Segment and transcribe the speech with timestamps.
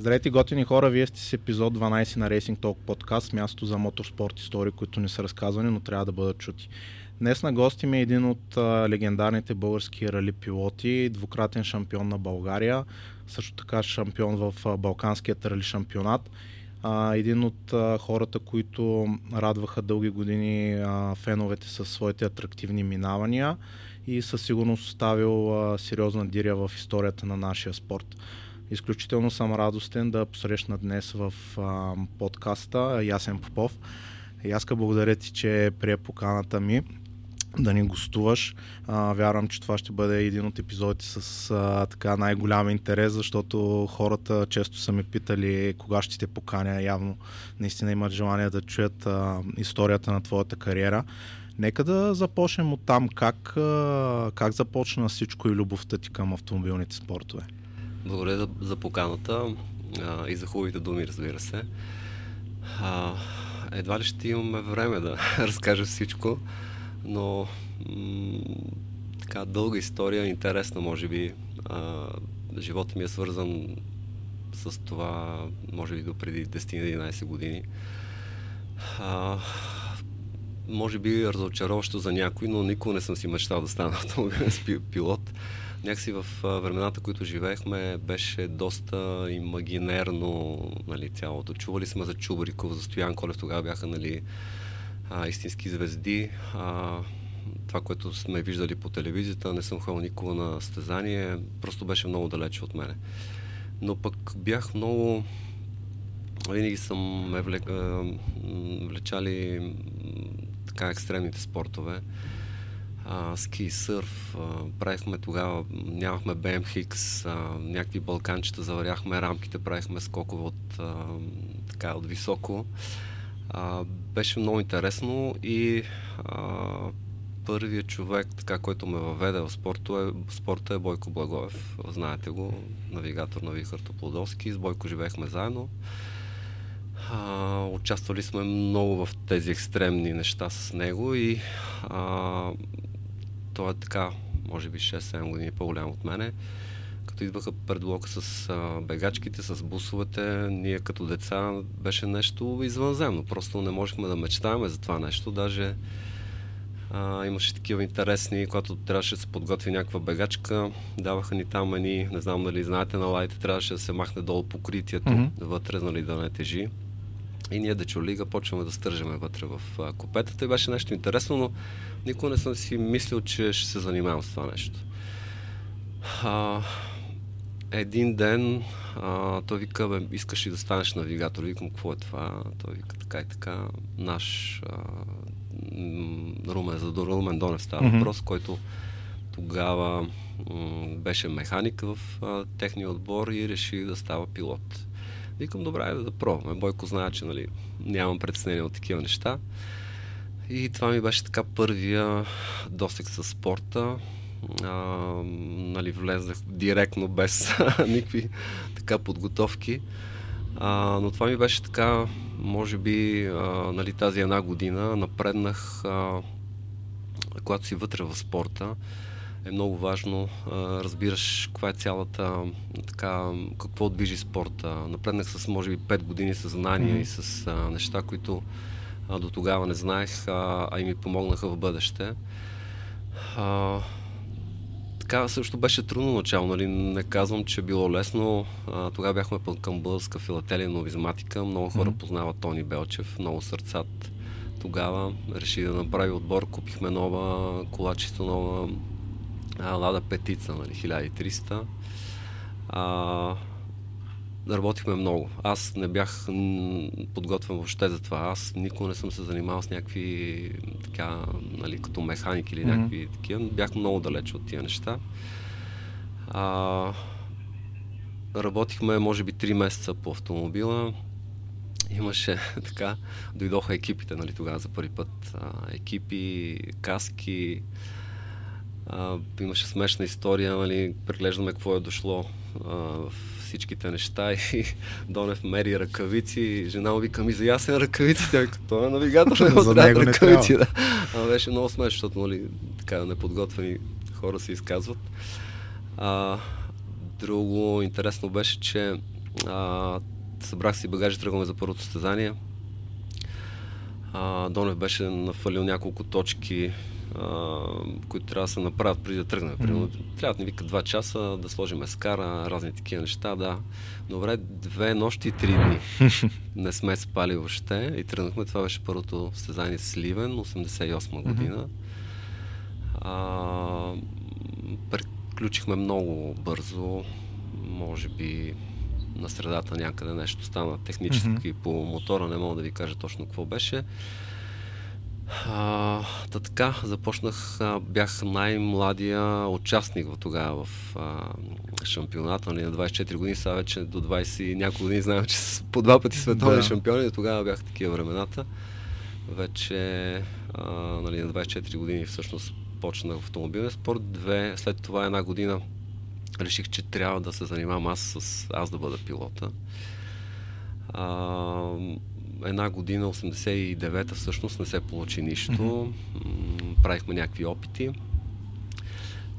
[0.00, 0.90] Здравейте, готини хора!
[0.90, 5.08] Вие сте с епизод 12 на Racing Talk подкаст, място за моторспорт истории, които не
[5.08, 6.68] са разказвани, но трябва да бъдат чути.
[7.20, 8.56] Днес на гости ми е един от
[8.88, 12.84] легендарните български рали пилоти, двукратен шампион на България,
[13.26, 16.30] също така шампион в а, Балканският рали шампионат.
[17.14, 23.56] Един от хората, които радваха дълги години феновете със своите атрактивни минавания
[24.06, 28.16] и със сигурност оставил сериозна диря в историята на нашия спорт.
[28.70, 33.78] Изключително съм радостен да посрещна днес в а, подкаста Ясен Попов.
[34.44, 36.82] Яска, благодаря ти, че прие поканата ми
[37.58, 38.54] да ни гостуваш.
[38.86, 43.86] А, вярвам, че това ще бъде един от епизодите с а, така най-голям интерес, защото
[43.86, 46.82] хората често са ме питали кога ще те поканя.
[46.82, 47.16] Явно
[47.60, 51.04] наистина имат желание да чуят а, историята на твоята кариера.
[51.58, 53.08] Нека да започнем от там.
[53.08, 57.42] Как, а, как започна всичко и любовта ти към автомобилните спортове?
[58.04, 59.54] Благодаря за, за поканата
[60.02, 61.62] а, и за хубавите думи, разбира се.
[62.80, 63.14] А,
[63.72, 66.38] едва ли ще имаме време да разкажа всичко,
[67.04, 67.46] но
[67.88, 68.38] м-
[69.20, 71.32] така дълга история, интересна може би.
[71.64, 72.08] А,
[72.58, 73.76] живота ми е свързан
[74.52, 77.62] с това, може би до преди 10-11 години.
[78.98, 79.38] А,
[80.68, 84.50] може би разочароващо за някой, но никога не съм си мечтал да стана автомобилен
[84.90, 85.32] пилот
[85.84, 91.54] някакси в времената, които живеехме, беше доста имагинерно нали, цялото.
[91.54, 94.22] Чували сме за Чубриков, за Стоян Колев, тогава бяха нали,
[95.10, 96.30] а, истински звезди.
[96.54, 96.98] А,
[97.66, 102.28] това, което сме виждали по телевизията, не съм ходил никога на стезание, просто беше много
[102.28, 102.94] далече от мене.
[103.82, 105.24] Но пък бях много...
[106.50, 107.62] Винаги съм ме влек...
[108.88, 109.60] влечали
[110.66, 112.00] така екстремните спортове
[113.10, 114.40] а, ски, сърф, а,
[114.78, 120.94] правихме тогава, нямахме BMX, а, някакви балканчета, заваряхме рамките, правихме скокове от, а,
[121.70, 122.66] така, от високо.
[123.48, 125.82] А, беше много интересно и
[126.24, 126.78] а,
[127.46, 131.78] първият човек, така, който ме въведе в спорта е, спорта е Бойко Благоев.
[131.88, 132.54] Знаете го,
[132.92, 134.52] навигатор на Вихър Топлодолски.
[134.52, 135.68] С Бойко живеехме заедно.
[137.12, 141.40] А, участвали сме много в тези екстремни неща с него и
[141.82, 142.50] а,
[143.60, 144.10] той е така,
[144.48, 146.32] може би 6-7 години по-голям от мене.
[147.06, 153.24] Като идваха пред блока с а, бегачките, с бусовете, ние като деца беше нещо извънземно.
[153.24, 155.30] Просто не можехме да мечтаем за това нещо.
[155.30, 155.74] Даже
[156.90, 162.08] а, имаше такива интересни, когато трябваше да се подготви някаква бегачка, даваха ни там едни,
[162.12, 165.30] не знам дали знаете на лайте, трябваше да се махне долу покритието, mm-hmm.
[165.40, 166.68] вътре, нали, да не тежи.
[167.50, 171.36] И ние да чолига почваме да стържаме вътре в а, купетата и беше нещо интересно,
[171.36, 171.50] но
[172.06, 174.80] никога не съм си мислил, че ще се занимавам с това нещо.
[176.22, 176.62] А,
[177.70, 178.62] един ден
[178.96, 181.44] а, той вика, бе, искаш ли да станеш навигатор?
[181.44, 182.42] Викам, какво е това?
[182.64, 183.68] Той вика, така и така.
[183.98, 184.76] Наш а,
[186.48, 187.98] Румен, за Румен Донев става mm-hmm.
[187.98, 188.58] въпрос, който
[189.32, 190.08] тогава
[190.50, 194.86] м- беше механик в а, техния отбор и реши да става пилот.
[195.40, 196.60] Викам, добре, да, да пробваме.
[196.60, 197.46] Бойко знае, че нали,
[197.80, 199.38] нямам представление от такива неща.
[200.50, 202.24] И това ми беше така първия
[202.70, 203.96] досек с спорта.
[204.62, 204.74] А,
[205.46, 207.52] нали, влезнах директно без
[207.88, 208.28] никакви
[208.76, 209.80] така подготовки.
[210.56, 212.06] А, но това ми беше така,
[212.38, 216.22] може би, а, нали, тази една година напреднах, а,
[217.44, 218.74] когато си вътре в спорта
[219.44, 220.28] е много важно.
[220.52, 222.44] Разбираш каква е цялата,
[222.86, 224.74] така, какво движи спорта.
[224.88, 227.00] Напреднах с, може би, 5 години съзнание mm-hmm.
[227.00, 228.42] и с а, неща, които
[229.08, 232.12] а, до тогава не знаех, а, а и ми помогнаха в бъдеще.
[233.36, 233.78] А,
[235.00, 236.66] така също беше трудно начало, нали?
[236.66, 238.46] не казвам, че е било лесно.
[238.72, 241.44] А, тогава бяхме към българска филателия, новизматика.
[241.44, 241.96] Много хора mm-hmm.
[241.96, 244.12] познават Тони Белчев, много сърцат.
[244.60, 248.68] Тогава реши да направи отбор, купихме нова кола, чисто нова
[249.60, 251.62] а, Лада Петица, нали, 1300.
[252.68, 253.36] А,
[254.50, 255.30] работихме много.
[255.42, 256.26] Аз не бях
[257.14, 258.18] подготвен въобще за това.
[258.18, 260.52] Аз никога не съм се занимавал с някакви
[260.84, 261.24] така,
[261.58, 262.76] нали, като механик или mm-hmm.
[262.76, 263.48] някакви такива.
[263.52, 264.98] Бях много далеч от тия неща.
[266.28, 266.92] А,
[268.36, 270.94] работихме, може би, 3 месеца по автомобила.
[271.90, 272.96] Имаше така,
[273.34, 275.34] дойдоха екипите, нали, тогава за първи път.
[275.34, 277.62] А, екипи, каски,
[278.92, 282.24] а, имаше смешна история, нали, преглеждаме какво е дошло
[282.64, 283.12] а, в
[283.44, 284.64] всичките неща и
[285.08, 286.66] Донев мери ръкавици.
[286.68, 288.30] Жена му вика ми за ясен ръкавици.
[288.30, 290.56] Тя той е навигатор, не му трябва ръкавици.
[290.56, 290.66] Да.
[291.16, 292.42] А, беше много смешно, защото нали,
[292.78, 293.76] така неподготвени
[294.14, 294.98] хора се изказват.
[295.96, 296.38] А,
[297.20, 298.94] друго интересно беше, че
[299.46, 300.00] А,
[300.40, 302.32] събрах си багажи, тръгваме за първото състезание.
[304.12, 306.72] А, Донев беше нафалил няколко точки,
[307.14, 307.58] а,
[308.08, 309.56] които трябва да се направят преди да тръгнем.
[309.56, 309.90] Mm-hmm.
[310.16, 313.58] Трябва да ни вика два часа, да сложим ескара, разни такива неща, да.
[314.08, 315.78] Добре, две нощи и три дни.
[316.56, 318.44] Не сме спали въобще и тръгнахме.
[318.44, 321.66] Това беше първото състезание с Ливен, 88 година.
[323.00, 323.94] А,
[324.90, 327.04] приключихме много бързо,
[327.62, 328.54] може би
[329.16, 331.62] на средата някъде нещо стана технически mm-hmm.
[331.62, 333.82] по мотора, не мога да ви кажа точно какво беше.
[335.46, 341.32] А, да така, започнах, а, бях най-младия участник в тогава в а,
[341.84, 345.82] шампионата нали, на 24 години, сега вече до 20 няколко години знаем, че с по
[345.82, 346.62] два пъти световни да.
[346.62, 348.44] шампиони, тогава бях такива времената.
[349.28, 350.14] Вече
[350.54, 350.72] а,
[351.02, 354.12] нали, на 24 години всъщност почнах автомобилен спорт.
[354.12, 355.60] Две, след това една година
[356.40, 359.50] реших, че трябва да се занимавам аз с аз да бъда пилота.
[360.92, 361.06] А,
[362.44, 365.52] една година, 89-та всъщност не се получи нищо.
[365.52, 366.82] Mm-hmm.
[366.82, 367.90] Правихме някакви опити.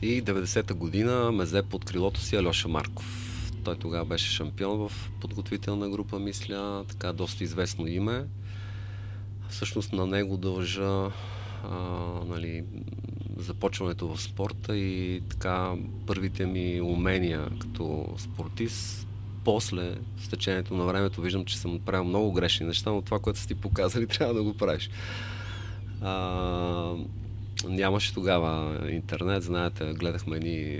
[0.02, 3.32] И 90-та година ме взе под крилото си Алеша Марков.
[3.64, 8.26] Той тогава беше шампион в подготвителна група, мисля, така доста известно име.
[9.50, 11.12] Всъщност на него дължа
[11.64, 11.78] а,
[12.28, 12.64] нали,
[13.38, 15.74] започването в спорта и така
[16.08, 19.08] първите ми умения като спортист.
[19.44, 23.40] После, с течението на времето, виждам, че съм правил много грешни неща, но това, което
[23.40, 24.90] са ти показали, трябва да го правиш.
[26.02, 26.94] А,
[27.68, 30.80] нямаше тогава интернет, знаете, гледахме ни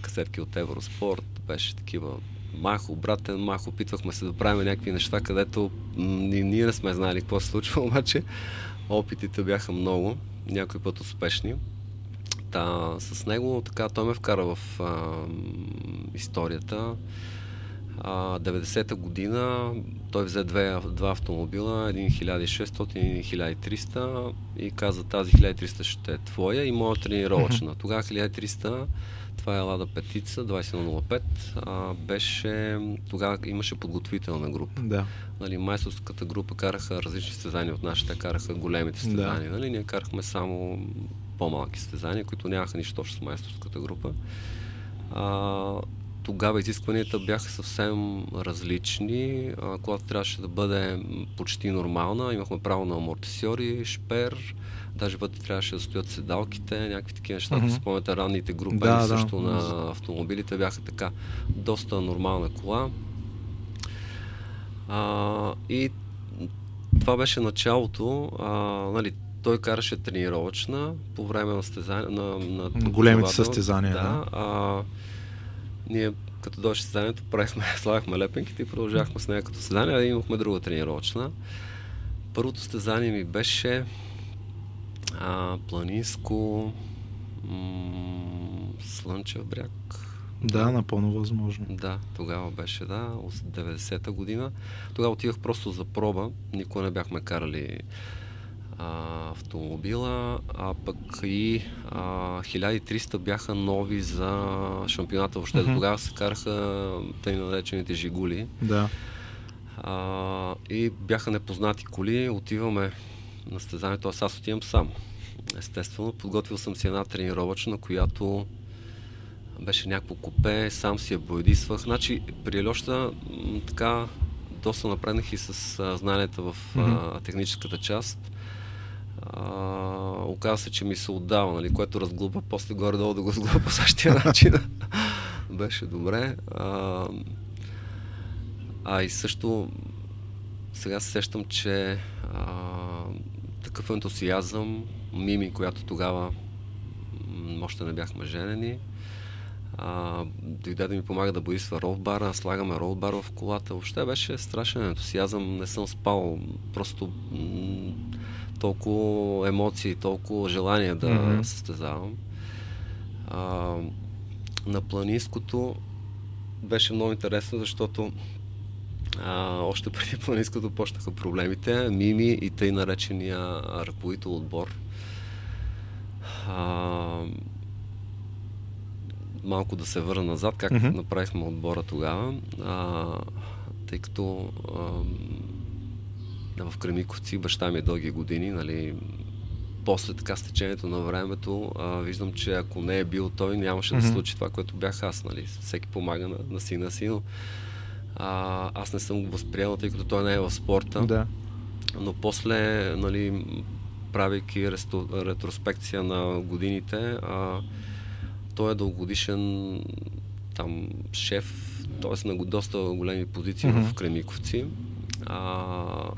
[0.00, 2.16] касетки от Евроспорт, беше такива
[2.54, 7.40] мах, обратен мах, опитвахме се да правим някакви неща, където ние не сме знали какво
[7.40, 8.22] се случва, обаче
[8.88, 10.16] опитите бяха много,
[10.46, 11.54] някой път успешни.
[12.50, 15.12] Та, с него така той ме вкара в а,
[16.14, 16.94] историята.
[18.00, 19.72] А, 90-та година
[20.10, 26.18] той взе две, два автомобила, един 1600 и 1300 и каза тази 1300 ще е
[26.18, 27.74] твоя и моя тренировъчна.
[27.74, 28.86] Тогава 1300
[29.42, 31.22] това е Лада Петица, 2105.
[31.56, 32.78] А, беше,
[33.10, 34.82] тогава имаше подготвителна група.
[34.82, 35.06] Да.
[35.40, 39.50] Нали, майсторската група караха различни състезания от нашите, караха големите състезания.
[39.50, 39.58] Да.
[39.58, 40.86] Нали, ние карахме само
[41.38, 44.12] по-малки състезания, които нямаха нищо общо с майсторската група.
[45.14, 45.74] А,
[46.22, 49.52] тогава изискванията бяха съвсем различни.
[49.82, 51.02] Колата трябваше да бъде
[51.36, 52.34] почти нормална.
[52.34, 54.54] Имахме право на амортисьори, шпер,
[54.96, 57.56] даже вътре трябваше да стоят седалките, някакви такива неща.
[57.56, 57.76] Mm-hmm.
[57.76, 59.50] Спомняте ранните групи да, също да.
[59.50, 61.10] на автомобилите бяха така
[61.48, 62.90] доста нормална кола.
[64.88, 65.90] А, и
[67.00, 68.30] това беше началото.
[68.38, 68.52] А,
[68.92, 73.94] нали, той караше тренировъчна по време на, стезания, на, на големите състезания.
[73.94, 74.02] Да.
[74.02, 74.24] да.
[74.32, 74.82] А,
[75.90, 76.12] ние
[76.42, 80.60] като дойде състезанието, правихме, слагахме лепенките и продължахме с нея като състезание, а имахме друга
[80.60, 81.30] тренировъчна.
[82.34, 83.84] Първото състезание ми беше
[85.20, 86.72] а, планинско
[87.44, 89.70] м- Слънчев бряг.
[90.44, 91.66] Да, напълно възможно.
[91.70, 93.12] Да, тогава беше, да,
[93.46, 94.50] 90-та година.
[94.94, 96.30] Тогава отивах просто за проба.
[96.52, 97.78] Никога не бяхме карали
[98.82, 102.00] а, автомобила, а пък и а,
[102.42, 104.48] 1300 бяха нови за
[104.88, 105.38] шампионата.
[105.38, 105.74] Въобще mm-hmm.
[105.74, 106.92] тогава се караха
[107.22, 108.46] тъй наречените жигули.
[108.62, 108.88] Да.
[109.76, 112.28] А, и бяха непознати коли.
[112.28, 112.92] Отиваме
[113.50, 114.90] на стезанието, аз аз отивам сам.
[115.58, 118.46] Естествено, подготвил съм си една тренировъчна, която
[119.60, 121.80] беше някакво купе, сам си я боядисвах.
[121.80, 123.10] Значи, при Льоща
[123.66, 124.06] така
[124.62, 128.31] доста напреднах и с а, знанията в а, техническата част
[130.26, 133.70] оказа се, че ми се отдава, нали, което разглупа, после горе-долу да го сглупа по
[133.70, 134.54] същия начин.
[135.50, 136.36] Беше добре.
[136.54, 137.06] А,
[138.84, 139.68] а и също
[140.72, 141.98] сега се сещам, че
[142.34, 142.46] а,
[143.64, 146.30] такъв ентусиазъм, Мими, която тогава
[147.62, 148.78] още не бяхме женени,
[149.78, 153.74] а, дойде да ми помага да боисва ролбара, слагаме ролбар в колата.
[153.74, 156.38] Въобще беше страшен ентусиазъм, не съм спал,
[156.74, 157.94] просто м-
[158.62, 161.42] толкова емоции, толкова желание да mm-hmm.
[161.42, 162.14] състезавам.
[163.28, 163.76] А,
[164.66, 165.74] на планинското
[166.62, 168.12] беше много интересно, защото
[169.24, 171.88] а, още преди планинското почнаха проблемите.
[171.90, 173.38] Мими и тъй наречения
[173.86, 174.74] ръководител отбор.
[176.48, 177.20] А,
[179.44, 180.94] малко да се върна назад, как mm-hmm.
[180.94, 182.34] направихме отбора тогава.
[182.64, 183.06] А,
[183.86, 184.80] тъй като а,
[186.58, 188.94] в Кремиковци, баща ми е дълги години, нали,
[189.84, 193.94] после така с течението на времето а, виждам, че ако не е бил той, нямаше
[193.94, 194.00] mm-hmm.
[194.00, 195.24] да случи това, което бях аз.
[195.24, 195.46] Нали.
[195.60, 197.22] Всеки помага на, на сина си, но
[198.16, 201.06] А, аз не съм го възприемал, тъй като той не е в спорта.
[201.06, 201.26] Да.
[202.00, 203.44] Но после, нали,
[204.12, 207.60] правейки ресто, ретроспекция на годините, а,
[208.54, 209.84] той е дългогодишен
[210.54, 212.28] там шеф, т.е.
[212.28, 213.82] на доста големи позиции mm-hmm.
[213.84, 214.64] в Кремиковци.
[215.26, 216.10] А,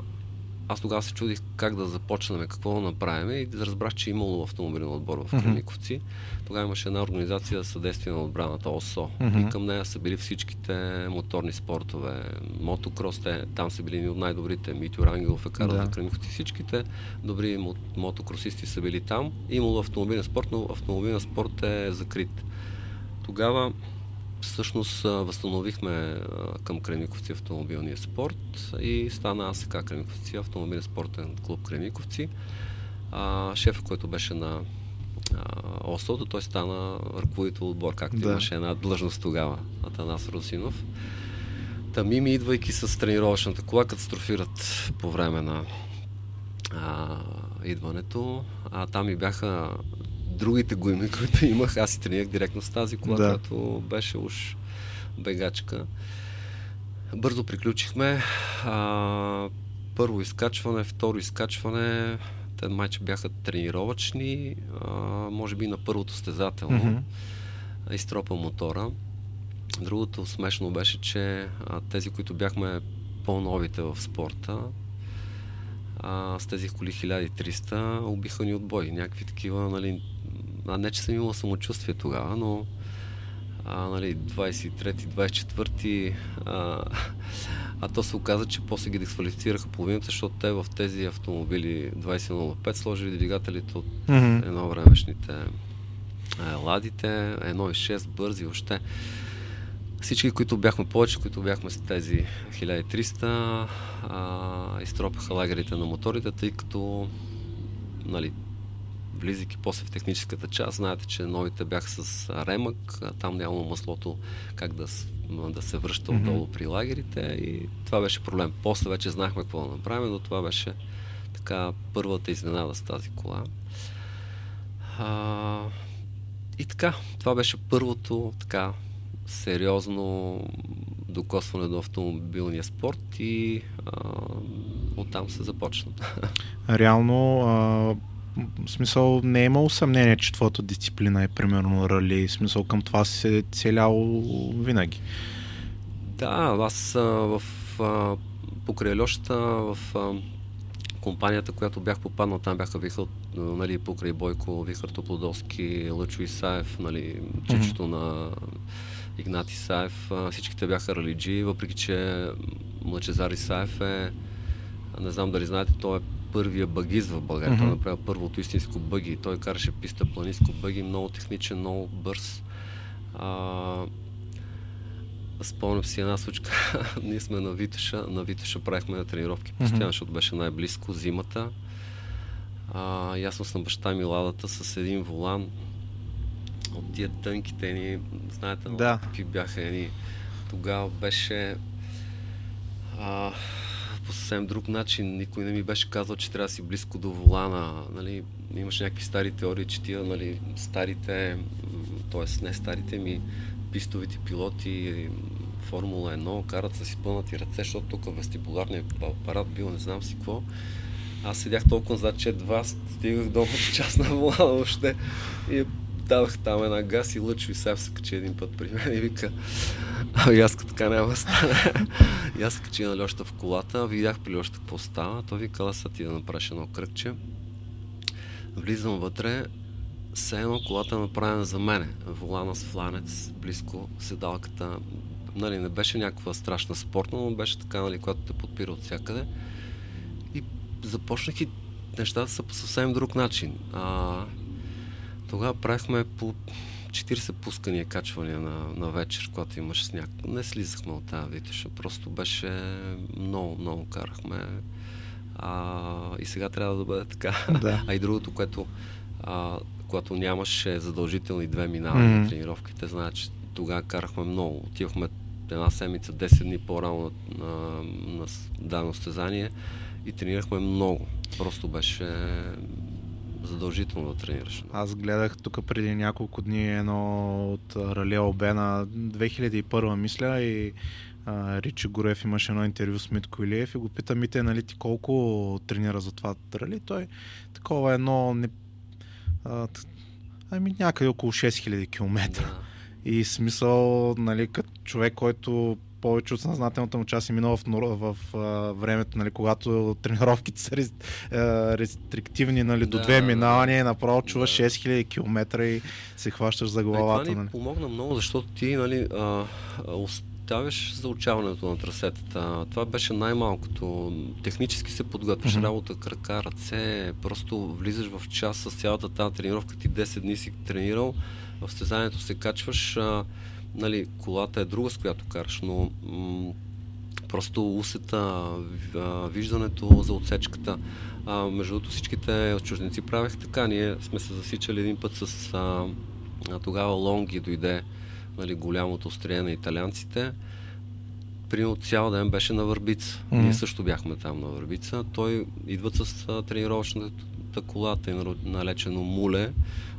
[0.67, 4.43] аз тогава се чудих как да започнем, какво да направим и разбрах, че е имало
[4.43, 6.01] автомобилен отбор в Кремиковци.
[6.45, 9.47] Тогава имаше една организация за съдействие на отбраната ОСО mm-hmm.
[9.47, 12.23] и към нея са били всичките моторни спортове,
[12.59, 15.91] мотокрос, те, там са били от най-добрите, Митю Рангелов е карал да.
[15.91, 16.83] Кремиковци, всичките
[17.23, 19.31] добри мотокросисти са били там.
[19.49, 22.43] Имало автомобилен спорт, но автомобилен спорт е закрит.
[23.25, 23.73] Тогава
[24.45, 26.21] всъщност възстановихме
[26.63, 32.29] към Кремиковци автомобилния спорт и стана АСК Кремиковци, автомобилен спортен клуб Кремиковци.
[33.55, 34.61] Шефа, който беше на
[35.83, 38.29] ОСО, той стана ръководител отбор, както да.
[38.29, 40.83] имаше една длъжност тогава, Атанас Русинов.
[41.93, 45.65] Тамими, идвайки с тренировъчната кола, катастрофират по време на
[46.71, 47.17] а,
[47.63, 48.43] идването.
[48.71, 49.69] А там и бяха
[50.35, 53.27] другите гуми, които имах, аз и тренирах директно с тази кола, да.
[53.27, 54.55] която беше уж
[55.17, 55.85] бегачка.
[57.15, 58.21] Бързо приключихме.
[58.65, 59.49] А,
[59.95, 62.17] първо изкачване, второ изкачване.
[62.57, 64.89] Те майче бяха тренировъчни, а,
[65.31, 67.03] може би на първото стезателно.
[67.89, 67.93] Mm-hmm.
[67.93, 68.91] Изтропа мотора.
[69.81, 72.79] Другото смешно беше, че а, тези, които бяхме
[73.25, 74.59] по-новите в спорта,
[75.99, 78.91] а, с тези коли 1300 убиха ни отбой.
[78.91, 80.01] Някакви такива, нали,
[80.67, 82.65] а не, че съм имал самочувствие тогава, но
[83.65, 86.83] а, нали, 23-ти, 24-ти, а,
[87.81, 92.73] а то се оказа, че после ги дисквалифицираха половината, защото те в тези автомобили 2005
[92.73, 94.47] сложили двигателите от mm-hmm.
[94.47, 95.33] едно времешните
[96.39, 98.79] а, ладите, 1.6 бързи още.
[100.01, 103.67] Всички, които бяхме повече, които бяхме с тези 1300,
[104.03, 107.07] а, изтропаха лагерите на моторите, тъй като
[108.05, 108.33] нали,
[109.15, 114.17] влизайки после в техническата част, знаете, че новите бяха с ремък, там няма маслото
[114.55, 114.85] как да,
[115.49, 116.17] да се връща mm-hmm.
[116.17, 118.53] отдолу при лагерите и това беше проблем.
[118.63, 120.73] После вече знахме какво да направим, но това беше
[121.33, 123.43] така първата изненада с тази кола.
[124.99, 125.61] А,
[126.59, 128.73] и така, това беше първото така
[129.25, 130.39] сериозно
[131.09, 133.91] докосване до автомобилния спорт и а,
[134.97, 135.91] оттам се започна.
[136.69, 137.95] Реално а,
[138.37, 142.27] в смисъл не е имало съмнение, че твоята дисциплина е примерно рали.
[142.27, 144.23] В смисъл към това си се целял
[144.57, 145.01] винаги.
[146.17, 147.41] Да, аз а, в
[147.79, 148.17] а,
[148.65, 150.13] покрай Льошата, в а,
[151.01, 153.05] компанията, която бях попаднал, там бяха Вихър,
[153.37, 157.87] нали, покрай Бойко, Вихър Топлодолски, Лъчо Исаев, нали, чичето mm-hmm.
[157.87, 158.31] на
[159.17, 160.11] Игнат Исаев.
[160.31, 162.27] Всичките бяха ралиджи, въпреки че
[162.85, 164.11] Лъчезар Исаев е,
[165.01, 166.01] не знам дали знаете, той е
[166.35, 167.55] първия багист в България.
[167.55, 167.59] Mm-hmm.
[167.59, 169.17] Той направи първото истинско бъги.
[169.17, 172.43] Той караше писта планинско бъги, много техничен, много бърз.
[173.13, 173.85] А,
[175.41, 176.51] спомням си една случка.
[177.03, 178.05] Ние сме на Витоша.
[178.07, 179.87] На Витоша правихме на тренировки постоянно, mm-hmm.
[179.87, 181.49] защото беше най-близко зимата.
[182.73, 185.47] А, ясно съм баща ми ладата с един волан
[186.73, 187.99] от тия тънките ни,
[188.31, 188.99] знаете, да.
[189.03, 189.89] какви бяха едни.
[190.49, 191.55] Тогава беше
[192.99, 193.31] а,
[194.05, 195.17] по съвсем друг начин.
[195.17, 197.83] Никой не ми беше казал, че трябва да си близко до волана.
[197.93, 198.23] Нали,
[198.55, 201.37] имаш някакви стари теории, че тия нали, старите,
[202.11, 202.45] т.е.
[202.45, 203.21] не старите ми,
[203.71, 205.09] пистовите пилоти,
[205.65, 210.41] Формула 1, карат с изпълнати ръце, защото тук вестибуларният апарат бил не знам си какво.
[211.23, 214.95] Аз седях толкова назад, че едва стигах до част на волана въобще.
[215.51, 215.65] И
[216.05, 219.01] давах там една газ и лъчо и сега се качи един път при мен и
[219.01, 219.31] вика,
[220.13, 221.73] ами аз така няма да стане.
[222.39, 225.89] и аз качи на Льоща в колата, видях при Льоща какво става, той вика, са
[225.89, 227.13] ти да направиш едно кръгче.
[228.55, 229.45] Влизам вътре,
[230.13, 231.87] все едно колата е направена за мене.
[232.05, 234.77] Волана с фланец, близко седалката.
[235.35, 239.25] Нали, не беше някаква страшна спортна, но беше така, нали, която те подпира от всякъде.
[240.33, 240.43] И
[240.83, 241.49] започнах и
[241.99, 243.53] нещата са по съвсем друг начин.
[243.73, 244.25] А,
[245.29, 246.33] тогава правихме по
[246.91, 250.09] 40 пускания, качвания на, на вечер, когато имаш сняг.
[250.27, 252.51] Не слизахме от тази витеша, просто беше
[253.17, 254.37] много, много карахме.
[255.35, 257.35] А, и сега трябва да бъде така.
[257.61, 257.83] Да.
[257.87, 258.67] А и другото, което
[259.23, 262.23] а, когато нямаше задължителни две минавания mm-hmm.
[262.23, 264.57] на тренировките, знаят, че тогава карахме много.
[264.57, 265.07] Отивахме
[265.51, 268.25] една седмица, 10 дни по-рано на, на, на
[268.59, 269.49] дадено състезание
[270.05, 271.07] и тренирахме много.
[271.37, 272.05] Просто беше
[273.45, 274.63] задължително да тренираш.
[274.73, 280.73] Аз гледах тук преди няколко дни едно от Рале Обена 2001 мисля и
[281.25, 284.75] а, Ричи Горев имаше едно интервю с Митко Илиев и го пита Мите, нали ти
[284.75, 286.79] колко тренира за това рали?
[286.79, 287.07] Той
[287.53, 288.47] такова едно не,
[289.45, 289.67] а,
[290.51, 292.41] ами някъде около 6000 км.
[292.41, 292.59] Да.
[293.05, 297.63] И смисъл, нали, като човек, който повече от съзнателната му част е минала в,
[297.95, 300.93] в, в времето, нали, когато тренировките са рез,
[301.77, 304.63] рестриктивни нали, да, до две минавания и направо чуваш да.
[304.63, 305.81] 6000 км и
[306.17, 307.23] се хващаш за главата.
[307.23, 307.49] това ни нали.
[307.49, 309.45] помогна много, защото ти нали, а,
[309.87, 312.65] оставяш за учаването на трасетата.
[312.71, 314.13] Това беше най-малкото.
[314.43, 315.63] Технически се подготвяш mm-hmm.
[315.63, 319.75] работа, крака, ръце, просто влизаш в час с цялата тази тренировка.
[319.75, 321.13] Ти 10 дни си тренирал,
[321.61, 322.97] в състезанието се качваш.
[322.97, 323.23] А,
[323.75, 326.53] нали, колата е друга, с която караш, но м-
[327.27, 328.43] просто усета,
[329.31, 330.77] виждането за отсечката.
[331.25, 333.67] А, между другото всичките чужденци правех така.
[333.67, 335.85] Ние сме се засичали един път с а,
[336.51, 337.81] а, тогава Лонги дойде
[338.37, 340.31] нали, голямото острие на италианците.
[341.49, 343.23] Примерно цял ден беше на Върбица.
[343.31, 343.41] Mm-hmm.
[343.41, 345.03] Ние също бяхме там на Върбица.
[345.13, 347.11] Той идват с а, тренировъчната
[347.61, 349.51] колата и налечено муле,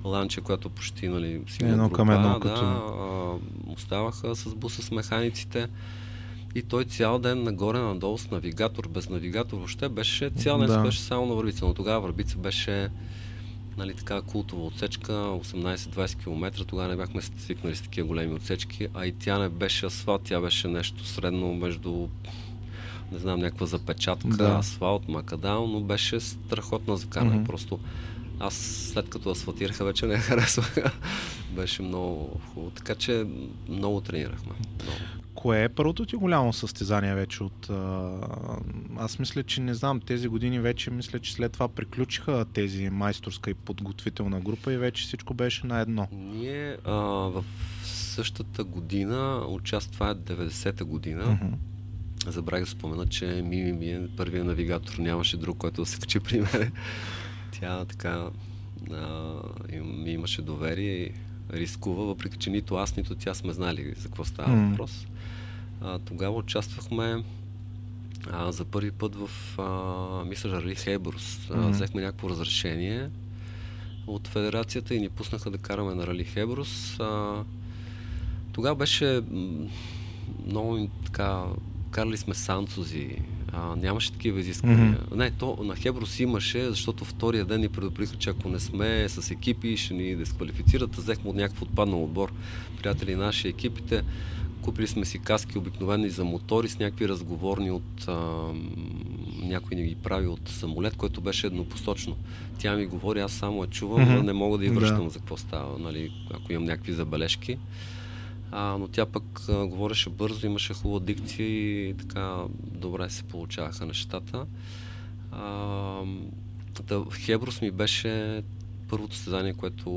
[0.04, 3.40] ланче, която почти нали, си едно към едно, да, като...
[3.66, 5.68] оставаха с буса с механиците.
[6.54, 10.82] И той цял ден нагоре-надолу с навигатор, без навигатор въобще беше цял ден да.
[10.82, 11.64] беше само на Върбица.
[11.66, 12.88] Но тогава Върбица беше
[13.76, 19.06] нали, така култова отсечка, 18-20 км, тогава не бяхме свикнали с такива големи отсечки, а
[19.06, 22.08] и тя не беше асфалт, тя беше нещо средно между
[23.12, 24.56] не знам, някаква запечатка, да.
[24.58, 27.36] асфалт, макадам, но беше страхотна за каране.
[27.36, 27.46] Mm-hmm.
[27.46, 27.78] Просто
[28.40, 28.54] аз
[28.92, 30.76] след като асфалтираха, вече не харесвах.
[31.56, 32.70] беше много хубаво.
[32.70, 33.26] Така че
[33.68, 34.52] много тренирахме.
[34.84, 34.98] Много.
[35.34, 37.70] Кое е първото ти голямо състезание вече от...
[37.70, 38.10] А,
[38.98, 43.50] аз мисля, че не знам, тези години вече мисля, че след това приключиха тези майсторска
[43.50, 46.08] и подготвителна група и вече всичко беше на едно.
[46.12, 47.44] Ние а, в
[47.84, 51.52] същата година, участва 90-та година, uh-huh.
[52.32, 56.20] Забравих да спомена, че Мими ми е първия навигатор, нямаше друг, който да се качи
[56.20, 56.72] при мен.
[57.60, 58.30] Тя така
[58.92, 59.34] а,
[59.82, 61.12] ми имаше доверие и
[61.52, 64.70] рискува, въпреки че нито аз, нито тя сме знали за какво става mm.
[64.70, 65.06] въпрос.
[65.80, 67.24] А, тогава участвахме
[68.30, 71.48] а, за първи път в, а, мисля, Рали Хейбрус.
[71.48, 71.70] Mm-hmm.
[71.70, 73.10] Взехме някакво разрешение
[74.06, 77.00] от федерацията и ни пуснаха да караме на Рали Хебрус.
[77.00, 77.44] А,
[78.52, 79.22] тогава беше
[80.46, 81.44] много така,
[81.96, 83.08] карали сме санцузи,
[83.52, 84.98] а, нямаше такива изисквания.
[84.98, 85.16] Mm-hmm.
[85.16, 89.30] Не, то на Хеброс имаше, защото втория ден ни предупредиха, че ако не сме с
[89.30, 90.96] екипи, ще ни дисквалифицират.
[90.96, 92.32] Взехме от някакъв отпаднал отбор.
[92.82, 94.02] Приятели наши екипите,
[94.62, 98.08] Купили сме си каски обикновени за мотори с някакви разговорни от...
[98.08, 98.42] А,
[99.42, 102.16] някой ни ги прави от самолет, който беше еднопосочно.
[102.58, 104.16] Тя ми говори, аз само я чувам, mm-hmm.
[104.16, 105.10] но не мога да я връщам да.
[105.10, 107.58] за какво става, нали, ако имам някакви забележки.
[108.52, 111.48] А, но тя пък а, говореше бързо, имаше хубава дикция
[111.88, 114.46] и така добре се получаваха нещата.
[115.32, 116.02] А,
[116.86, 118.42] да, Хеброс ми беше
[118.88, 119.90] първото състезание, което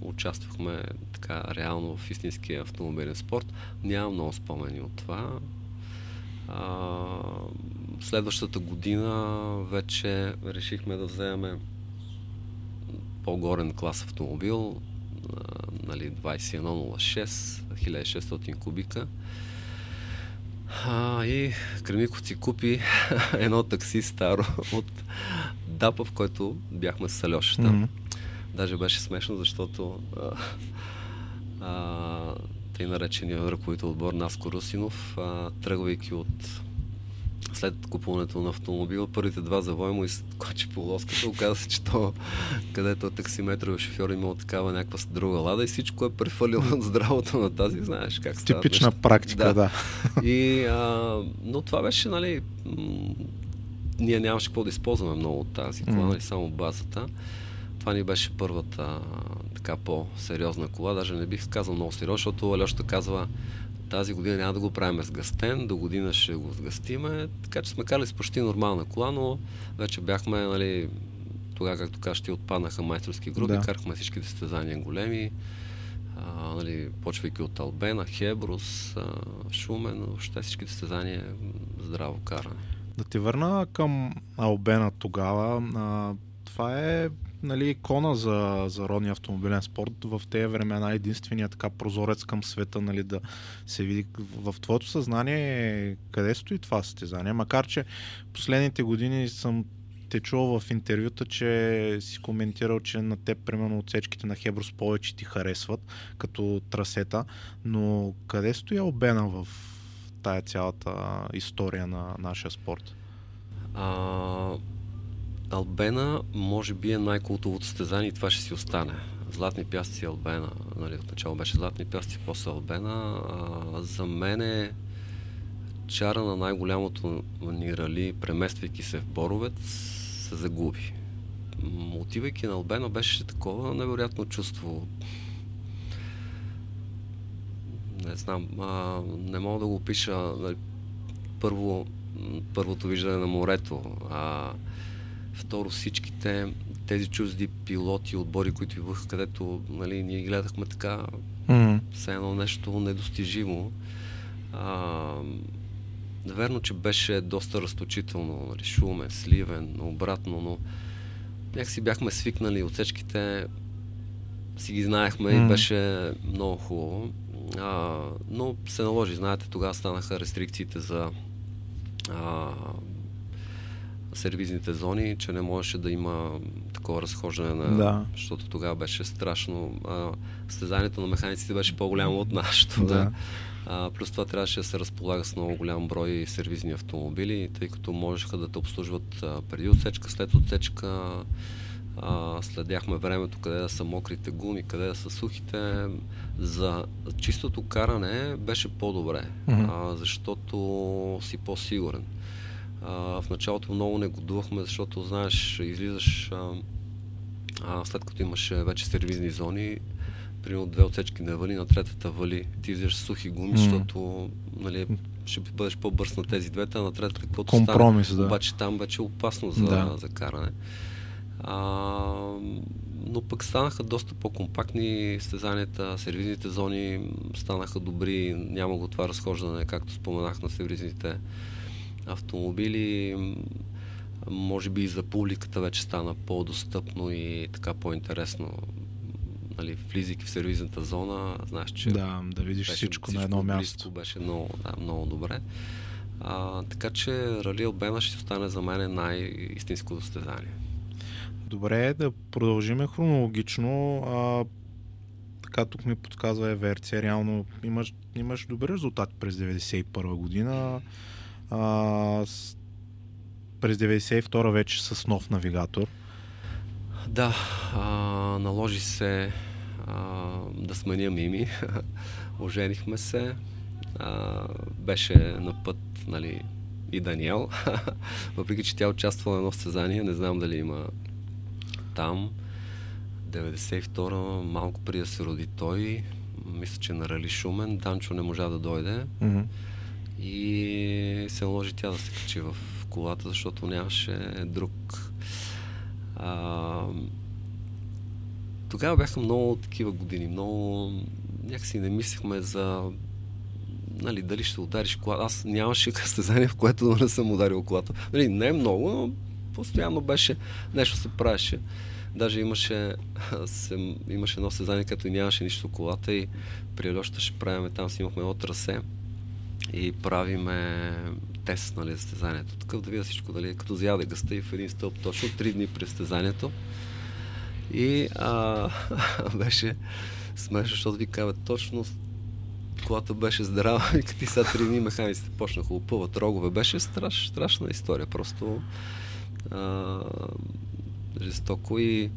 [0.00, 3.52] участвахме така реално в истинския автомобилен спорт.
[3.84, 5.38] Нямам много спомени от това.
[6.48, 7.06] А,
[8.00, 11.60] следващата година вече решихме да вземем
[13.24, 14.80] по-горен клас автомобил,
[15.86, 19.06] нали, 2106, 1600 кубика.
[20.86, 22.80] А, и Кремиковци купи
[23.32, 25.04] едно такси старо от
[25.68, 27.62] Дапа, в който бяхме с Алешата.
[27.62, 27.88] Mm-hmm.
[28.54, 30.30] Даже беше смешно, защото а,
[31.60, 32.34] а,
[32.72, 36.60] тъй наречения ръководител отбор Наско Русинов, а, тръгвайки от
[37.52, 41.28] след купуването на автомобила, първите два завоя му изкочи по лоската.
[41.28, 42.12] Оказа се, че то,
[42.72, 47.38] където е таксиметровия шофьор, имал такава някаква друга лада и всичко е префалило от здравото
[47.38, 48.60] на тази, знаеш как става.
[48.60, 49.00] Типична неща.
[49.00, 49.54] практика, да.
[49.54, 49.70] да.
[50.26, 53.14] И, а, но това беше, нали, м-
[53.98, 56.08] ние нямаше какво да използваме много от тази кола, mm.
[56.08, 57.06] нали, само базата
[57.88, 59.00] това ни беше първата
[59.54, 60.94] така по-сериозна кола.
[60.94, 63.28] Даже не бих казал много сериозно, защото Алешата казва
[63.88, 67.28] тази година няма да го правим с гастен, до година ще го сгъстиме.
[67.42, 69.38] Така че сме кали с почти нормална кола, но
[69.78, 70.88] вече бяхме, нали,
[71.54, 73.60] тогава, както кажа, ти отпаднаха майсторски групи, да.
[73.60, 75.30] карахме всички състезания големи,
[76.16, 79.12] а, нали, почвайки от Албена, Хебрус, а,
[79.52, 81.24] Шумен, въобще всички състезания
[81.80, 82.60] здраво каране.
[82.98, 85.62] Да ти върна към Албена тогава.
[85.74, 87.08] А, това е
[87.42, 89.92] нали, икона за, за родния автомобилен спорт.
[90.04, 93.20] В тези времена единствения така прозорец към света, нали, да
[93.66, 97.32] се види в твоето съзнание къде стои това състезание.
[97.32, 97.84] Макар, че
[98.32, 99.64] последните години съм
[100.08, 105.16] те чувал в интервюта, че си коментирал, че на теб, примерно, отсечките на Хеброс повече
[105.16, 105.80] ти харесват
[106.18, 107.24] като трасета,
[107.64, 109.48] но къде стоя обена в
[110.22, 112.94] тая цялата история на нашия спорт?
[113.74, 114.56] А,
[115.50, 118.94] Албена може би е най-култовото състезание и това ще си остане.
[119.32, 120.50] Златни пясъци Албена.
[120.76, 123.22] Нали, отначало беше Златни пясъци, после Албена.
[123.28, 124.72] А, за мен е
[125.86, 129.60] чара на най-голямото ни рали, премествайки се в Боровец,
[130.28, 130.92] се загуби.
[131.92, 134.88] Отивайки на Албена беше такова невероятно чувство.
[138.04, 140.16] Не знам, а, не мога да го опиша.
[140.16, 140.56] Нали,
[141.40, 141.86] първо,
[142.54, 143.82] първото виждане на морето.
[144.10, 144.52] А,
[145.38, 146.52] второ, всичките
[146.86, 151.02] тези чужди пилоти, отбори, които идваха, където нали, ние гледахме така,
[151.48, 151.80] mm-hmm.
[151.92, 153.72] все едно нещо недостижимо.
[154.52, 155.14] А,
[156.26, 160.58] Верно, че беше доста разточително, нали, Шумен, Сливен, обратно, но
[161.56, 163.46] някакси бяхме свикнали отсечките,
[164.56, 165.44] си ги знаехме mm.
[165.44, 167.10] и беше много хубаво.
[167.58, 171.10] А, но се наложи, знаете, тогава станаха рестрикциите за
[172.10, 172.50] а,
[174.12, 176.40] сервизните зони, че не можеше да има
[176.72, 177.76] такова разхождане на...
[177.76, 178.04] Да.
[178.12, 179.80] Защото тогава беше страшно.
[179.88, 180.10] А,
[180.48, 182.80] състезанието на механиците беше по-голямо от нашето.
[182.80, 182.94] Да.
[182.94, 183.10] да.
[183.66, 187.92] А, плюс това трябваше да се разполага с много голям брой сервизни автомобили, тъй като
[187.92, 191.10] можеха да те обслужват а, преди отсечка, след отсечка.
[192.02, 195.86] А, следяхме времето, къде да са мокрите гуми, къде да са сухите.
[196.38, 196.84] За
[197.16, 199.92] чистото каране беше по-добре, mm-hmm.
[199.92, 202.04] а, защото си по-сигурен.
[202.82, 206.50] А, в началото много не годувахме, защото, знаеш, излизаш а,
[207.64, 209.78] а, след като имаше вече сервизни зони,
[210.42, 212.44] примерно две отсечки не вали, на третата вали.
[212.62, 213.56] Ти взеш сухи гуми, mm.
[213.56, 214.86] защото нали,
[215.26, 218.20] ще бъдеш по-бърз на тези двете, а на третата каквото Компромис, стане.
[218.20, 218.26] Да.
[218.26, 219.96] Обаче там вече е опасно за, да.
[219.96, 220.48] за каране.
[221.40, 221.62] А,
[223.06, 229.92] но пък станаха доста по-компактни стезанията, сервизните зони станаха добри, няма го това разхождане, както
[229.92, 231.18] споменах на сервизните
[232.08, 233.16] автомобили.
[234.30, 238.52] Може би и за публиката вече стана по-достъпно и така по-интересно
[239.58, 243.42] нали, влизайки в сервизната зона, знаеш, че да, да видиш беше, всичко, всичко на едно
[243.42, 243.90] място.
[243.90, 245.40] Беше много, да, много добре.
[246.20, 250.52] А, така че Рали Албена ще остане за мен най-истинско състезание.
[251.46, 254.02] Добре, да продължиме хронологично.
[254.06, 254.44] А,
[255.42, 257.02] така тук ми подсказва Еверция.
[257.02, 260.80] Реално имаш, имаш добри резултати през 91 година.
[261.50, 262.56] А, с,
[263.60, 265.86] през 92 вече с нов навигатор.
[267.08, 267.34] Да,
[267.74, 267.80] а,
[268.38, 269.32] наложи се
[269.86, 270.02] а,
[270.54, 271.46] да сменим ими.
[272.40, 273.34] Оженихме се.
[273.98, 274.44] А,
[274.78, 276.42] беше на път нали,
[276.92, 277.48] и Даниел.
[278.36, 280.86] Въпреки, че тя участвала на едно състезание, не знам дали има
[281.94, 282.30] там.
[283.30, 286.04] 92-а, малко преди да се роди той,
[286.46, 289.04] мисля, че на Рали Шумен, Данчо не можа да дойде.
[289.22, 289.44] Mm-hmm.
[290.20, 292.56] И се наложи тя да се качи в
[292.90, 294.12] колата, защото нямаше
[294.46, 295.12] друг.
[296.16, 296.84] А,
[298.68, 300.92] тогава бяха много такива години, много
[301.44, 302.90] някакси не мислихме за
[304.02, 305.24] нали, дали ще удариш колата.
[305.24, 307.92] Аз нямаше състезание, в което не съм ударил колата.
[308.12, 309.10] Нали, не е много, но
[309.54, 310.36] постоянно беше,
[310.74, 311.58] нещо се правеше.
[312.14, 312.94] Даже имаше,
[313.46, 316.28] се, имаше едно състезание, където нямаше нищо колата и
[316.76, 318.80] при Льошата ще правиме, там си имахме едно трасе
[319.72, 320.92] и правиме
[321.44, 322.56] тест, нали, състезанието.
[322.56, 325.66] Такъв да видя всичко, дали като зяде гъста и в един стълб точно три дни
[325.66, 326.50] при състезанието.
[327.74, 328.70] И а,
[329.34, 329.76] беше
[330.36, 331.84] смешно, защото ви казват точно
[332.86, 336.50] колата беше здрава и като ти три дни механиците почнаха опъват рогове.
[336.50, 338.06] Беше страш, страшна история.
[338.06, 338.62] Просто
[339.50, 340.00] а,
[341.22, 342.10] жестоко и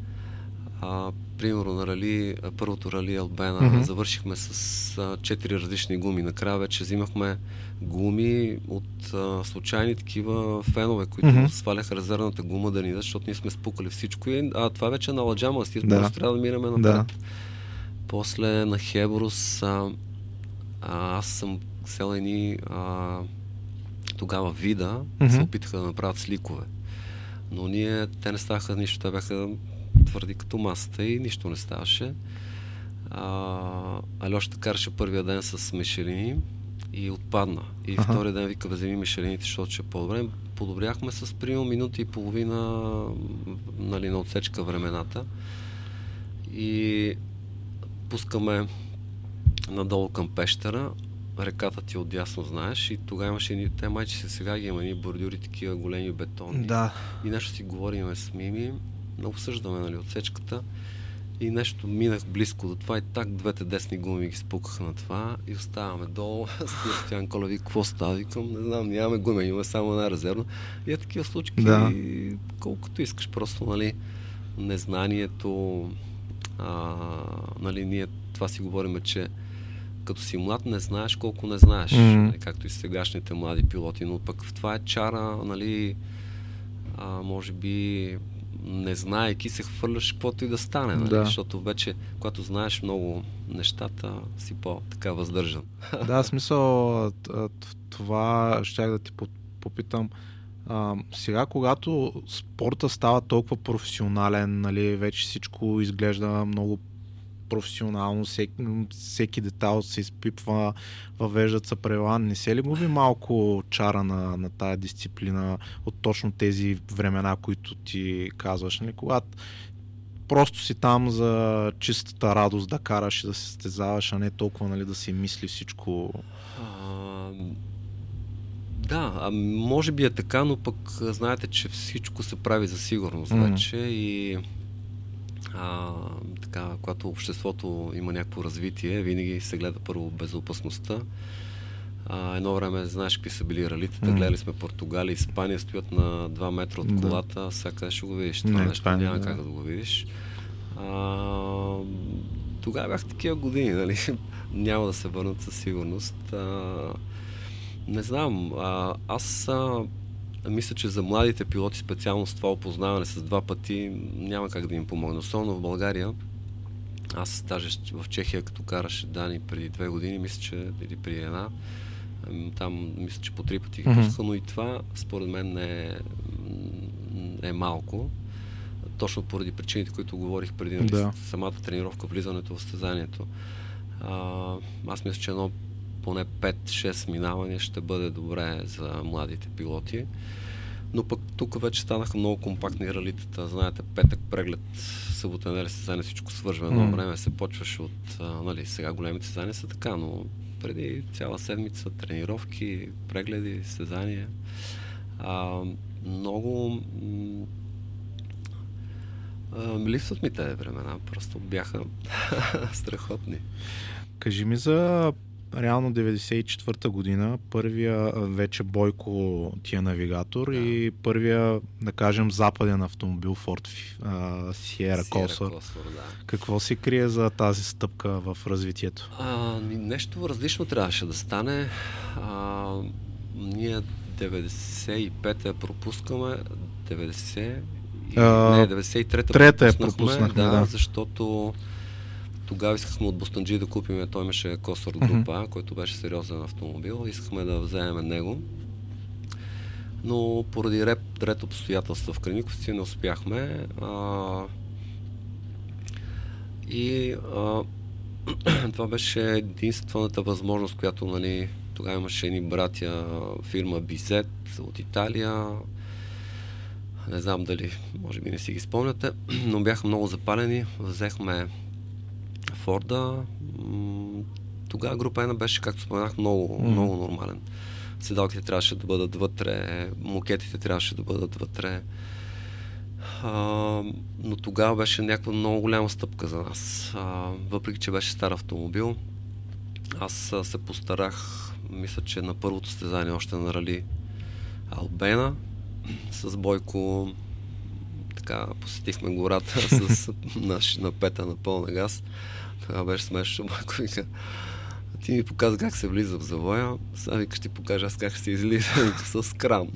[0.82, 3.80] а, примерно на рали, първото рали Албена mm-hmm.
[3.80, 6.22] завършихме с четири различни гуми.
[6.22, 7.38] Накрая вече взимахме
[7.82, 11.46] гуми от а, случайни такива фенове, които mm-hmm.
[11.46, 14.30] сваляха резервната гума да ни защото ние сме спукали всичко.
[14.30, 16.10] И, а това вече е на Ладжама, стир, да.
[16.10, 16.82] трябва да мираме напред.
[16.82, 17.06] Да.
[18.08, 19.90] После на Хеброс а,
[20.80, 23.18] а, аз съм сел едни а,
[24.16, 25.30] тогава вида, mm-hmm.
[25.30, 26.64] се опитаха да направят сликове.
[27.52, 29.48] Но ние, те не ставаха нищо, те бяха
[30.12, 32.14] твърди като масата и нищо не ставаше.
[33.10, 36.36] А, Алешата караше първия ден с мишелини
[36.92, 37.62] и отпадна.
[37.86, 38.02] И ага.
[38.02, 40.26] втория ден вика, вземи мишелините, защото ще е по-добре.
[40.54, 42.56] Подобряхме с примерно минути и половина
[43.78, 45.24] нали, на отсечка времената.
[46.54, 47.14] И
[48.08, 48.66] пускаме
[49.70, 50.90] надолу към пещера
[51.40, 55.02] реката ти отдясно знаеш и тогава имаше едни, те майче се сега ги има едни
[55.02, 56.66] бордюри, такива големи бетонни.
[56.66, 56.94] Да.
[57.24, 58.72] И нещо си говорим с Мими,
[59.24, 60.62] обсъждаме нали, отсечката
[61.40, 65.36] и нещо минах близко до това и так двете десни гуми ги спукаха на това
[65.46, 66.46] и оставаме долу.
[67.06, 68.14] Стоян Коля ви, какво става?
[68.14, 70.44] Викам, не знам, нямаме гуми, имаме само една резервна.
[70.86, 71.92] И е такива случки, Да.
[72.60, 73.92] колкото искаш, просто, нали,
[74.58, 75.90] незнанието,
[76.58, 76.94] а,
[77.60, 79.28] нали, ние това си говорим, че
[80.04, 84.18] като си млад не знаеш колко не знаеш, нали, както и сегашните млади пилоти, но
[84.18, 85.96] пък в това е чара, нали,
[86.98, 88.18] а, може би
[88.64, 91.08] не знаеки се хвърляш каквото и да стане, нали?
[91.08, 91.24] Да.
[91.24, 95.62] защото вече, когато знаеш много нещата, си по-така въздържан.
[96.06, 97.12] Да, смисъл,
[97.90, 99.26] това щях да ти по-
[99.60, 100.10] попитам.
[100.66, 106.78] А, сега, когато спорта става толкова професионален, нали, вече всичко изглежда много
[107.52, 108.52] професионално, всеки,
[108.90, 110.72] всеки детайл се изпипва,
[111.18, 112.18] въвеждат се правила.
[112.18, 117.74] Не се ли губи малко чара на, на тая дисциплина от точно тези времена, които
[117.74, 119.28] ти казваш, нали, когато
[120.28, 124.68] просто си там за чистата радост да караш и да се стезаваш, а не толкова
[124.68, 126.12] нали, да си мисли всичко.
[126.60, 127.30] А,
[128.78, 133.32] да, а може би е така, но пък знаете, че всичко се прави за сигурност
[133.32, 133.44] Мгм.
[133.44, 134.38] вече и
[135.54, 135.90] а,
[136.42, 140.98] така, когато обществото има някакво развитие, винаги се гледа първо безопасността.
[142.06, 144.16] А, едно време знаеш какви са били ралитата, Мгм.
[144.16, 147.00] гледали сме Португалия, Испания, стоят на 2 метра от Да.
[147.02, 148.42] колата, сега къде ще го видиш?
[148.42, 149.26] Това Не, нещо е, няма да.
[149.26, 150.06] как да го видиш.
[150.76, 151.76] А,
[152.60, 153.96] тогава бях такива години, нали?
[154.52, 156.32] Няма да се върнат със сигурност.
[156.32, 156.92] А,
[157.88, 159.82] не знам, а, аз а,
[160.48, 164.74] мисля, че за младите пилоти специално с това опознаване с два пъти няма как да
[164.74, 165.18] им помогне.
[165.18, 166.12] Особено в България.
[167.14, 171.48] Аз даже в Чехия, като караше Дани преди две години, мисля, че или преди една,
[172.30, 173.98] ам, там мисля, че по три пъти ги Мгм.
[174.00, 175.96] пуснаха, но и това според мен не е,
[177.42, 178.10] е малко.
[178.98, 181.12] Точно поради причините, които говорих преди, нали, Да.
[181.24, 183.26] самата тренировка, влизането в състезанието.
[184.00, 184.54] А,
[184.86, 185.50] аз мисля, че едно
[186.02, 190.04] поне 5-6 минавания ще бъде добре за младите пилоти.
[190.94, 193.48] Но пък тук вече станаха много компактни ралитата.
[193.48, 194.60] Знаете, петък преглед,
[195.12, 196.66] събота, неделя състезание, всичко свържва.
[196.66, 196.96] Едно М.
[196.96, 200.24] време се почваше от, а, нали, сега големите състезания са така, но
[200.60, 204.28] преди цяла седмица тренировки, прегледи, състезания.
[205.18, 205.62] А,
[206.06, 207.46] много м-
[209.56, 211.84] а, липсват ми тези времена, просто бяха
[212.72, 213.38] страхотни.
[214.18, 215.12] Кажи ми за
[215.56, 220.56] реално 94-та година, първия вече Бойко ти е навигатор Да.
[220.56, 223.68] и първия, да кажем, западен автомобил Ford
[224.52, 225.50] Sierra Corsa.
[225.54, 226.02] Косър, да.
[226.26, 229.10] Какво се крие за тази стъпка в развитието?
[229.18, 231.68] А, нещо различно трябваше да стане.
[232.16, 232.74] А,
[233.34, 233.80] ние
[234.18, 236.36] 95-та я пропускаме,
[236.90, 237.56] 90
[238.10, 240.64] и, А, не, 93-та трета я пропуснахме, пропуснахме, да, да.
[240.64, 241.54] защото
[242.52, 245.06] тогава искахме от Бостанджи да купим, той имаше Косър Мгм.
[245.06, 248.42] група, който беше сериозен автомобил, искахме да вземем него.
[250.04, 253.66] Но поради ред, ред обстоятелства в Крениковци не успяхме.
[253.80, 254.42] А,
[256.70, 257.62] и а,
[258.72, 263.06] това беше единствената възможност, която нали, тогава имаше едни братя,
[263.42, 265.46] фирма Бизет от Италия.
[267.10, 267.70] Не знам дали,
[268.02, 269.10] може би не си ги спомняте,
[269.46, 270.64] но бяха много запалени.
[270.80, 271.48] Взехме
[272.62, 273.22] Форда.
[274.68, 276.70] Тогава група N беше, както споменах, много, Мгм.
[276.70, 277.40] много нормален.
[278.00, 281.82] Седалките трябваше да бъдат вътре, мукетите трябваше да бъдат вътре.
[283.22, 283.32] А,
[284.18, 286.92] но тогава беше някаква много голяма стъпка за нас.
[286.96, 288.96] А, въпреки, че беше стар автомобил,
[290.00, 293.84] аз се постарах, мисля, че на първото стезание още на Рали
[294.70, 295.34] Албена
[296.10, 297.12] с Бойко
[298.16, 302.02] така посетихме гората с на, на пета на пълна газ.
[302.62, 303.44] Това беше смешно.
[303.48, 304.04] Бойко вика,
[305.04, 308.12] ти ми показа как се влиза в завоя, сега вика ще ти покажа аз как
[308.12, 308.68] ще се излиза
[309.22, 309.68] с кран.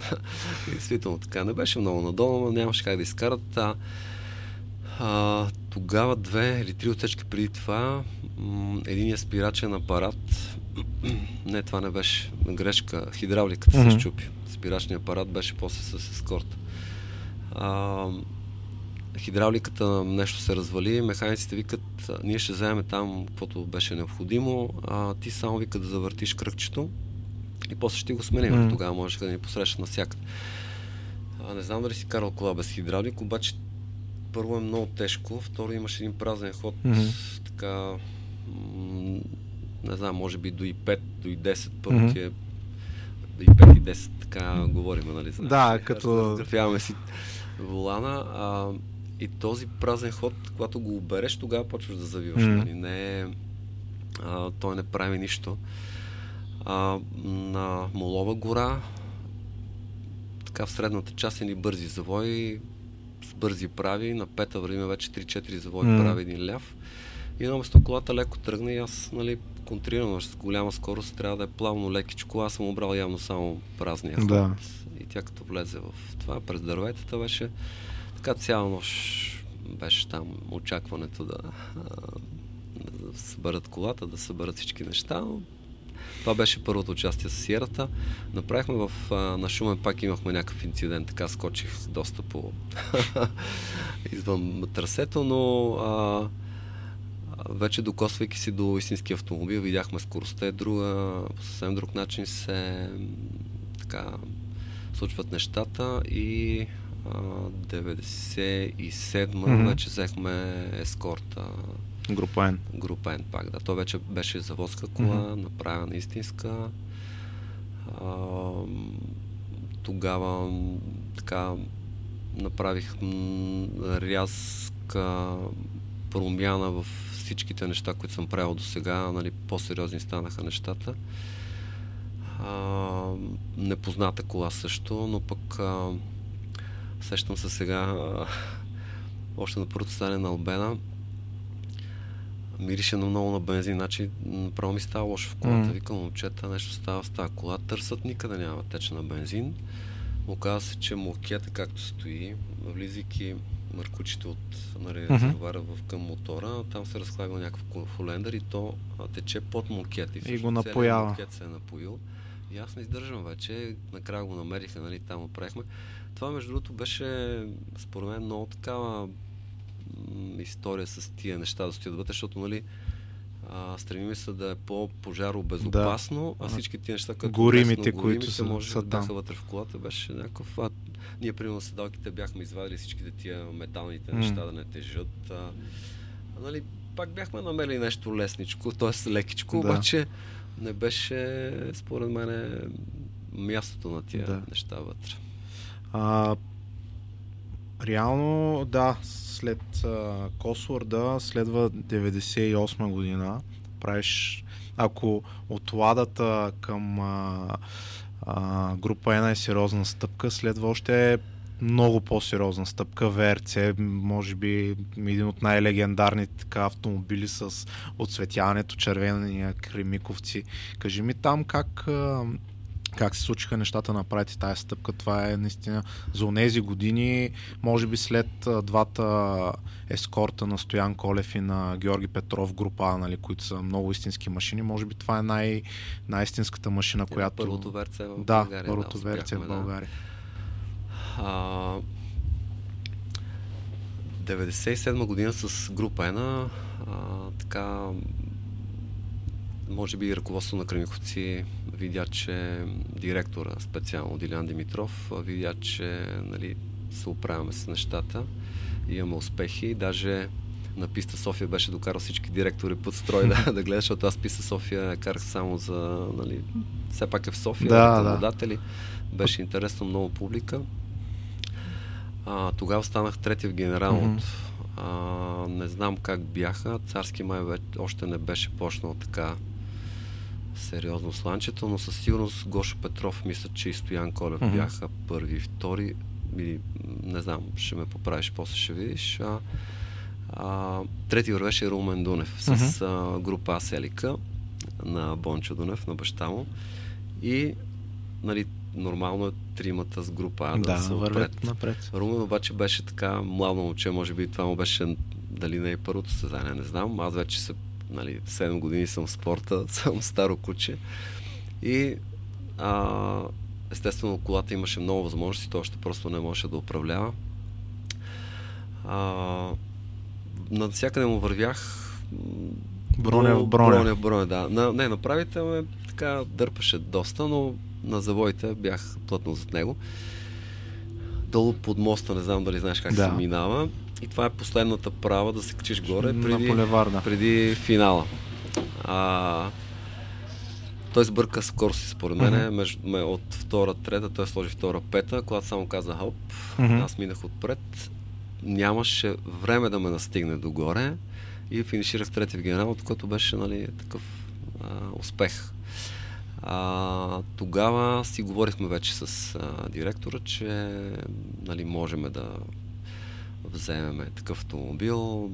[0.69, 1.45] И действително така.
[1.45, 3.57] Не беше много надолу, но нямаше как да изкарат.
[3.57, 3.75] А,
[4.99, 8.03] а, тогава две или три отсечки преди това,
[8.39, 10.57] м- един спирачен апарат,
[11.47, 13.91] не, това не беше грешка, хидравликата Мгм.
[13.91, 14.29] се щупи.
[14.51, 16.57] Спирачният апарат беше после с ескорт.
[17.55, 18.07] А,
[19.19, 25.15] хидравликата нещо се развали, механиците викат, «А, ние ще вземем там каквото беше необходимо, а
[25.15, 26.89] ти само вика да завъртиш кръгчето
[27.71, 28.61] и после ще ти го сменим.
[28.61, 28.71] Мгм.
[28.71, 30.23] Тогава можеш да ни посрещат навсякъде.
[31.49, 33.55] А, не знам дали си карал кола без хидравлик, обаче
[34.33, 37.01] първо е много тежко, второ имаш един празен ход, Мгм.
[37.45, 37.93] така
[38.49, 39.21] м-
[39.85, 42.27] не знам, може би до и 5, до и 10 първо mm-hmm.
[42.27, 42.31] е
[43.41, 45.33] и 5 и 10 така говорим, нали?
[45.33, 46.31] Знаеш, да, като...
[46.31, 46.95] Разграфяваме си
[47.59, 48.25] волана.
[48.35, 48.69] А,
[49.21, 52.43] и този празен ход, когато го обереш, тогава почваш да завиваш.
[52.43, 52.57] Mm.
[52.57, 52.75] Нали?
[52.75, 53.27] Не,
[54.23, 55.57] а, той не прави нищо.
[56.65, 58.81] А, на Молова гора,
[60.45, 62.61] така в средната част е ни бързи завои,
[63.25, 66.03] с бързи прави, на пета вървиме вече 3-4 завои mm.
[66.03, 66.77] прави един ляв.
[67.41, 71.45] И едно место колата леко тръгна и аз, нали, контрирано с голяма скорост, трябва да
[71.45, 72.41] е плавно лекичко.
[72.41, 74.29] Аз съм обрал явно само празния ход.
[74.29, 74.55] Да.
[75.01, 77.51] И тя като влезе в това през дърветата беше
[78.17, 79.33] така цяла нощ
[79.69, 81.39] беше там очакването да,
[82.75, 85.25] да съберат колата, да съберат всички неща.
[86.21, 87.89] Това беше първото участие с Сиерата.
[88.35, 88.91] Направихме в,
[89.39, 92.53] на Шумен пак имахме някакъв инцидент, така скочих доста по
[94.13, 96.29] извън трасето, но а,
[97.49, 102.91] вече докосвайки си до истински автомобил, видяхме скоростта е друга, по съвсем друг начин се
[103.79, 104.13] така
[104.95, 106.67] случват нещата и
[107.67, 109.69] 97 mm-hmm.
[109.69, 111.45] вече взехме ескорта.
[112.11, 112.59] Група N.
[112.75, 113.59] Група N пак, да.
[113.59, 115.35] То вече беше заводска кола, mm-hmm.
[115.35, 116.69] направена истинска.
[118.01, 118.15] А,
[119.83, 120.53] тогава
[121.17, 121.55] така
[122.37, 122.95] направих
[123.83, 125.37] рязка
[126.11, 129.13] промяна в всичките неща, които съм правил до сега.
[129.13, 130.95] Нали, по-сериозни станаха нещата.
[132.41, 133.13] А,
[133.57, 135.91] непозната кола също, но пък а,
[137.01, 137.97] Сещам се сега,
[139.37, 140.77] още на първото стане на Албена,
[142.61, 145.69] мирише на много на бензин, значи направо ми става лошо в колата.
[145.69, 145.73] Mm.
[145.73, 147.59] Викам, момчета, нещо става с тази кола.
[147.59, 149.55] Търсят, никъде няма тече на бензин.
[150.27, 153.35] Оказва се, че мокета както стои, влизайки
[153.75, 154.39] мъркучите от
[154.81, 155.59] нали, mm-hmm.
[155.59, 160.17] в към мотора, там се разхлага някакъв холендър и то а, тече под мокет.
[160.17, 161.09] И, и го напоява.
[161.09, 161.99] Мокет се е напоил.
[162.53, 163.77] И аз не издържам вече.
[163.93, 165.63] Накрая го намериха, нали, там направихме.
[166.17, 167.39] Това, между другото, беше
[167.79, 169.09] според мен много такава
[170.39, 172.63] история с тия неща да стоят вътре, защото, нали,
[173.51, 176.47] а, стремиме се да е по-пожаробезопасно, да.
[176.47, 179.79] а всички тия неща, които горимите, които са, може са да бяха вътре в колата,
[179.79, 180.59] беше някакъв...
[180.59, 180.71] А,
[181.21, 184.15] ние, примерно, седалките бяхме извадили всичките тия металните mm.
[184.15, 185.31] неща да не тежат.
[185.31, 186.63] А, а, нали,
[186.97, 189.11] пак бяхме намерили нещо лесничко, т.е.
[189.11, 189.69] лекичко, да.
[189.69, 190.07] обаче
[190.61, 192.61] не беше, според мен,
[193.33, 194.43] мястото на тия да.
[194.51, 195.15] неща вътре.
[195.99, 196.37] А,
[197.87, 203.41] реално, да, след а, Косворда следва 98 година.
[203.81, 204.45] Правиш,
[204.77, 207.49] ако от ладата към а,
[208.23, 211.19] а, група 1 е сериозна стъпка, следва още
[211.61, 213.11] много по-сериозна стъпка.
[213.11, 217.67] ВРЦ, може би един от най-легендарните така, автомобили с
[217.99, 220.43] отсветяването, червения кремиковци.
[220.79, 221.89] Кажи ми там как
[222.97, 224.93] как се случиха нещата направите тази стъпка.
[224.93, 225.83] Това е наистина
[226.15, 227.31] за тези години,
[227.63, 229.53] може би след двата
[229.89, 234.63] ескорта на Стоян Колев и на Георги Петров група, нали, които са много истински машини,
[234.63, 235.63] може би това е най-
[236.09, 237.37] най-истинската машина, е, която...
[237.37, 238.71] Първото ВРЦ в да, България.
[238.71, 239.89] Първото да, ВРЦ в България.
[241.19, 241.23] Да.
[241.25, 241.81] А,
[244.25, 246.49] 97 година с група 1
[246.87, 247.89] а, така
[249.69, 252.65] може би ръководство на Кремиковци видя, че
[253.01, 256.55] директора специално Дилян Димитров видя, че нали,
[256.91, 258.23] се оправяме с нещата,
[258.89, 259.75] имаме успехи.
[259.75, 260.29] Даже
[260.77, 264.43] на писта София беше докарал всички директори под строй да, да гледаш, защото аз писта
[264.43, 266.41] София карах само за, нали,
[266.91, 268.19] все пак е в София, да, да.
[269.13, 270.61] Беше интересно много публика.
[272.27, 274.23] А, тогава станах трети в генералното.
[274.23, 274.47] Mm-hmm.
[274.77, 276.79] А, не знам как бяха.
[276.87, 277.41] Царски май
[277.79, 279.35] още не беше почнал така
[280.57, 284.57] сериозно сланчето, но със сигурност Гошо Петров, мисля, че и Стоян Колев mm-hmm.
[284.57, 285.95] бяха първи втори.
[286.39, 286.59] Или,
[287.03, 289.21] не знам, ще ме поправиш, после ще видиш.
[289.21, 289.39] А,
[290.31, 293.17] а, трети вървеше Румен Дунев с mm-hmm.
[293.17, 294.17] а, група Аселика
[294.85, 296.47] на Бончо Дунев, на баща му.
[297.23, 297.55] И,
[298.23, 301.91] нали, нормално е тримата с група А да, да са вървят напред.
[301.95, 304.97] Румен обаче беше така младо момче, може би това му беше
[305.31, 307.01] дали не е първото създание, не знам.
[307.01, 307.53] Аз вече се
[307.91, 310.77] нали, 7 години съм в спорта, съм старо куче.
[311.63, 311.95] И
[312.59, 313.23] а,
[313.71, 317.13] естествено колата имаше много възможности, то още просто не можеше да управлява.
[318.89, 319.49] А,
[320.51, 321.83] навсякъде му вървях.
[322.99, 323.77] Броня в броня.
[323.77, 324.49] Броня в броня, да.
[324.51, 329.77] На, не, направите ме така дърпаше доста, но на завоите бях плътно зад него.
[331.29, 333.05] Долу под моста, не знам дали знаеш как да.
[333.05, 333.69] се минава.
[334.03, 336.49] И това е последната права да се качиш горе преди,
[337.05, 338.05] преди финала.
[338.85, 339.51] А,
[340.95, 342.51] той сбърка скорост, според мен, mm-hmm.
[342.51, 346.15] между, ме, от втора, трета, той сложи втора, пета, когато само каза хоп,
[346.59, 346.85] mm-hmm.
[346.85, 347.91] аз минах отпред,
[348.43, 350.93] нямаше време да ме настигне догоре
[351.51, 354.03] и финиширах трети в генералното, което беше нали, такъв
[354.61, 354.67] а,
[355.01, 355.53] успех.
[356.43, 360.71] А, тогава си говорихме вече с а, директора, че
[361.47, 362.29] нали, можем да
[363.53, 365.31] вземем такъв автомобил,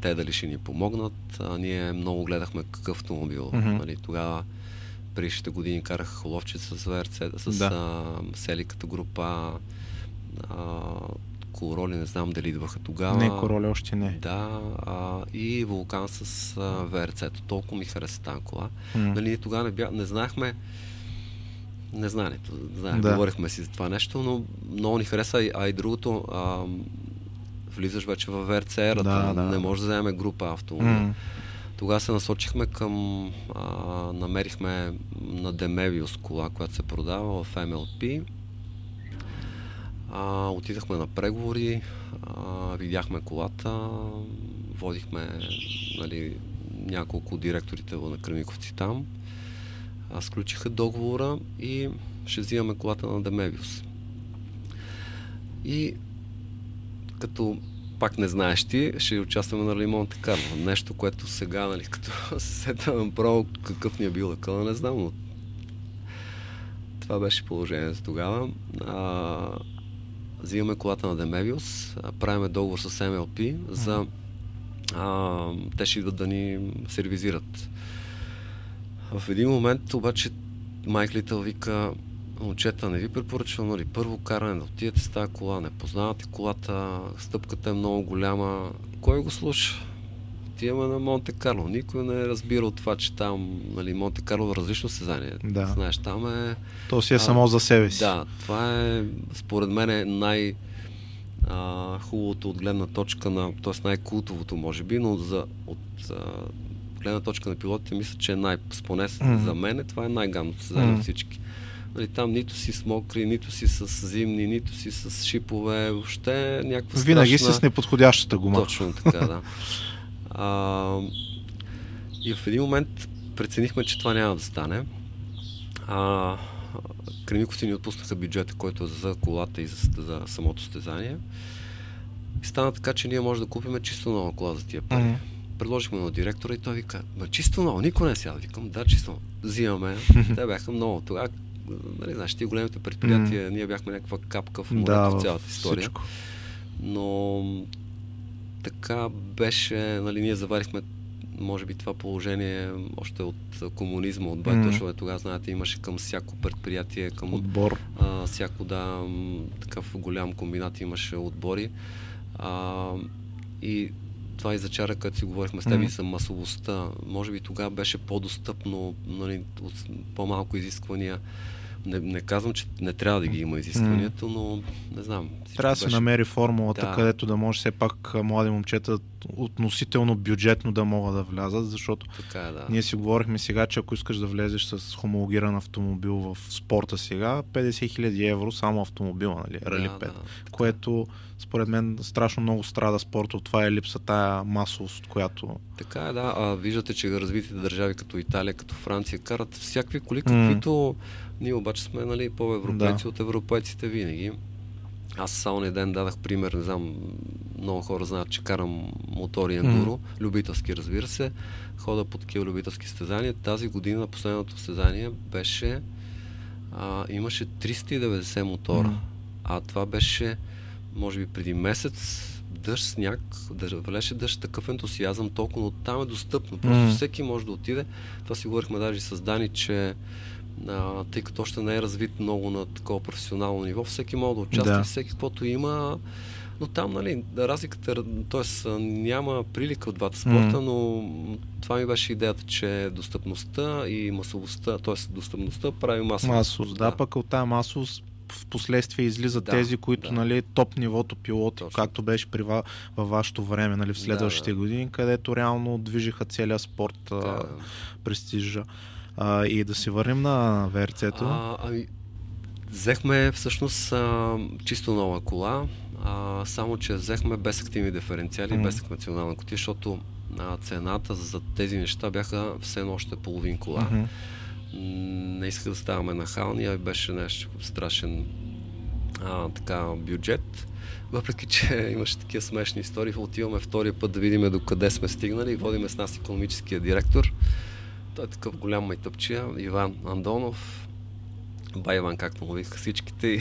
[0.00, 1.36] те дали ще ни помогнат.
[1.40, 3.50] А, ние много гледахме какъв автомобил.
[3.50, 3.78] Mm-hmm.
[3.78, 4.44] Нали, тогава
[5.14, 7.66] предишните години карах холовчица с ВРЦ, с да.
[7.66, 9.52] а, селиката група.
[10.50, 10.74] А,
[11.52, 13.16] Короли, не знам дали идваха тогава.
[13.18, 14.18] Не, Короли още не.
[14.22, 16.54] Да, а, и Вулкан с
[16.90, 17.42] ВРЦ-то.
[17.42, 18.68] Толкова ми хареса тази кола.
[18.96, 19.14] Mm.
[19.14, 20.54] Нали, тогава не, бя, не знаехме
[21.92, 22.38] не знаем,
[22.78, 23.12] знаем, да.
[23.12, 24.42] говорихме си за това нещо, но
[24.72, 26.64] много ни хареса, а и другото, а,
[27.76, 29.42] влизаш вече в ВРЦ ерата, да, да.
[29.42, 30.88] не може да вземем група автомобил.
[30.88, 31.12] Mm.
[31.76, 33.62] Тогава се насочихме към, а,
[34.12, 38.22] намерихме на Демевиус кола, която се продава в MLP.
[40.12, 41.82] А, отидахме на преговори,
[42.22, 43.88] а, видяхме колата,
[44.78, 45.28] водихме
[45.98, 46.36] нали,
[46.76, 49.06] няколко директорите на Кремиковци там.
[50.14, 51.88] А, сключиха договора и
[52.26, 53.82] ще взимаме колата на Демевиус.
[55.64, 55.94] И
[57.18, 57.58] като
[57.98, 60.56] пак не знаеш ти, ще участваме на Лимон Карло.
[60.56, 64.98] Нещо, което сега, нали, като се сетвам право какъв ни е бил къла, не знам,
[64.98, 65.12] но
[67.00, 68.48] това беше положението тогава.
[68.86, 69.48] А,
[70.42, 74.06] взимаме колата на Демевиус, правиме договор с MLP за
[74.94, 77.68] а, те ще идват да ни сервизират.
[79.12, 80.30] В един момент обаче
[80.86, 81.92] Майк Литъл вика
[82.40, 86.98] момчета, не ви препоръчвам, нали, първо каране да отидете с тази кола, не познавате колата,
[87.18, 88.70] стъпката е много голяма.
[89.00, 89.74] Кой го слуша?
[90.54, 91.68] Отиваме на Монте Карло.
[91.68, 95.32] Никой не е разбира от това, че там, нали, Монте Карло е различно състезание.
[95.44, 95.66] Да.
[95.66, 96.56] Знаеш, там е...
[96.88, 97.98] То си е а, само за себе си.
[97.98, 100.54] Да, това е, според мен, е най-
[101.46, 103.72] а, хубавото от гледна точка на, т.е.
[103.84, 105.78] най-култовото, може би, но за, от
[106.10, 106.14] а,
[107.00, 109.44] гледна точка на пилотите, мисля, че е най- поне mm-hmm.
[109.44, 110.96] за мен това е най-гамното състезание mm-hmm.
[110.96, 111.40] от всички.
[111.96, 116.62] Нали, там нито си с мокри, нито си с зимни, нито си с шипове, въобще
[116.64, 117.54] някаква Винаги страшна...
[117.54, 118.58] с неподходящата гума.
[118.58, 119.40] Точно така, да.
[120.38, 121.00] А,
[122.24, 124.82] и в един момент преценихме, че това няма да стане.
[125.86, 126.36] А,
[127.26, 131.16] Кремиковци ни отпуснаха бюджета, който е за колата и за, за самото стезание.
[132.42, 135.02] И стана така, че ние може да купим чисто нова кола за тия пари.
[135.02, 135.58] Mm-hmm.
[135.58, 138.38] Предложихме на директора и той вика, ма чисто ново, никой не е сяда.
[138.38, 139.18] Викам, да, чисто.
[139.42, 139.96] Взимаме.
[140.36, 141.02] Те бяха много.
[141.06, 141.28] Тогава
[141.98, 143.52] нали, знаеш, ти големите предприятия, mm.
[143.52, 145.80] ние бяхме някаква капка в морето да, в цялата история.
[145.80, 146.02] Всичко.
[146.82, 147.44] Но
[148.62, 150.82] така беше, нали, ние заварихме
[151.40, 154.96] може би това положение още от комунизма, от Байтошове, mm.
[154.96, 157.78] тогава, знаете, имаше към всяко предприятие, към отбор.
[158.00, 159.06] А, всяко, да,
[159.60, 161.70] такъв голям комбинат имаше отбори.
[162.38, 162.90] А,
[163.62, 163.90] и
[164.36, 165.86] това и за чара, като си говорихме с теб mm.
[165.86, 166.88] за масовостта.
[167.06, 169.74] Може би тогава беше по-достъпно, нали, от
[170.14, 171.18] по-малко изисквания
[171.86, 174.62] не, не казвам, че не трябва да ги има изискванията, но
[174.96, 175.28] не знам.
[175.56, 175.96] Трябва да се беше...
[175.96, 176.94] намери формулата, да.
[176.94, 178.98] където да може все пак млади момчета
[179.36, 182.66] относително бюджетно да могат да влязат, защото така е, да.
[182.70, 187.42] ние си говорихме сега, че ако искаш да влезеш с хомологиран автомобил в спорта сега,
[187.42, 190.12] 50 000 евро само автомобила, нали, Рали 5, да,
[190.50, 191.06] което
[191.38, 195.56] според мен страшно много страда спорта от това е липса тая масовост, от която...
[195.78, 196.34] Така е, да.
[196.36, 200.94] А, виждате, че развитите държави като Италия, като Франция карат всякакви коли, каквито mm.
[201.40, 203.08] Ние обаче сме нали, по-европейци да.
[203.08, 204.32] от европейците винаги.
[205.16, 206.94] Аз само един ден дадах пример, не знам,
[207.58, 210.20] много хора знаят, че карам мотори ендуро, mm.
[210.20, 211.32] любителски разбира се,
[211.76, 213.34] хода по такива любителски стезания.
[213.34, 215.80] Тази година последното стезание беше,
[216.72, 218.96] а, имаше 390 мотора, mm.
[219.44, 220.36] а това беше,
[220.94, 223.20] може би преди месец, дъжд, сняг,
[223.50, 226.58] да валеше дъжд, такъв ентусиазъм, толкова, но там е достъпно.
[226.58, 226.94] Просто mm.
[226.94, 227.84] всеки може да отиде.
[228.22, 229.94] Това си говорихме даже с Дани, че
[230.68, 234.40] а, тъй като още не е развит много на такова професионално ниво, всеки може да
[234.40, 234.84] участва, да.
[234.84, 235.98] всеки каквото има,
[236.60, 238.68] но там, нали, разликата, т.е.
[238.78, 240.60] няма прилика от двата спорта, mm.
[240.60, 241.04] но
[241.60, 244.94] това ми беше идеята, че достъпността и масовостта, т.е.
[245.10, 246.36] достъпността прави масовост.
[246.36, 250.14] Масовост, да, да, пък от тази масовост в последствие излизат да, тези, които, да.
[250.14, 251.70] нали, топ нивото пилоти, Точно.
[251.74, 252.62] както беше при ва,
[252.96, 254.60] във вашето време, нали, в следващите да, да.
[254.60, 257.42] години, където реално движиха целият спорт, да.
[258.04, 258.64] престижа.
[259.16, 261.24] А, и да се върнем на ВРЦ-то.
[261.24, 261.86] А, ами,
[262.70, 265.66] взехме всъщност а, чисто нова кола,
[266.04, 268.62] а, само че взехме без активни диференциали, mm.
[268.62, 269.98] без национална котия, защото
[270.38, 273.80] а, цената за тези неща бяха все едно още половин кола.
[273.80, 274.06] Mm-hmm.
[275.38, 278.26] не исках да ставаме нахални, а беше нещо страшен
[279.24, 280.66] а, така, бюджет.
[281.12, 285.52] Въпреки, че имаше такива смешни истории, отиваме втория път да видим до къде сме стигнали
[285.52, 287.32] и водиме с нас економическия директор.
[288.16, 290.88] Той е такъв голям майтъпчия, Иван Андонов,
[291.76, 293.26] бай Иван, както му викаха всичките.
[293.26, 293.40] И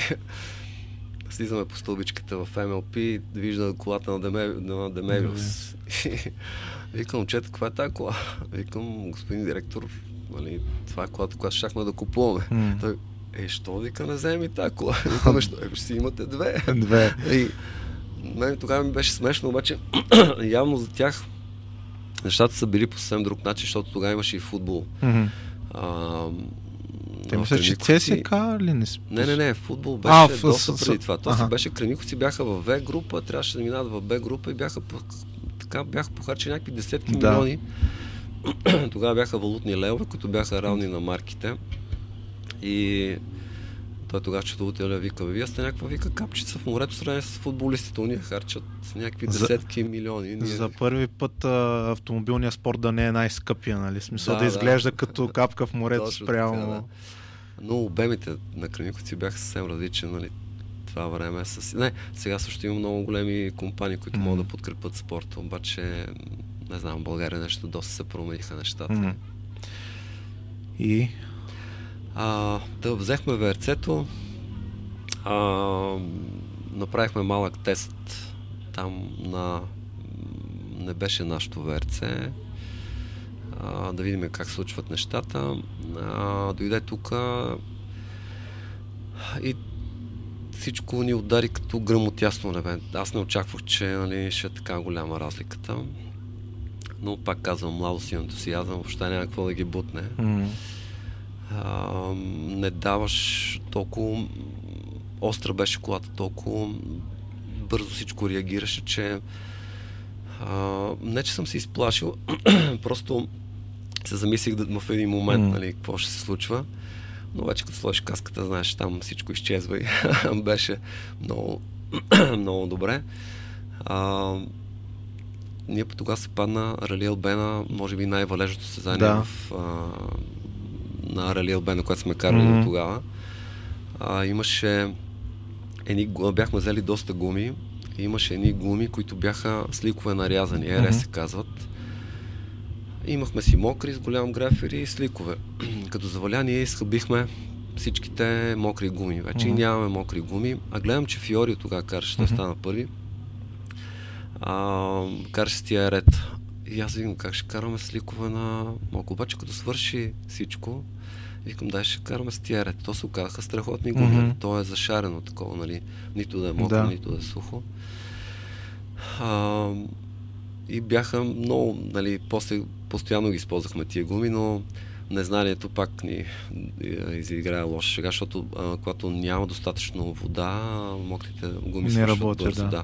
[1.30, 2.96] слизаме по стълбичката в МЛП,
[3.36, 5.76] вижда колата на, Деме, на Демевиус.
[6.94, 8.16] Викам, чета, каква е тази кола?
[8.52, 9.88] Викам, господин директор,
[10.30, 12.78] нали, това е колата, която щяхме да купуваме.
[12.82, 12.96] Той,
[13.34, 14.98] е, що вика, не вземи тази кола?
[15.06, 15.56] Викаме, що?
[15.56, 16.64] Е, ще си имате две.
[16.76, 17.16] Две.
[17.32, 17.48] И,
[18.36, 19.78] мен тогава ми беше смешно, обаче
[20.44, 21.24] явно за тях
[22.26, 24.86] нещата са били по съвсем друг начин, защото тогава имаше и футбол.
[25.04, 25.28] Mm-hmm.
[25.74, 26.26] А,
[27.30, 29.00] Те мисля, че ЦСК ли не си?
[29.12, 31.18] Не, не, не, футбол беше А, доста с- преди това.
[31.18, 34.54] То си беше, Кремиковци бяха в В група, трябваше да минат в Б група и
[34.54, 34.82] бяха,
[35.60, 37.32] така, бяха похарчени някакви десетки Да.
[37.32, 37.60] милиони.
[38.92, 41.54] Тогава бяха валутни левове, които бяха равни на марките.
[42.62, 43.16] И
[44.16, 48.02] той тогава счетоводителя вика, вие сте някаква вика капчица в морето, сравнение с футболистите.
[48.02, 48.64] Уния харчат
[48.96, 50.36] някакви За- десетки милиони.
[50.36, 50.46] Ние...
[50.46, 51.50] За първи път а,
[51.92, 54.02] автомобилният спорт да не е най-скъпия, нали?
[54.02, 54.56] Смисъл да, Да, да да.
[54.56, 56.54] изглежда като капка в морето Точно спрямо.
[56.54, 56.84] така, да.
[57.62, 60.30] Но обемите на Кремиковци бяха съвсем различни, нали?
[60.86, 61.74] Това време с...
[61.74, 64.30] Не, сега също има много големи компании, които Мгм.
[64.30, 66.06] могат да подкрепят спорта, обаче
[66.70, 68.94] не знам, в България нещо доста се промениха нещата.
[68.94, 69.14] М.
[70.80, 71.08] И
[72.16, 74.06] А, да взехме ВРЦ-то,
[75.24, 75.36] а,
[76.72, 78.34] направихме малък тест
[78.74, 79.62] там на...
[80.80, 82.02] Не беше нашото ВРЦ,
[83.60, 85.58] а, да видим как случват нещата.
[86.02, 87.12] А, дойде тук
[89.44, 89.56] и
[90.52, 92.78] всичко ни удари като гръм от ясно небе.
[92.94, 95.78] Аз не очаквах, че нали, ще е така голяма разликата.
[97.02, 100.02] Но пак казвам, младост и ентусиазъм, въобще няма какво да ги бутне.
[100.18, 100.48] м,
[101.64, 102.14] А,
[102.48, 104.28] не даваш толкова
[105.22, 106.74] остра беше колата, толкова
[107.70, 109.20] бързо всичко реагираше, че
[110.42, 112.14] а, не, че съм се изплашил,
[112.84, 113.28] просто
[114.06, 115.50] се замислих да, в един момент, М.
[115.50, 116.66] нали, какво ще се случва.
[117.36, 119.86] Но вече като сложиш каската, знаеш, там всичко изчезва и
[120.44, 120.78] беше
[121.22, 121.62] много,
[122.38, 123.04] много добре.
[123.86, 124.34] А,
[125.68, 129.24] ние по тогава се падна Рали Албена, може би най-валежното състезание Да.
[129.24, 129.88] в, а,
[131.06, 133.02] на Рали Албена, което сме карали до тогава.
[134.00, 134.94] А, имаше
[135.86, 137.54] едни, бяхме взели доста гуми
[137.98, 140.92] и имаше едни гуми, които бяха с ликове нарязани, РС Мгм.
[140.94, 141.68] се казват.
[143.08, 145.36] Имахме си мокри с голям графер и с ликове.
[145.90, 147.28] Като заваля ние изхъбихме
[147.76, 149.22] всичките мокри гуми.
[149.22, 149.60] Вече и Мгм.
[149.60, 150.56] нямаме мокри гуми.
[150.72, 152.34] А гледам, че Фиорио тогава караше, Мгм.
[152.34, 152.88] стана първи.
[154.42, 155.02] А,
[155.32, 156.06] караше с тия ред.
[156.72, 159.14] И аз викам как ще караме с ликове на мокро.
[159.14, 160.84] Обаче като свърши всичко,
[161.46, 162.76] викам дай ще караме с тия ред.
[162.84, 164.16] То се оказаха страхотни гуми.
[164.16, 164.34] Нали?
[164.40, 165.82] То е зашарено такова, нали?
[166.16, 166.84] Нито да е мокро, Да.
[166.84, 167.64] нито да е сухо.
[169.20, 169.70] А,
[170.70, 174.62] и бяха много, нали, после постоянно ги използвахме тия гуми, но
[175.10, 176.26] незнанието пак ни
[176.84, 180.52] е, изиграе лоша шега, защото а, когато няма достатъчно вода,
[181.00, 182.64] мокрите гуми Не работят, бързо.
[182.64, 182.70] да.
[182.70, 182.84] Да.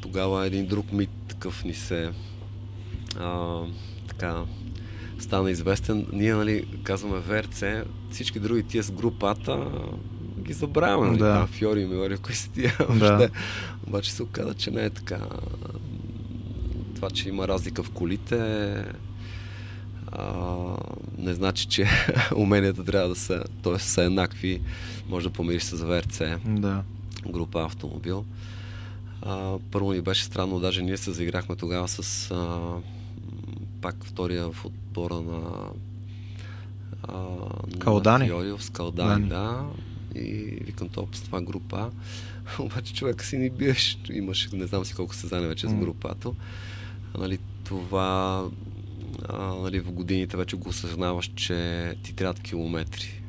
[0.00, 2.10] Тогава един друг мит такъв ни се
[3.18, 3.60] а,
[4.08, 4.44] така
[5.22, 6.06] стана известен.
[6.12, 7.64] Ние, нали, казваме ВРЦ,
[8.10, 9.66] всички други тия с групата
[10.42, 11.24] ги забравяме, нали, Да.
[11.26, 11.46] да.
[11.46, 13.28] Фьори и Милори, кои са тия Да.
[13.86, 15.18] Обаче се оказа, че не е така.
[16.94, 18.38] Това, че има разлика в колите,
[20.12, 20.54] а,
[21.18, 21.86] не значи, че
[22.36, 23.78] уменията трябва да са, т.е.
[23.78, 24.60] са еднакви.
[25.08, 26.82] Може да помириш с ВРЦ, да.
[27.28, 28.24] група автомобил.
[29.22, 32.58] А, първо ни беше странно, даже ние се заиграхме тогава с а,
[33.80, 35.70] пак втория в отбора на
[37.02, 37.26] а,
[37.78, 38.24] Калдани.
[38.24, 39.28] На Фиорио, с Калдани, Дани.
[39.28, 39.66] да.
[40.14, 40.32] И
[40.64, 41.90] викам топ с това група.
[42.58, 43.98] Обаче човека си ни биеш.
[44.12, 45.80] Имаше, не знам си колко състезания вече с М.
[45.80, 46.30] групата.
[47.18, 48.44] Нали, това
[49.28, 53.22] а, нали, в годините вече го осъзнаваш, че ти трябват километри.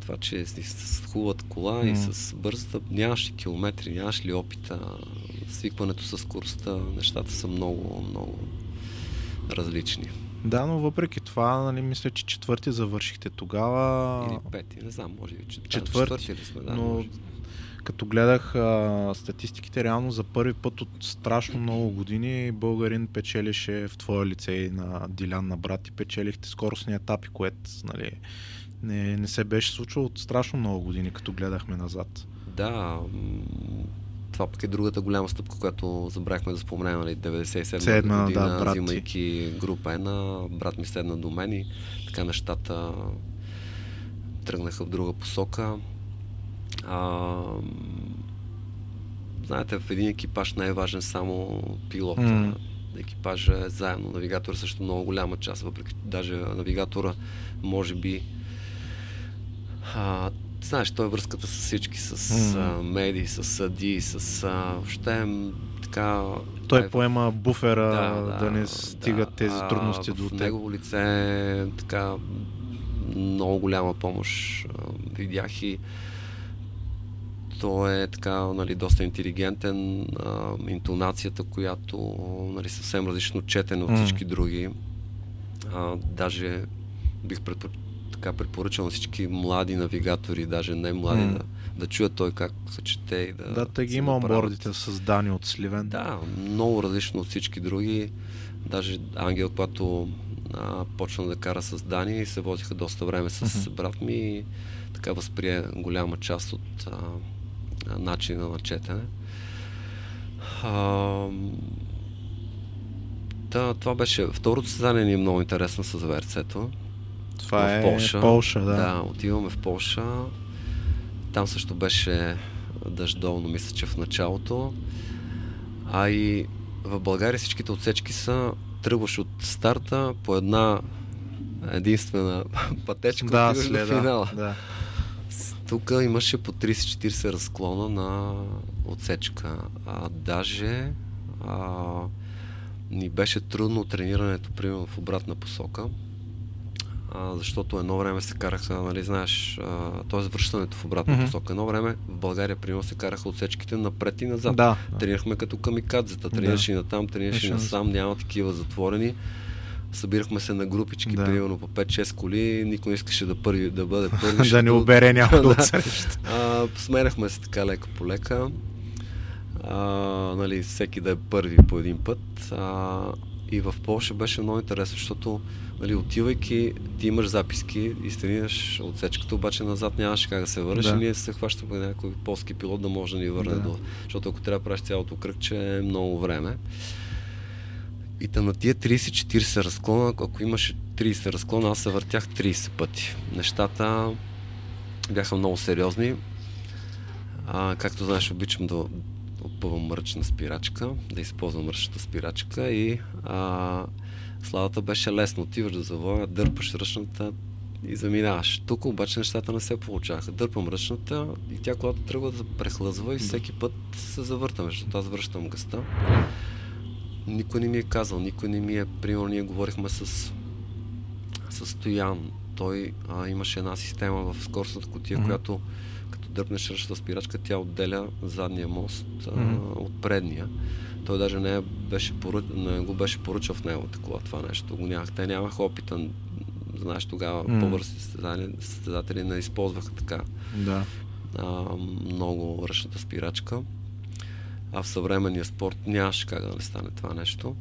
[0.00, 1.96] Това, че с, с хубавата кола и М.
[1.96, 4.80] с бързата, нямаш ли километри, нямаш ли опита,
[5.50, 8.38] свикването с скоростта, нещата са много, много
[9.50, 10.10] различни.
[10.44, 14.26] Да, но въпреки това, нали, мисля, че четвърти завършихте тогава.
[14.30, 17.08] Или пети, не знам, може би Четвърти, четвърти ли сме, да, но може.
[17.84, 23.96] като гледах а, статистиките, реално за първи път от страшно много години българин печелише в
[23.96, 28.10] твое лице и на Дилян на брат и печелихте скоростни етапи, което нали,
[28.82, 32.26] не, не се беше случвало от страшно много години, като гледахме назад.
[32.46, 32.98] Да,
[34.34, 38.64] това пък е другата голяма стъпка, която забравихме да споменем, нали, 97 Седна, година, да,
[38.64, 41.66] брат взимайки група една, брат ми седна до мен и
[42.06, 42.92] така нещата
[44.44, 45.76] тръгнаха в друга посока.
[46.86, 47.42] А,
[49.46, 52.22] знаете, в един екипаж не е важен само пилота.
[52.22, 52.54] Mm.
[52.98, 54.10] Екипажа е заедно.
[54.10, 57.14] Навигатор е също много голяма част, въпреки даже навигатора
[57.62, 58.22] може би
[59.94, 60.30] а,
[60.64, 62.78] знаеш, той е връзката с всички, с mm.
[62.78, 65.26] а, медии, с съди, с а, въобще
[65.82, 66.22] така...
[66.68, 70.40] Той е, поема буфера да, да, да не стигат да, тези трудности а, до теб.
[70.40, 72.14] Негово лице така
[73.16, 74.70] много голяма помощ а,
[75.12, 75.78] видях и
[77.60, 82.16] той е така, нали, доста интелигентен, а, интонацията, която
[82.54, 84.28] нали, съвсем различно четен от всички mm.
[84.28, 84.68] други.
[85.74, 86.64] А, даже
[87.24, 87.83] бих предпочитал
[88.14, 91.32] така препоръчвам всички млади навигатори, даже не млади, mm.
[91.32, 91.44] да,
[91.78, 93.52] да чуят той как се чете и да.
[93.52, 95.88] Да, те ги има онбордите създани от Сливен.
[95.88, 98.12] Да, много различно от всички други.
[98.66, 100.08] Даже Ангел, когато
[100.54, 103.70] а, почна да кара с Дани и се возиха доста време с mm-hmm.
[103.70, 104.44] брат ми и
[104.94, 109.02] така възприе голяма част от а, начина на четене.
[110.62, 111.28] А,
[113.54, 114.26] да, това беше.
[114.26, 116.70] Второто създание ни е много интересно с ВРЦ-то.
[117.38, 118.20] Това в е Полша.
[118.20, 118.76] Полша да.
[118.76, 120.04] да, отиваме в Полша.
[121.32, 122.36] Там също беше
[122.88, 124.74] дъждовно, мисля, че в началото.
[125.92, 126.46] А и
[126.84, 130.80] в България всичките отсечки са тръгваш от старта по една
[131.72, 132.44] единствена
[132.86, 134.30] пътечка да, отиваш до финала.
[134.36, 134.54] Да.
[135.68, 138.34] Тук имаше по 30-40 разклона на
[138.84, 139.56] отсечка.
[139.86, 140.92] А даже
[141.46, 141.76] а,
[142.90, 145.84] ни беше трудно тренирането, примерно в обратна посока
[147.14, 149.60] а, защото едно време се караха, нали, знаеш,
[150.10, 150.20] т.е.
[150.20, 151.24] връщането в обратна mm-hmm.
[151.24, 151.52] посока.
[151.52, 154.56] Едно време в България, примерно, се караха отсечките напред и назад.
[154.56, 154.76] Да.
[155.00, 156.72] Тренирахме като камикадзета, тренираш да.
[156.72, 159.14] и натам, тренираш и насам, няма такива затворени.
[159.92, 161.24] Събирахме се на групички, да.
[161.24, 164.50] примерно по 5-6 коли, никой не искаше да, първи, да бъде първи.
[164.50, 165.64] да не обере някой да
[166.76, 168.48] Сменяхме се така лека по лека.
[169.64, 169.76] А,
[170.36, 172.52] нали, всеки да е първи по един път.
[172.52, 173.02] А,
[173.54, 175.40] и в Польша беше много интересно, защото
[175.80, 180.84] нали, отивайки, ти имаш записки и стенираш отсечката, обаче назад нямаше как да се върнеш
[180.84, 180.90] да.
[180.90, 183.60] и ние се хващаме някой полски пилот да може да ни върне да.
[183.60, 183.78] до...
[184.02, 186.56] Защото ако трябва да правиш цялото кръгче, е много време.
[188.20, 193.16] И та на тия 30-40 разклона, ако имаше 30 разклона, аз се въртях 30 пъти.
[193.36, 194.10] Нещата
[195.10, 196.14] бяха много сериозни.
[197.46, 198.84] А, както знаеш, обичам да
[199.64, 203.86] опъвам ръчна спирачка, да използвам ръчната спирачка и а,
[204.42, 205.42] славата беше лесно.
[205.42, 207.32] Отиваш да завоя, дърпаш ръчната
[207.86, 208.62] и заминаваш.
[208.66, 210.32] Тук обаче нещата не се получаваха.
[210.32, 215.08] Дърпам ръчната и тя колата тръгва да прехлъзва и всеки път се завъртам, защото аз
[215.08, 215.82] връщам гъста.
[217.26, 220.32] Никой не ми е казал, никой не ми е, примерно ние говорихме с,
[221.50, 222.30] с Стоян.
[222.54, 225.24] Той а, имаше една система в скоростната котия, mm-hmm.
[225.24, 225.60] която
[226.34, 229.76] дърпнеш ръчната спирачка, тя отделя задния мост а, mm-hmm.
[229.76, 230.48] от предния.
[231.06, 232.44] Той даже не, беше поръч...
[232.54, 234.76] не го беше поръчал в него такова това нещо.
[234.76, 235.12] Го нямах.
[235.12, 236.08] Те нямаха опита.
[236.78, 237.60] Знаеш, тогава mm.
[237.60, 238.00] по-бързи
[238.60, 240.22] състезатели не използваха така
[240.56, 240.84] да.
[241.38, 243.62] а, много ръчната спирачка.
[244.72, 247.56] А в съвременния спорт нямаше как да не стане това нещо.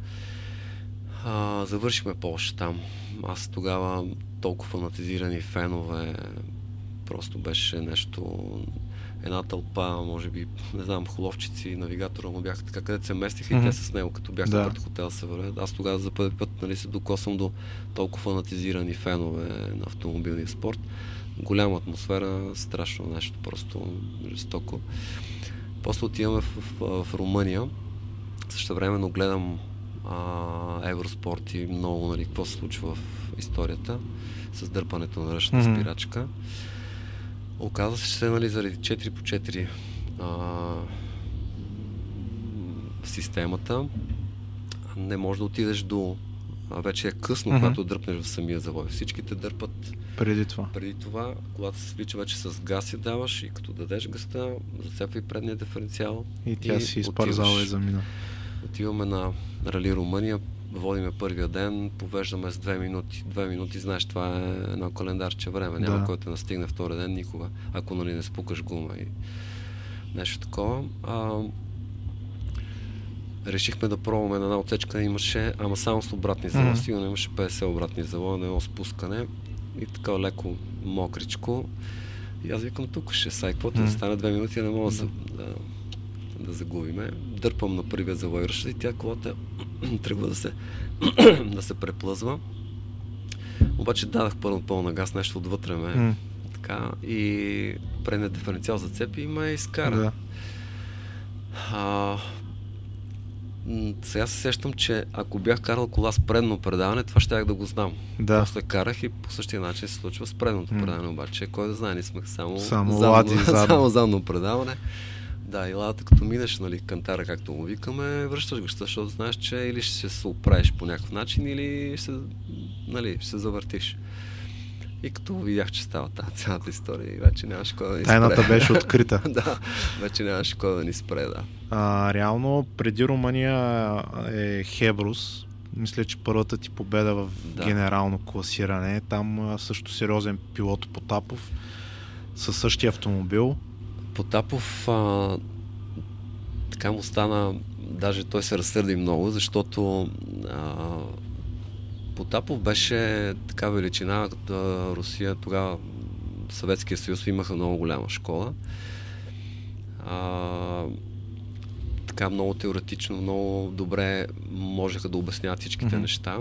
[1.26, 2.80] А, завършихме Польша там.
[3.24, 4.06] Аз тогава
[4.42, 6.16] толкова фанатизирани фенове
[7.06, 8.40] просто беше нещо
[9.24, 13.68] една тълпа, може би, не знам, холовчици, навигатора му бяха така, където се местиха mm-hmm.
[13.68, 14.70] и те с него, като бяха да.
[14.70, 15.58] пред хотел се вървят.
[15.58, 17.52] Аз тогава за първи път нали, се докосвам до
[17.94, 20.80] толкова фанатизирани фенове на автомобилния спорт.
[21.38, 23.94] Голяма атмосфера, страшно нещо, просто
[24.34, 24.80] жестоко.
[25.84, 27.70] После отиваме в, в, в Румъния.
[28.50, 29.60] Също времено гледам
[30.10, 33.00] а, Евроспорт и много, нали, какво се случва в
[33.38, 34.00] историята
[34.54, 35.76] с дърпането на ръчна mm-hmm.
[35.76, 36.28] спирачка.
[37.64, 39.68] Оказва се, че нали, заради 4 по 4
[40.20, 40.26] а,
[43.04, 43.88] в системата
[44.98, 46.18] не може да отидеш до
[46.72, 47.60] а вече е късно, mm-hmm.
[47.60, 48.86] когато дръпнеш в самия завой.
[48.90, 50.70] Всичките дърпат преди това.
[50.74, 55.20] Преди това, когато се свича вече с газ я даваш и като дадеш газта, зацепва
[55.20, 56.26] и предния диференциал.
[56.46, 58.02] И тя и си изпарзала и замина.
[58.66, 59.34] Отиваме на
[59.68, 60.40] Рали Румъния,
[60.74, 63.24] водиме първия ден, повеждаме с две минути.
[63.28, 65.80] Две минути, знаеш, това е едно календарче време.
[65.80, 66.06] Няма да.
[66.06, 69.06] който настигне втори ден никога, ако нали не спукаш гума и
[70.16, 70.84] нещо такова.
[71.04, 71.42] А,
[73.48, 76.72] решихме да пробваме на една отсечка, имаше, ама само с обратни завои.
[76.72, 76.84] Mm-hmm.
[76.84, 79.28] Сигурно имаше 50 обратни завои, на едно спускане
[79.82, 81.70] и така леко мокричко.
[82.46, 83.86] И аз викам, тук ще сай, каквото mm-hmm.
[83.86, 85.56] да стане две минути, не мога да, да,
[86.40, 87.12] да загубиме.
[87.42, 89.36] Дърпам на първия завой и тя колата
[90.04, 90.52] тръгва да се,
[91.46, 92.40] да се преплъзва.
[93.78, 95.96] Обаче дадах първо пълна газ, нещо отвътре ме.
[95.96, 96.14] Mm.
[96.54, 97.76] така, и
[98.06, 99.96] предния диференциал зацепи и ме изкара.
[99.96, 100.12] Да.
[101.72, 102.18] А,
[104.02, 107.66] сега се сещам, че ако бях карал кола с предно предаване, това ще да го
[107.66, 107.94] знам.
[108.20, 108.40] Да.
[108.40, 110.80] После карах и по същия начин се случва с предното mm.
[110.80, 113.68] предаване, обаче кой да знае, ние сме само, само, задно, задно.
[113.68, 114.76] само задно предаване.
[115.54, 119.56] Да, и ладата като минеш, нали, кантара, както му викаме, връщаш го, защото знаеш, че
[119.56, 122.12] или ще се оправиш по някакъв начин, или ще,
[122.88, 123.98] нали, ще се завъртиш.
[125.04, 128.14] И като видях, че става тази цялата история, вече нямаше кой да ни спре.
[128.14, 129.22] Тайната беше открита.
[129.30, 129.60] да,
[130.02, 131.44] вече нямаше кой да ни спре, да.
[131.70, 133.56] А, реално, преди Румъния
[134.32, 135.46] е Хебрус.
[135.76, 137.66] Мисля, че първата ти победа в да.
[137.66, 139.02] генерално класиране.
[139.02, 141.52] Там също сериозен пилот Потапов
[142.36, 143.58] със същия автомобил.
[144.14, 145.38] Потапов а,
[146.72, 150.10] така му стана, даже той се разсърди много, защото
[150.50, 150.98] а,
[152.16, 154.54] Потапов беше така величина, като
[154.96, 155.78] Русия, тогава
[156.50, 158.54] Съветския съюз имаха много голяма школа.
[160.06, 160.86] А,
[162.08, 166.02] така много теоретично, много добре можеха да обясняват всичките mm-hmm.
[166.02, 166.40] неща.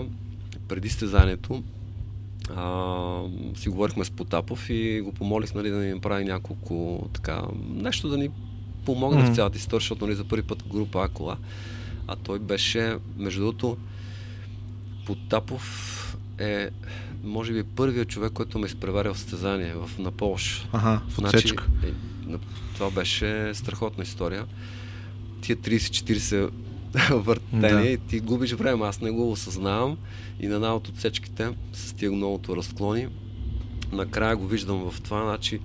[0.67, 1.63] Преди стезанието
[2.49, 3.21] а,
[3.55, 8.17] си говорихме с Потапов и го помолих нали, да ни направи няколко така, нещо да
[8.17, 8.29] ни
[8.85, 9.31] помогне mm-hmm.
[9.31, 11.37] в цялата история, защото нали, за първи път група Акола.
[12.07, 13.77] А той беше, между другото,
[15.05, 16.69] Потапов е,
[17.23, 20.67] може би, първият човек, който ме изпреваря в състезание в, на Полш.
[20.71, 21.15] Ага, в.
[21.15, 21.93] Значи, е,
[22.73, 24.45] това беше страхотна история.
[25.41, 26.49] Тия 30-40
[27.11, 27.89] въртения да.
[27.89, 28.85] и ти губиш време.
[28.85, 29.97] Аз не го осъзнавам
[30.39, 33.07] и на една от отсечките с тия многото разклони
[33.93, 35.59] накрая го виждам в това, значи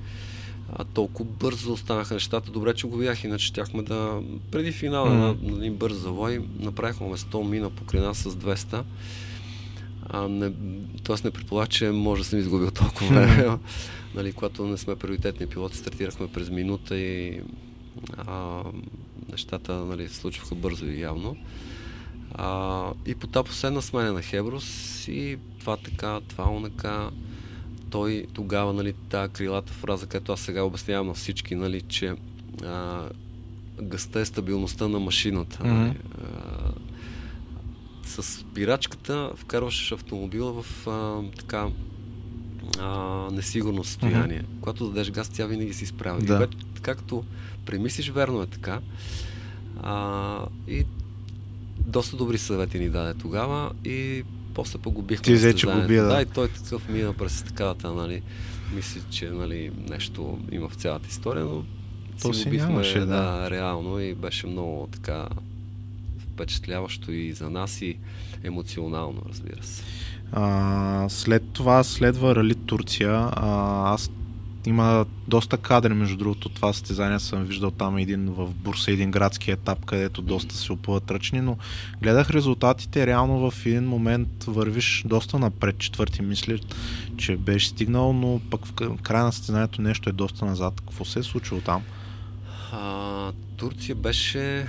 [0.72, 2.50] а, толкова бързо останаха нещата.
[2.50, 4.22] Добре, че го видях, иначе щяхме да...
[4.50, 5.42] Преди финала mm-hmm.
[5.42, 8.82] на, на един бърз завой направихме 100 мина покрай нас с 200.
[10.02, 10.52] А, не,
[11.02, 13.44] тоест не предполагах, че може да съм изгубил толкова време.
[13.44, 13.58] Mm-hmm.
[14.14, 17.40] нали, когато не сме приоритетни пилоти, стартирахме през минута и
[18.16, 18.62] а,
[19.30, 21.36] нещата нали, случваха бързо и явно.
[22.34, 27.10] А, и Потапов седна с мене на Хеброс и това така, това онака.
[27.90, 32.14] Той тогава, нали, тази крилата фраза, която аз сега обяснявам на всички, нали, че
[32.64, 33.08] а,
[33.82, 35.58] гъста е стабилността на машината.
[35.58, 35.72] Mm-hmm.
[35.72, 36.72] Нали, а,
[38.04, 41.68] с спирачката вкарваш автомобила в а, така
[42.78, 42.88] а,
[43.32, 44.42] несигурно състояние.
[44.42, 44.60] Mm-hmm.
[44.60, 46.26] Когато дадеш газ, тя винаги се изправи.
[46.26, 46.48] Да.
[46.76, 47.24] И както
[47.66, 48.80] премислиш, верно е така.
[49.82, 50.84] А, и
[51.88, 54.24] доста добри съвети ни даде тогава и
[54.54, 55.22] после погубихме.
[55.22, 56.14] Ти взе, че го бия, да.
[56.14, 56.22] да.
[56.22, 58.22] и той такъв мина през такавата, нали,
[58.74, 61.64] мисли, че нали, нещо има в цялата история, но
[62.22, 63.06] То си, си нямаше, да.
[63.06, 63.50] да.
[63.50, 65.28] реално и беше много така
[66.18, 67.98] впечатляващо и за нас и
[68.44, 69.82] емоционално, разбира се.
[70.32, 73.30] А, след това следва Рали Турция.
[73.32, 74.10] А, аз
[74.66, 79.50] има доста кадри, между другото, това състезание съм виждал там един в Бурса, един градски
[79.50, 81.56] етап, където доста се опъват ръчни, но
[82.02, 86.58] гледах резултатите, реално в един момент вървиш доста напред, четвърти мисля,
[87.16, 90.80] че беше стигнал, но пък в края на състезанието нещо е доста назад.
[90.80, 91.82] Какво се е случило там?
[92.72, 94.66] А, Турция беше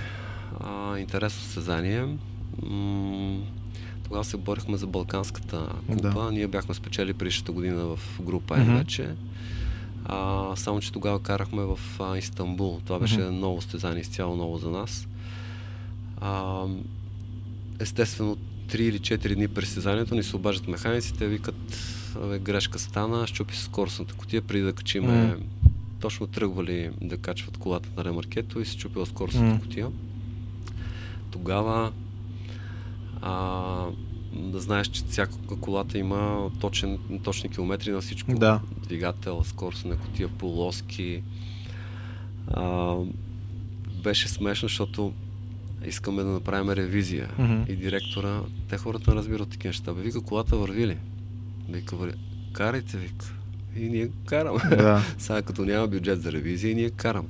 [0.60, 2.06] а, интересно състезание.
[2.62, 3.38] М-
[4.04, 6.24] тогава се борихме за Балканската купа.
[6.24, 6.32] Да.
[6.32, 8.78] Ние бяхме спечели предишната година в група mm-hmm.
[8.78, 9.14] вече.
[10.12, 12.80] А, само, че тогава карахме в а, Истанбул.
[12.84, 13.30] Това беше mm-hmm.
[13.30, 15.08] ново стезание, изцяло ново за нас.
[16.20, 16.64] А,
[17.80, 18.36] естествено,
[18.68, 21.54] 3 или 4 дни през състезанието ни се обаждат механиците, викат,
[22.40, 25.70] грешка стана, щупи се скоростната котия, преди да качиме mm-hmm.
[26.00, 29.60] точно тръгвали да качват колата на ремаркето и се чупила скоростната mm-hmm.
[29.62, 29.88] котия.
[31.30, 31.92] Тогава
[33.22, 33.84] а,
[34.32, 38.32] да знаеш, че всяка колата има точен, точни километри на всичко.
[38.34, 38.60] Да.
[38.82, 41.22] Двигател, скорост на котия, полоски.
[42.48, 42.94] А,
[44.02, 45.12] беше смешно, защото
[45.86, 47.28] искаме да направим ревизия.
[47.38, 47.68] Mm-hmm.
[47.68, 49.94] И директора, те хората не разбират такива неща.
[49.94, 50.96] Бе, вика, колата върви ли?
[51.68, 52.14] Вика, върви.
[52.52, 53.32] Карайте, вика.
[53.76, 54.60] И ние караме.
[54.76, 55.02] Да.
[55.18, 57.28] Сега като няма бюджет за ревизия, и ние караме.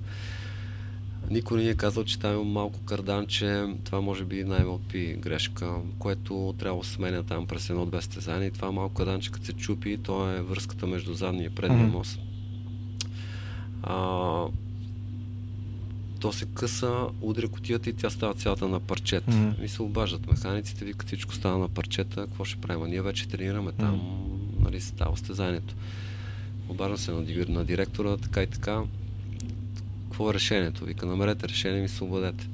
[1.31, 3.67] Никой не ни е казал, че там има малко карданче.
[3.85, 8.47] Това може би на MLP грешка, което трябва да сменя там през едно-две стезания.
[8.49, 11.93] И това малко карданче, като се чупи, то е връзката между задния и предния mm-hmm.
[11.93, 12.21] мост.
[13.83, 14.45] А,
[16.21, 19.33] то се къса, удря котията и тя става цялата на парчета.
[19.33, 19.65] Mm-hmm.
[19.65, 22.91] И се обаждат механиците, викат всичко става на парчета, какво ще правим?
[22.91, 24.65] Ние вече тренираме там, mm-hmm.
[24.65, 25.75] нали, става стезанието.
[26.69, 28.83] Обаждам се на, на директора, така и така
[30.21, 30.85] какво е решението?
[30.85, 32.49] Вика, намерете решение, ми се обадете.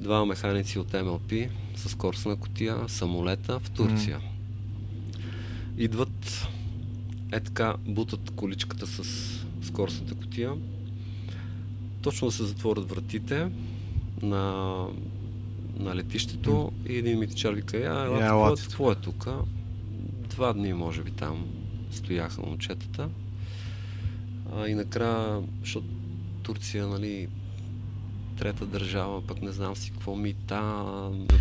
[0.00, 1.32] Два механици от МЛП
[1.76, 4.18] с скоростна котия, самолета в Турция.
[4.18, 5.78] Mm.
[5.78, 6.48] Идват
[7.32, 9.02] е така бутат количката с
[9.62, 10.52] скоростната котия.
[12.02, 13.50] Точно да се затворят вратите
[14.22, 14.84] на,
[15.78, 19.28] на летището и един митичар вика, а, ела, какво, е, какво е тук?
[20.28, 21.46] Два дни, може би, там
[21.90, 23.08] стояха момчетата.
[24.56, 25.97] А, и накрая, защото
[26.48, 27.28] Турция, нали,
[28.38, 30.84] трета държава, пък не знам си какво мита,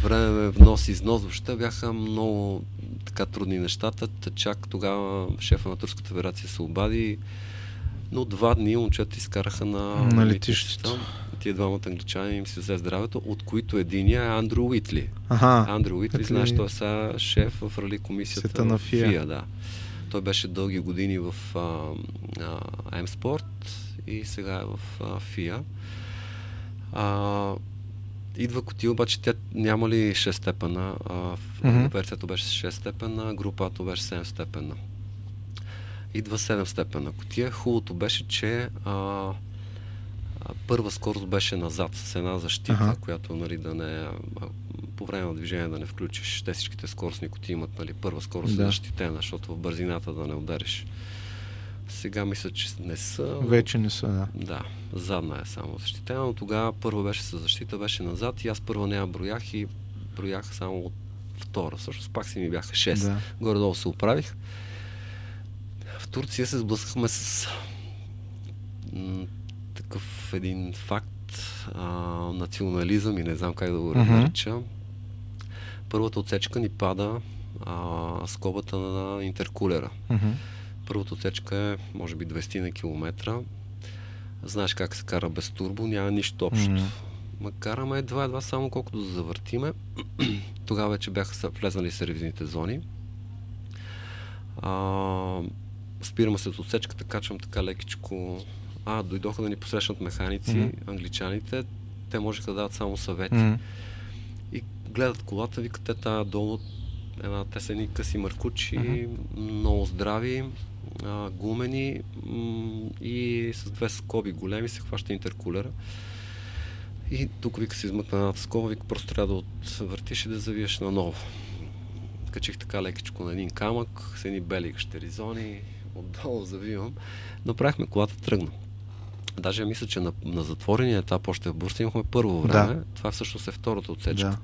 [0.04, 2.64] време внос, износ, въобще бяха много
[3.06, 4.08] така трудни нещата.
[4.36, 7.18] Чак тогава шефа на Турската федерация се обади,
[8.12, 11.00] но два дни момчета изкараха на, на летището.
[11.40, 15.10] Тия двамата англичани им се взе здравето, от които единия е Андрю Уитли.
[15.30, 19.10] Ага, Андрю Уитли, знаеш, той е сега шеф в рали комисията на ФИА.
[19.10, 19.44] ФИА да.
[20.10, 21.36] Той беше дълги години в
[22.92, 25.64] М-спорт и сега е в а, ФИА.
[26.94, 27.54] А,
[28.38, 30.96] идва котия, обаче тя няма ли 6 степена.
[31.06, 31.94] А, в mm-hmm.
[31.94, 34.76] версията беше 6 степена, групата беше 7 степена.
[36.14, 37.52] Идва 7 степена котия.
[37.52, 39.32] Хубавото беше, че а,
[40.68, 43.00] първа скорост беше назад с една защита, uh-huh.
[43.00, 44.08] която нали, да не
[44.96, 46.42] по време на движение да не включиш.
[46.42, 48.66] Те всичките скоростни коти имат нали, първа скорост да.
[48.66, 50.86] защитена, защото в бързината да не удариш.
[51.88, 53.38] Сега мисля, че не са.
[53.42, 54.28] Вече не са, да.
[54.36, 54.64] Да,
[54.94, 58.88] задна е само защитена, но тогава първа беше с защита, беше назад и аз първа
[58.88, 59.68] нея броях и
[60.16, 60.94] броях само от
[61.38, 61.78] втора.
[61.78, 63.02] Всъщност пак си ми бяха 6.
[63.02, 63.18] Да.
[63.42, 64.36] Горе-долу се оправих.
[66.00, 67.48] В Турция се сблъскахме с
[68.94, 69.26] м-
[69.74, 71.34] такъв един факт,
[71.76, 71.88] а,
[72.34, 74.10] национализъм и не знам как да го uh-huh.
[74.10, 74.58] нарича.
[75.90, 77.22] Първата отсечка ни пада
[77.66, 79.90] а, скобата на интеркулера.
[80.12, 80.34] Uh-huh
[80.88, 83.40] Първата отсечка е, може би, 20 на километра.
[84.44, 86.70] Знаеш как се кара без турбо, няма нищо общо.
[86.70, 86.90] Mm-hmm.
[87.40, 89.74] Ма караме едва-едва само колкото да завъртиме.
[90.66, 92.80] Тогава вече бяха влезнали сервизните зони.
[94.62, 95.42] А,
[96.02, 98.46] спираме се от отсечката, качвам така лекичко.
[98.86, 100.90] А, дойдоха да ни посрещнат механици, mm-hmm.
[100.90, 101.64] англичаните.
[102.10, 103.36] Те можеха да дадат само съвети.
[103.36, 103.58] Mm-hmm.
[104.54, 106.60] И гледат колата, викат те тази долу,
[107.24, 109.40] една, те са едни къси маркучи, mm-hmm.
[109.40, 110.44] много здрави
[111.04, 115.70] а, гумени м- и с две скоби големи се хваща интеркулера.
[117.12, 120.80] И тук вика се измъкна едната скоба, вика просто трябва да отвъртиш и да завиеш
[120.80, 121.14] наново.
[122.32, 125.62] Качих така лекичко на един камък, с едни бели гащеризони,
[125.96, 126.94] отдолу завивам.
[127.46, 128.50] Направихме колата тръгна.
[129.40, 132.74] Даже мисля, че на, на затворения етап още в Бурса имахме първо време.
[132.76, 132.84] Да.
[132.96, 134.30] Това всъщност е втората отсечка.
[134.30, 134.38] Да.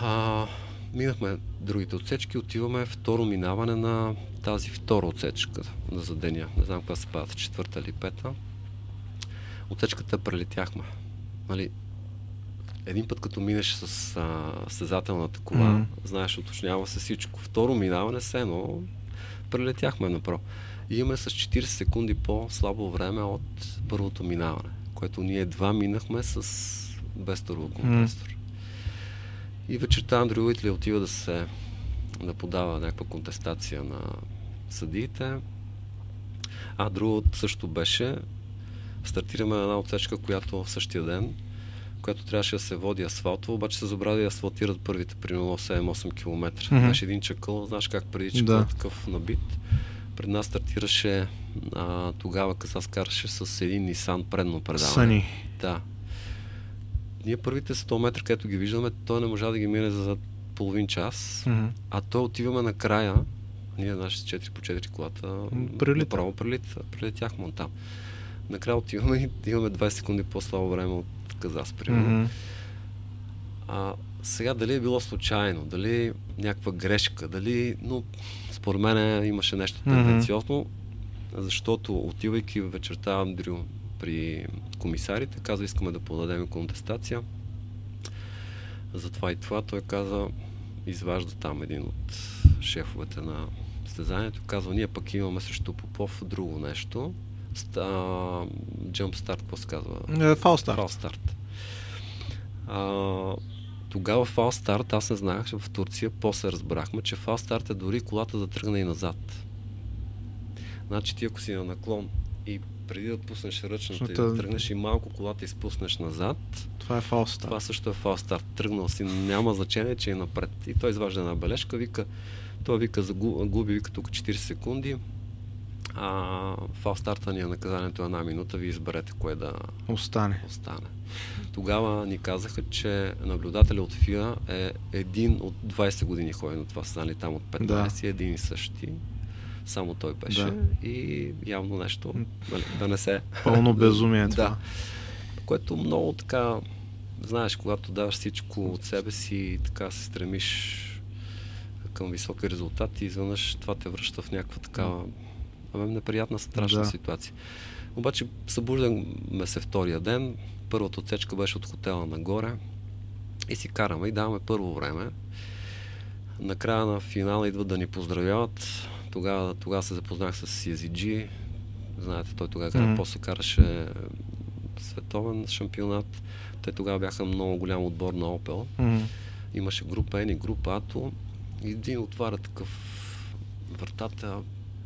[0.00, 0.46] А,
[0.94, 5.62] минахме другите отсечки, отиваме второ минаване на тази втора отсечка
[5.92, 6.48] на задения.
[6.56, 8.30] Не знам каква се падат, четвърта или пета.
[9.70, 10.82] Отсечката прелетяхме.
[11.48, 11.70] Нали,
[12.86, 15.84] един път като минеш с а, съзателната кола, mm-hmm.
[16.04, 17.40] знаеш, уточнява се всичко.
[17.40, 18.82] Второ минаване се едно
[19.50, 20.40] прелетяхме направо.
[20.90, 26.42] И имаме с 40 секунди по-слабо време от първото минаване, което ние два минахме с
[27.16, 28.28] без турбокомпресор.
[28.28, 28.41] Mm-hmm.
[29.68, 31.46] И вечерта Андрю Уитли отива да се
[32.22, 34.00] да подава някаква контестация на
[34.70, 35.34] съдиите.
[36.78, 38.16] А другото също беше
[39.04, 41.34] стартираме една отсечка, която в същия ден,
[42.02, 46.52] която трябваше да се води асфалтово, обаче се забрави да асфалтират първите примерно 7-8 км.
[46.52, 46.88] Mm-hmm.
[46.88, 48.66] Беше един чакъл, знаеш как преди чакъл да.
[48.66, 49.58] такъв набит.
[50.16, 51.26] Пред нас стартираше
[51.76, 54.94] а, тогава Казас караше с един Nissan предно предаване.
[54.94, 55.24] Сани.
[55.60, 55.80] Да.
[57.26, 60.16] Ние първите 100 метра, където ги виждаме, той не можа да ги мине за
[60.54, 61.68] половин час, mm-hmm.
[61.90, 63.14] а то отиваме накрая,
[63.78, 65.46] ние наши 4 по 4 колата,
[65.78, 65.98] прилита.
[65.98, 67.70] направо прилита, прилетяхме от там.
[68.50, 71.06] Накрая отиваме и имаме 20 секунди по-слабо време от
[71.40, 72.26] Казас, примерно.
[72.26, 72.30] Mm-hmm.
[73.68, 78.02] А, сега дали е било случайно, дали някаква грешка, дали, но
[78.50, 81.40] според мен имаше нещо тенденциозно, mm-hmm.
[81.40, 83.58] защото отивайки вечерта Андрю
[83.98, 84.46] при
[84.82, 87.22] комисарите, каза искаме да подадем контестация
[88.94, 89.62] за това и това.
[89.62, 90.28] Той каза,
[90.86, 92.16] изважда там един от
[92.60, 93.46] шефовете на
[93.86, 97.14] състезанието, казва, ние пък имаме срещу Попов друго нещо.
[97.54, 97.80] Ста,
[98.90, 100.36] jump start, какво се казва?
[100.36, 100.76] Фал старт.
[100.76, 101.36] Фал старт.
[102.66, 103.34] А,
[103.90, 107.74] тогава фал старт, аз не знаех, че в Турция после разбрахме, че фал старт е
[107.74, 109.44] дори колата да тръгне и назад.
[110.88, 112.08] Значи ти ако си на наклон
[112.46, 112.60] и
[112.92, 114.12] преди да пуснеш ръчната Шута...
[114.12, 116.68] и да тръгнеш и малко колата изпуснеш назад.
[116.78, 117.48] Това е фал старт.
[117.48, 118.44] Това също е фал старт.
[118.56, 120.50] Тръгнал си, няма значение, че е напред.
[120.66, 122.04] И той изважда една бележка, вика,
[122.64, 124.96] той вика, загуби, вика тук 40 секунди,
[125.94, 129.52] а фал старта ни е наказанието една минута, ви изберете кое да
[129.88, 130.42] остане.
[130.48, 130.86] остане.
[131.52, 136.84] Тогава ни казаха, че наблюдателя от ФИА е един от 20 години ходи на това
[136.84, 138.08] състезание, там от 15, да.
[138.08, 138.88] един и същи.
[139.66, 140.88] Само той беше да.
[140.88, 142.14] и явно нещо
[142.52, 143.20] нали, да не се...
[143.44, 144.48] Пълно безумие това.
[144.48, 144.56] Да.
[145.46, 146.54] Което много така,
[147.26, 150.78] знаеш, когато даваш всичко от себе си така се стремиш
[151.92, 155.04] към високи резултати, изведнъж това те връща в някаква такава
[155.74, 156.86] неприятна, страшна да.
[156.86, 157.34] ситуация.
[157.96, 160.36] Обаче събуждаме се втория ден,
[160.70, 162.52] първата отсечка беше от хотела нагоре
[163.48, 165.10] и си караме и даваме първо време.
[166.40, 168.88] Накрая на финала идват да ни поздравяват.
[169.12, 171.28] Тогава, тогава се запознах с CSG.
[171.98, 172.96] Знаете, той тогава mm-hmm.
[172.96, 173.86] после караше
[174.80, 176.22] световен шампионат.
[176.62, 178.66] Те тогава бяха много голям отбор на Opel.
[178.80, 179.02] Mm-hmm.
[179.54, 181.12] Имаше група N и група Ато.
[181.64, 182.68] И един отваря такъв
[183.70, 184.36] вратата.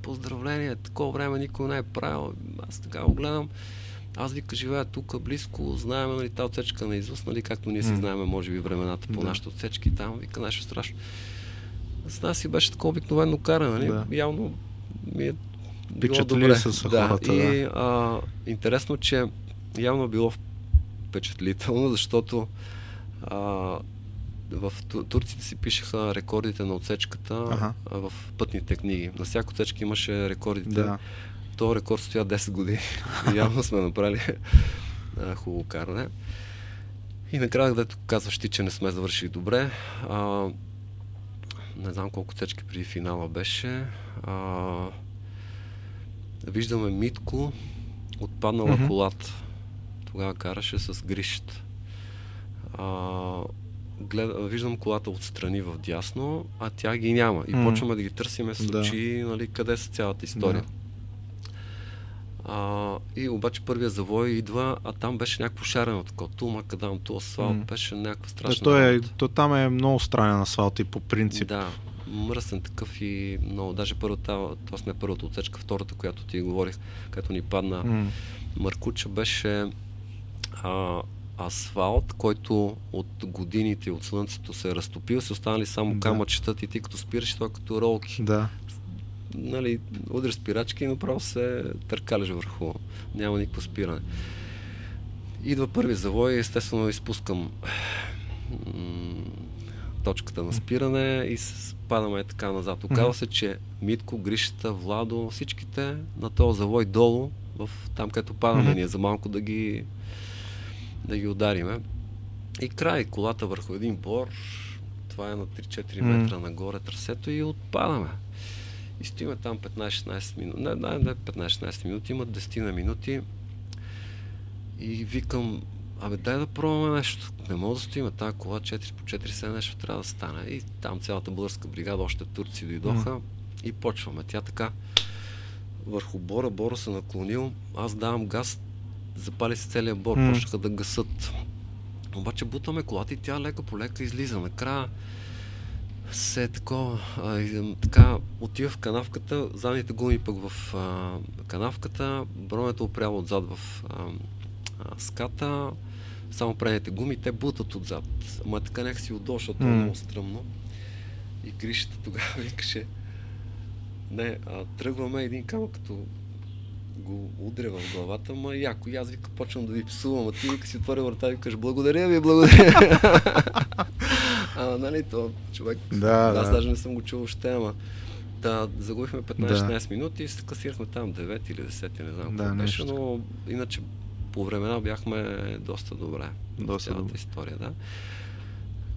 [0.02, 2.34] Поздравление, такова време никой не е правил.
[2.68, 3.48] Аз така го гледам.
[4.16, 7.96] Аз вика, живея тук близко, знаем нали, тази отсечка на извъз, нали, както ние си
[7.96, 10.96] знаем, може би, времената по нашите отсечки там, вика нещо страшно.
[12.08, 13.86] С нас си беше такова обикновено каране, нали?
[13.86, 14.06] Да.
[14.10, 14.54] Явно
[15.14, 15.34] ми е
[15.90, 16.56] било добре.
[16.56, 17.08] с да.
[17.08, 17.70] хората, и да.
[17.74, 19.24] А, интересно, че
[19.78, 20.32] явно било
[21.08, 22.48] впечатлително, защото
[23.22, 23.36] а,
[24.50, 24.72] в
[25.08, 27.72] турците си пишеха рекордите на отсечката ага.
[27.90, 29.10] в пътните книги.
[29.18, 30.82] На всяка отсечка имаше рекордите.
[30.82, 30.98] Да.
[31.56, 32.78] То рекорд стоя 10 години.
[33.34, 34.20] Явно сме направили
[35.34, 36.08] хубаво каране.
[37.32, 39.70] И накрая, където казваш ти, че не сме завършили добре,
[40.08, 40.48] а,
[41.76, 43.86] не знам колко цечки преди финала беше,
[44.22, 44.88] а,
[46.46, 47.52] виждаме Митко,
[48.20, 48.86] отпаднала mm-hmm.
[48.86, 49.34] колата.
[50.04, 51.62] Тогава караше с грищ.
[52.78, 53.42] А,
[54.00, 57.44] глед, виждам колата отстрани в дясно, а тя ги няма.
[57.48, 57.70] И mm.
[57.70, 59.28] почваме да ги търсиме с очи, да.
[59.28, 60.62] нали, къде са цялата история.
[60.62, 60.68] Да.
[62.48, 66.30] А, и обаче първия завой идва, а там беше някакво шарено такова.
[66.30, 67.64] Ту макадам, ту асфалт, mm.
[67.64, 68.64] беше някаква страшна.
[68.64, 71.48] Да, то, е, то там е много странен асфалт и по принцип.
[71.48, 71.68] Да,
[72.06, 73.72] мръсен такъв и много.
[73.72, 74.82] Даже първата, т.е.
[74.86, 76.78] не първата отсечка, втората, която ти говорих,
[77.10, 78.06] като ни падна mm.
[78.56, 79.70] Маркуча, беше
[80.62, 81.02] а,
[81.38, 86.00] асфалт, който от годините от слънцето се е разтопил, се останали само да.
[86.00, 88.22] камъчетата и ти като спираш, това като ролки.
[88.22, 88.48] Да
[89.36, 89.78] нали,
[90.10, 92.72] удря спирачки и направо се търкаляш върху.
[93.14, 94.00] Няма никакво спиране.
[95.44, 97.50] Идва първи завой, естествено изпускам
[100.04, 101.38] точката на спиране и
[101.88, 102.84] падаме така назад.
[102.84, 108.74] Оказва се, че Митко, Гришата, Владо, всичките на този завой долу, в там където падаме
[108.74, 109.84] ние за малко да ги
[111.04, 111.80] да ги удариме.
[112.60, 114.28] И край, колата върху един бор,
[115.08, 118.08] това е на 3-4 метра нагоре трасето и отпадаме.
[119.00, 120.60] И стоиме там 15-16 минути.
[120.60, 123.20] Не, не, не 15-16 минути, имат 10 на минути.
[124.78, 125.62] И викам,
[126.00, 127.32] абе дай да пробваме нещо.
[127.48, 130.42] Не мога да стоиме тази кола 4 по 4 се нещо трябва да стане.
[130.42, 133.20] И там цялата българска бригада, още турци дойдоха mm.
[133.64, 134.22] и почваме.
[134.22, 134.70] Тя така
[135.86, 138.60] върху бора, бора се наклонил, аз давам газ,
[139.16, 140.32] запали се целият бор, mm.
[140.32, 141.32] почнаха да гасат.
[142.16, 144.40] Обаче бутаме колата и тя лека по лека излиза.
[144.40, 144.88] Накрая
[146.12, 152.84] се е такова, а, така отива в канавката, задните гуми пък в а, канавката, бронята
[152.84, 154.06] опрява отзад в а,
[154.78, 155.70] а, ската,
[156.30, 158.04] само предните гуми, те бутат отзад.
[158.46, 159.66] Ама така нека си удобно, защото mm.
[159.66, 160.44] е много стръмно.
[161.44, 162.86] И Гришата тогава викаше,
[164.10, 165.98] не, а, тръгваме един камък, като
[166.96, 168.88] го удря в главата, ма яко.
[168.88, 171.56] И аз вика, почвам да ви псувам, а ти вика си отворя врата и викаш,
[171.56, 173.00] благодаря ви, благодаря.
[174.56, 176.54] а, нали, то човек, да, аз да.
[176.54, 177.74] даже не съм го чувал още, ама
[178.42, 179.94] да, загубихме 15-16 да.
[179.94, 183.80] минути и се класирахме там 9 или 10, не знам да, беше, но иначе
[184.32, 185.22] по времена бяхме
[185.60, 186.28] доста добре.
[186.58, 187.16] Доста цялата добре.
[187.16, 187.72] история, да.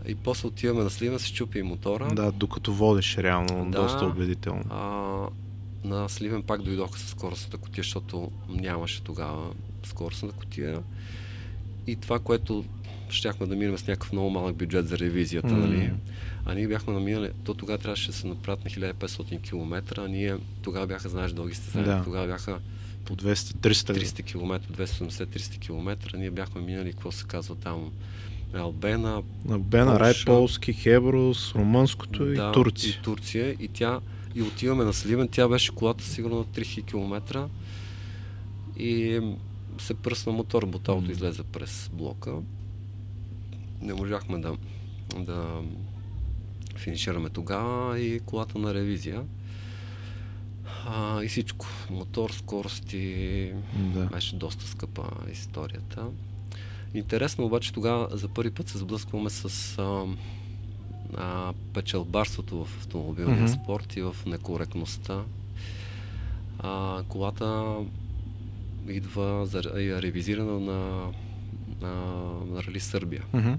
[0.08, 2.08] И после отиваме на Сливен, се чупи и мотора.
[2.14, 4.64] Да, докато водиш реално, да, доста убедително.
[4.70, 5.28] А,
[5.84, 9.54] на Сливен пак дойдоха с скоростната котия, защото нямаше тогава
[9.84, 10.84] скоростната котия.
[11.88, 12.66] И това, което
[13.10, 15.58] щяхме да минем с някакъв много малък бюджет за ревизията, mm.
[15.58, 15.92] нали?
[16.46, 20.38] А ние бяхме наминали, то тогава трябваше да се направят на 1500 км, а ние
[20.62, 22.04] тогава бяха, знаеш, дълги сте да.
[22.04, 22.60] тогава бяха
[23.06, 27.92] по 200-300 300 км, 270-300 км, ние бяхме минали, какво се казва там,
[28.54, 32.90] Албена, Албена, Райполски, Хеброс, Румънското да, и Турция.
[32.90, 33.56] И Турция.
[33.60, 34.00] И тя
[34.36, 35.28] и отиваме на Сливен.
[35.28, 37.50] Тя беше колата сигурно на 3000 км
[38.78, 39.22] и
[39.78, 41.12] се пръсна мотор, буталото mm.
[41.12, 42.36] излезе през блока.
[43.82, 44.58] Не можахме да,
[45.18, 45.62] да
[46.76, 49.24] финишираме тогава и колата на ревизия.
[50.86, 51.66] А, и всичко.
[51.90, 53.54] Мотор, скорости.
[53.94, 54.06] Да.
[54.06, 56.06] Беше доста скъпа историята.
[56.94, 60.06] Интересно обаче тогава за първи път се сблъскваме с а,
[61.18, 63.64] а, печелбарството в автомобилния mm-hmm.
[63.64, 65.22] спорт и в некоректността.
[66.60, 67.78] а, колата
[68.88, 71.12] идва за, е ревизирана на,
[71.82, 71.96] на,
[72.46, 73.24] на Рали Сърбия.
[73.34, 73.54] Мгм.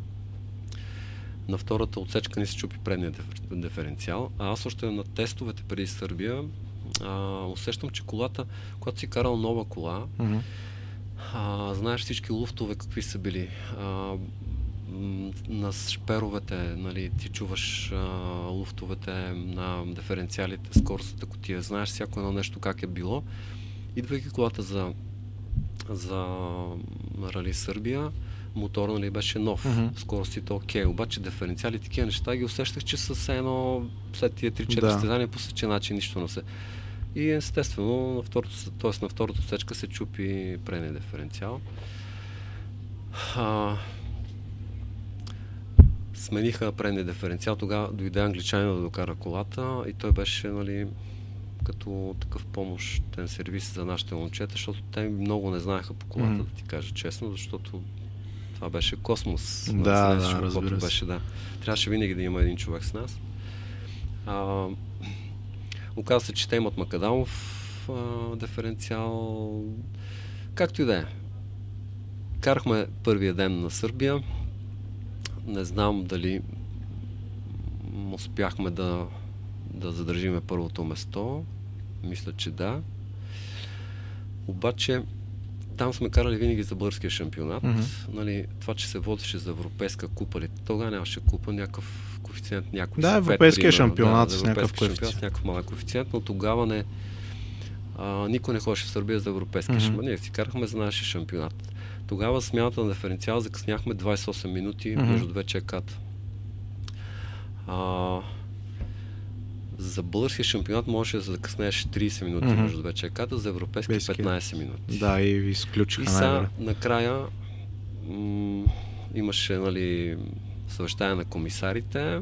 [1.48, 4.30] На втората отсечка ни се чупи предния дифер- диференциал.
[4.38, 6.42] А аз още на тестовете преди Сърбия
[7.05, 8.44] а, усещам, че колата,
[8.80, 10.38] когато си карал нова кола, Мгм.
[11.34, 13.48] а, знаеш всички луфтове какви са били.
[13.80, 14.14] А,
[15.48, 17.96] на шперовете, нали, ти чуваш а,
[18.48, 23.22] луфтовете на диференциалите, скоростната котия, знаеш всяко едно нещо как е било.
[23.96, 24.92] Идвайки колата за,
[25.88, 26.26] за
[27.24, 28.11] Рали Сърбия,
[28.55, 29.86] мотор нали, беше нов, Мгм.
[29.96, 33.82] скоростите окей, обаче диференциали такива неща ги усещах, че все едно
[34.12, 34.90] след тия 3-4 Да.
[34.90, 36.42] състезания по същия начин нищо не се.
[37.14, 39.03] И естествено, на второто, с- т.е.
[39.03, 41.61] на втората сечка се чупи предния диференциал.
[43.36, 43.76] А,
[46.21, 50.87] смениха предния диференциал, тогава дойде англичанин да докара колата и той беше, нали,
[51.64, 56.43] като такъв помощен сервис за нашите момчета, защото те много не знаеха по колата, Мгм.
[56.43, 57.83] да ти кажа честно, защото
[58.55, 59.71] това беше космос.
[59.75, 60.87] Да, да, каквото разбира се.
[60.87, 61.21] беше, да.
[61.61, 63.18] Трябваше винаги да има един човек с нас.
[64.27, 64.66] А,
[65.97, 67.31] оказа се, че те имат Макадамов
[67.91, 69.64] а, диференциал.
[70.55, 71.05] Както и да е.
[72.41, 74.23] Карахме първия ден на Сърбия.
[75.51, 76.40] Не знам дали
[78.12, 79.07] успяхме да,
[79.74, 81.44] да задържиме първото место.
[82.05, 82.80] Мисля, че да.
[84.46, 85.03] Обаче
[85.76, 87.62] там сме карали винаги за българския шампионат.
[87.62, 87.80] Мгм.
[88.12, 93.01] Нали, това, че се водеше за европейска купа, ли, тогава нямаше купа, някакъв коефициент, някой
[93.01, 95.14] Да, европейския шампионат да, с някакъв коефициент.
[95.14, 96.84] с някакъв малък коефициент, но тогава не,
[97.98, 99.80] а, никой не ходеше в Сърбия за европейски Мгм.
[99.80, 100.07] шампионат.
[100.07, 101.72] Ние си карахме за нашия шампионат.
[102.11, 105.07] Тогава смяната на диференциал закъсняхме 28 минути Мгм.
[105.07, 105.99] между две чеката.
[107.67, 108.19] А,
[109.79, 112.63] за българския шампионат можеше да закъснееш 30 минути Мгм.
[112.63, 114.15] между две чеката, за европейски Европейския.
[114.17, 114.99] 15 минути.
[114.99, 117.27] Да, и ви изключиха И сега накрая
[118.07, 118.65] м-
[119.15, 120.19] имаше нали,
[120.69, 122.21] съвещание на комисарите,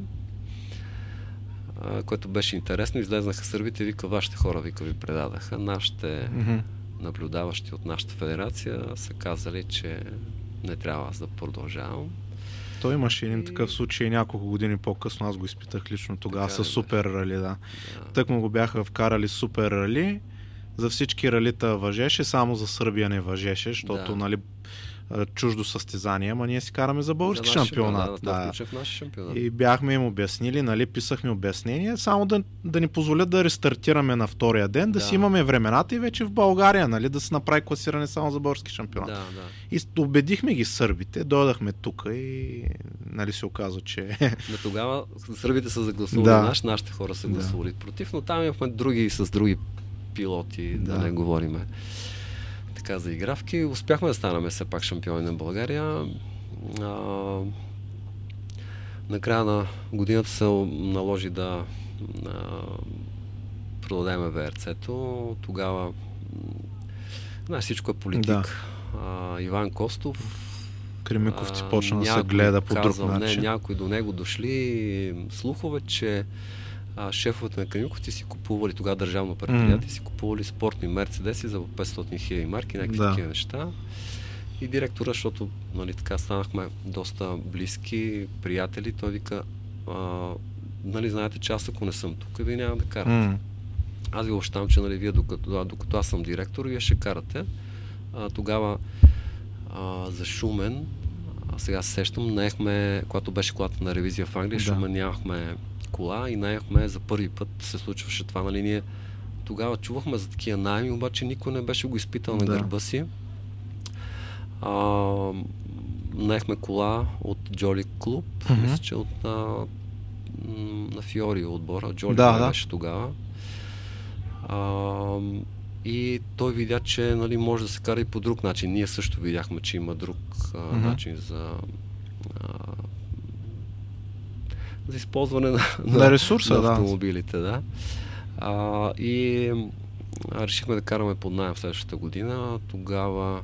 [1.80, 3.00] а, което беше интересно.
[3.00, 5.58] Излезнаха сърбите и вика, вашите хора, вика, ви предадаха.
[5.58, 6.56] Нашите Мгм.
[7.00, 10.00] Наблюдаващи от нашата федерация са казали, че
[10.64, 12.10] не трябва аз да продължавам.
[12.82, 16.66] Той имаше един такъв случай няколко години по-късно, аз го изпитах лично тогава Така с
[16.66, 17.40] супер рали, да.
[17.40, 17.56] Да.
[18.14, 20.20] Тък му го бяха вкарали супер рали,
[20.76, 24.16] за всички ралита въжеше, само за Сърбия не въжеше, защото Да.
[24.16, 24.36] нали,
[25.34, 28.20] чуждо състезание, ама ние си караме за български За шампионат.
[28.22, 29.36] Да, да, Да, в нашия шампионат.
[29.36, 34.26] И бяхме им обяснили, нали, писахме обяснения, само да, да ни позволят да рестартираме на
[34.26, 35.04] втория ден, да, Да.
[35.04, 38.72] си имаме времената и вече в България, нали, да се направи класиране само за български
[38.72, 39.08] шампионат.
[39.08, 39.76] Да, да.
[39.76, 42.62] И убедихме ги сърбите, дойдахме тук и
[43.12, 44.16] нали се оказа, че
[44.50, 45.04] Но тогава
[45.36, 46.42] сърбите са загласували Да.
[46.42, 47.34] наш, нашите хора са Да.
[47.34, 49.56] гласували против, но там имахме други с други
[50.14, 50.98] пилоти, да, Да.
[50.98, 51.66] не говориме
[52.88, 53.64] така за игравки.
[53.64, 56.06] Успяхме да станем все пак шампиони на България.
[56.80, 57.40] А,
[59.08, 61.64] накрая на годината се наложи да
[62.26, 62.32] а,
[63.82, 65.36] продадеме ВРЦ-то.
[65.40, 65.92] Тогава
[67.46, 68.64] знаеш, всичко е политик.
[69.04, 70.48] А, Иван Костов
[71.04, 73.42] Кремиковци а, почна да се гледа по друг казал, начин.
[73.42, 76.24] Не, някой до него дошли слухове, че
[76.98, 82.18] а, шефовете на Кремиковци си купували, тогава държавно предприятие, си купували спортни мерцедеси за 500
[82.18, 83.08] хиляди марки, някакви Да.
[83.10, 83.68] такива неща.
[84.60, 89.42] И директора, защото нали, така станахме доста близки, приятели, той вика,
[89.88, 90.28] а,
[90.84, 93.10] нали, знаете, че аз ако не съм тук, вие няма да карате.
[93.10, 93.38] М,
[94.12, 97.44] Аз ви обещавам, че нали, вие докато, докато аз съм директор, вие ще карате.
[98.14, 98.78] А, тогава
[99.70, 100.86] а, за Шумен,
[101.48, 104.64] а сега се сещам, наехме, когато беше колата на ревизия в Англия, да.
[104.64, 105.56] Шумен нямахме
[105.88, 108.82] кола и наехме за първи път се случваше това, нали, ние
[109.44, 112.52] тогава чувахме за такива найми, обаче никой не беше го изпитал на Да.
[112.52, 113.04] гърба си.
[114.62, 114.72] А,
[116.14, 118.62] наехме кола от Джоли Клуб, Мгм.
[118.62, 119.46] мисля, че от на,
[120.48, 123.10] м, на Фиори отбора, Джоли Да, да, беше тогава.
[124.48, 125.18] А,
[125.84, 128.72] и той видя, че нали, може да се кара и по друг начин.
[128.72, 130.16] Ние също видяхме, че има друг
[130.54, 130.86] а, Мгм.
[130.86, 131.50] начин за,
[132.40, 132.48] а,
[134.88, 136.68] за използване на, На ресурса, на да.
[136.68, 137.38] автомобилите.
[137.38, 137.62] Да.
[138.38, 138.52] А,
[138.92, 139.52] и
[140.34, 142.58] решихме да караме под найем следващата година.
[142.68, 143.40] Тогава,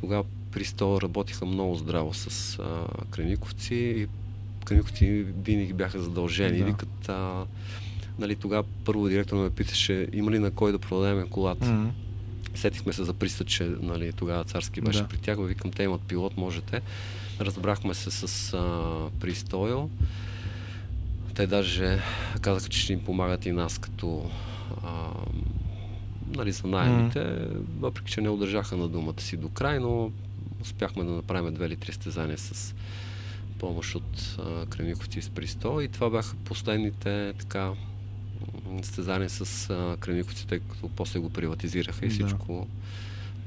[0.00, 2.64] тогава при стола работиха много здраво с а,
[3.06, 4.06] Кремиковци и
[4.64, 5.06] Кремиковци
[5.44, 6.58] винаги бяха задължени.
[6.58, 6.64] Да.
[6.64, 6.70] Да.
[6.70, 7.44] Викат, а,
[8.18, 11.66] нали, тогава първо директор ме питаше има ли на кой да продадем колата.
[11.66, 11.90] м,
[12.54, 15.02] Сетихме се за пристът, че нали, тогава царски беше Да.
[15.02, 15.08] да.
[15.08, 15.38] при тях.
[15.40, 16.80] Викам, те имат пилот, можете.
[17.40, 18.82] Разбрахме се с а,
[19.20, 19.90] Пристойл.
[21.38, 22.02] Те даже
[22.40, 24.30] казаха, че ще им помагат и нас като
[24.84, 25.10] а,
[26.36, 27.62] нали, за найемите, mm.
[27.80, 30.12] въпреки че не удържаха на думата си до край, но
[30.60, 32.74] успяхме да направим две или три стезания с
[33.58, 34.38] помощ от
[34.70, 37.72] Кремиковци с Присто и това бяха последните така
[38.82, 39.68] стезания с
[40.00, 42.66] Кремиковци, тъй като после го приватизираха и всичко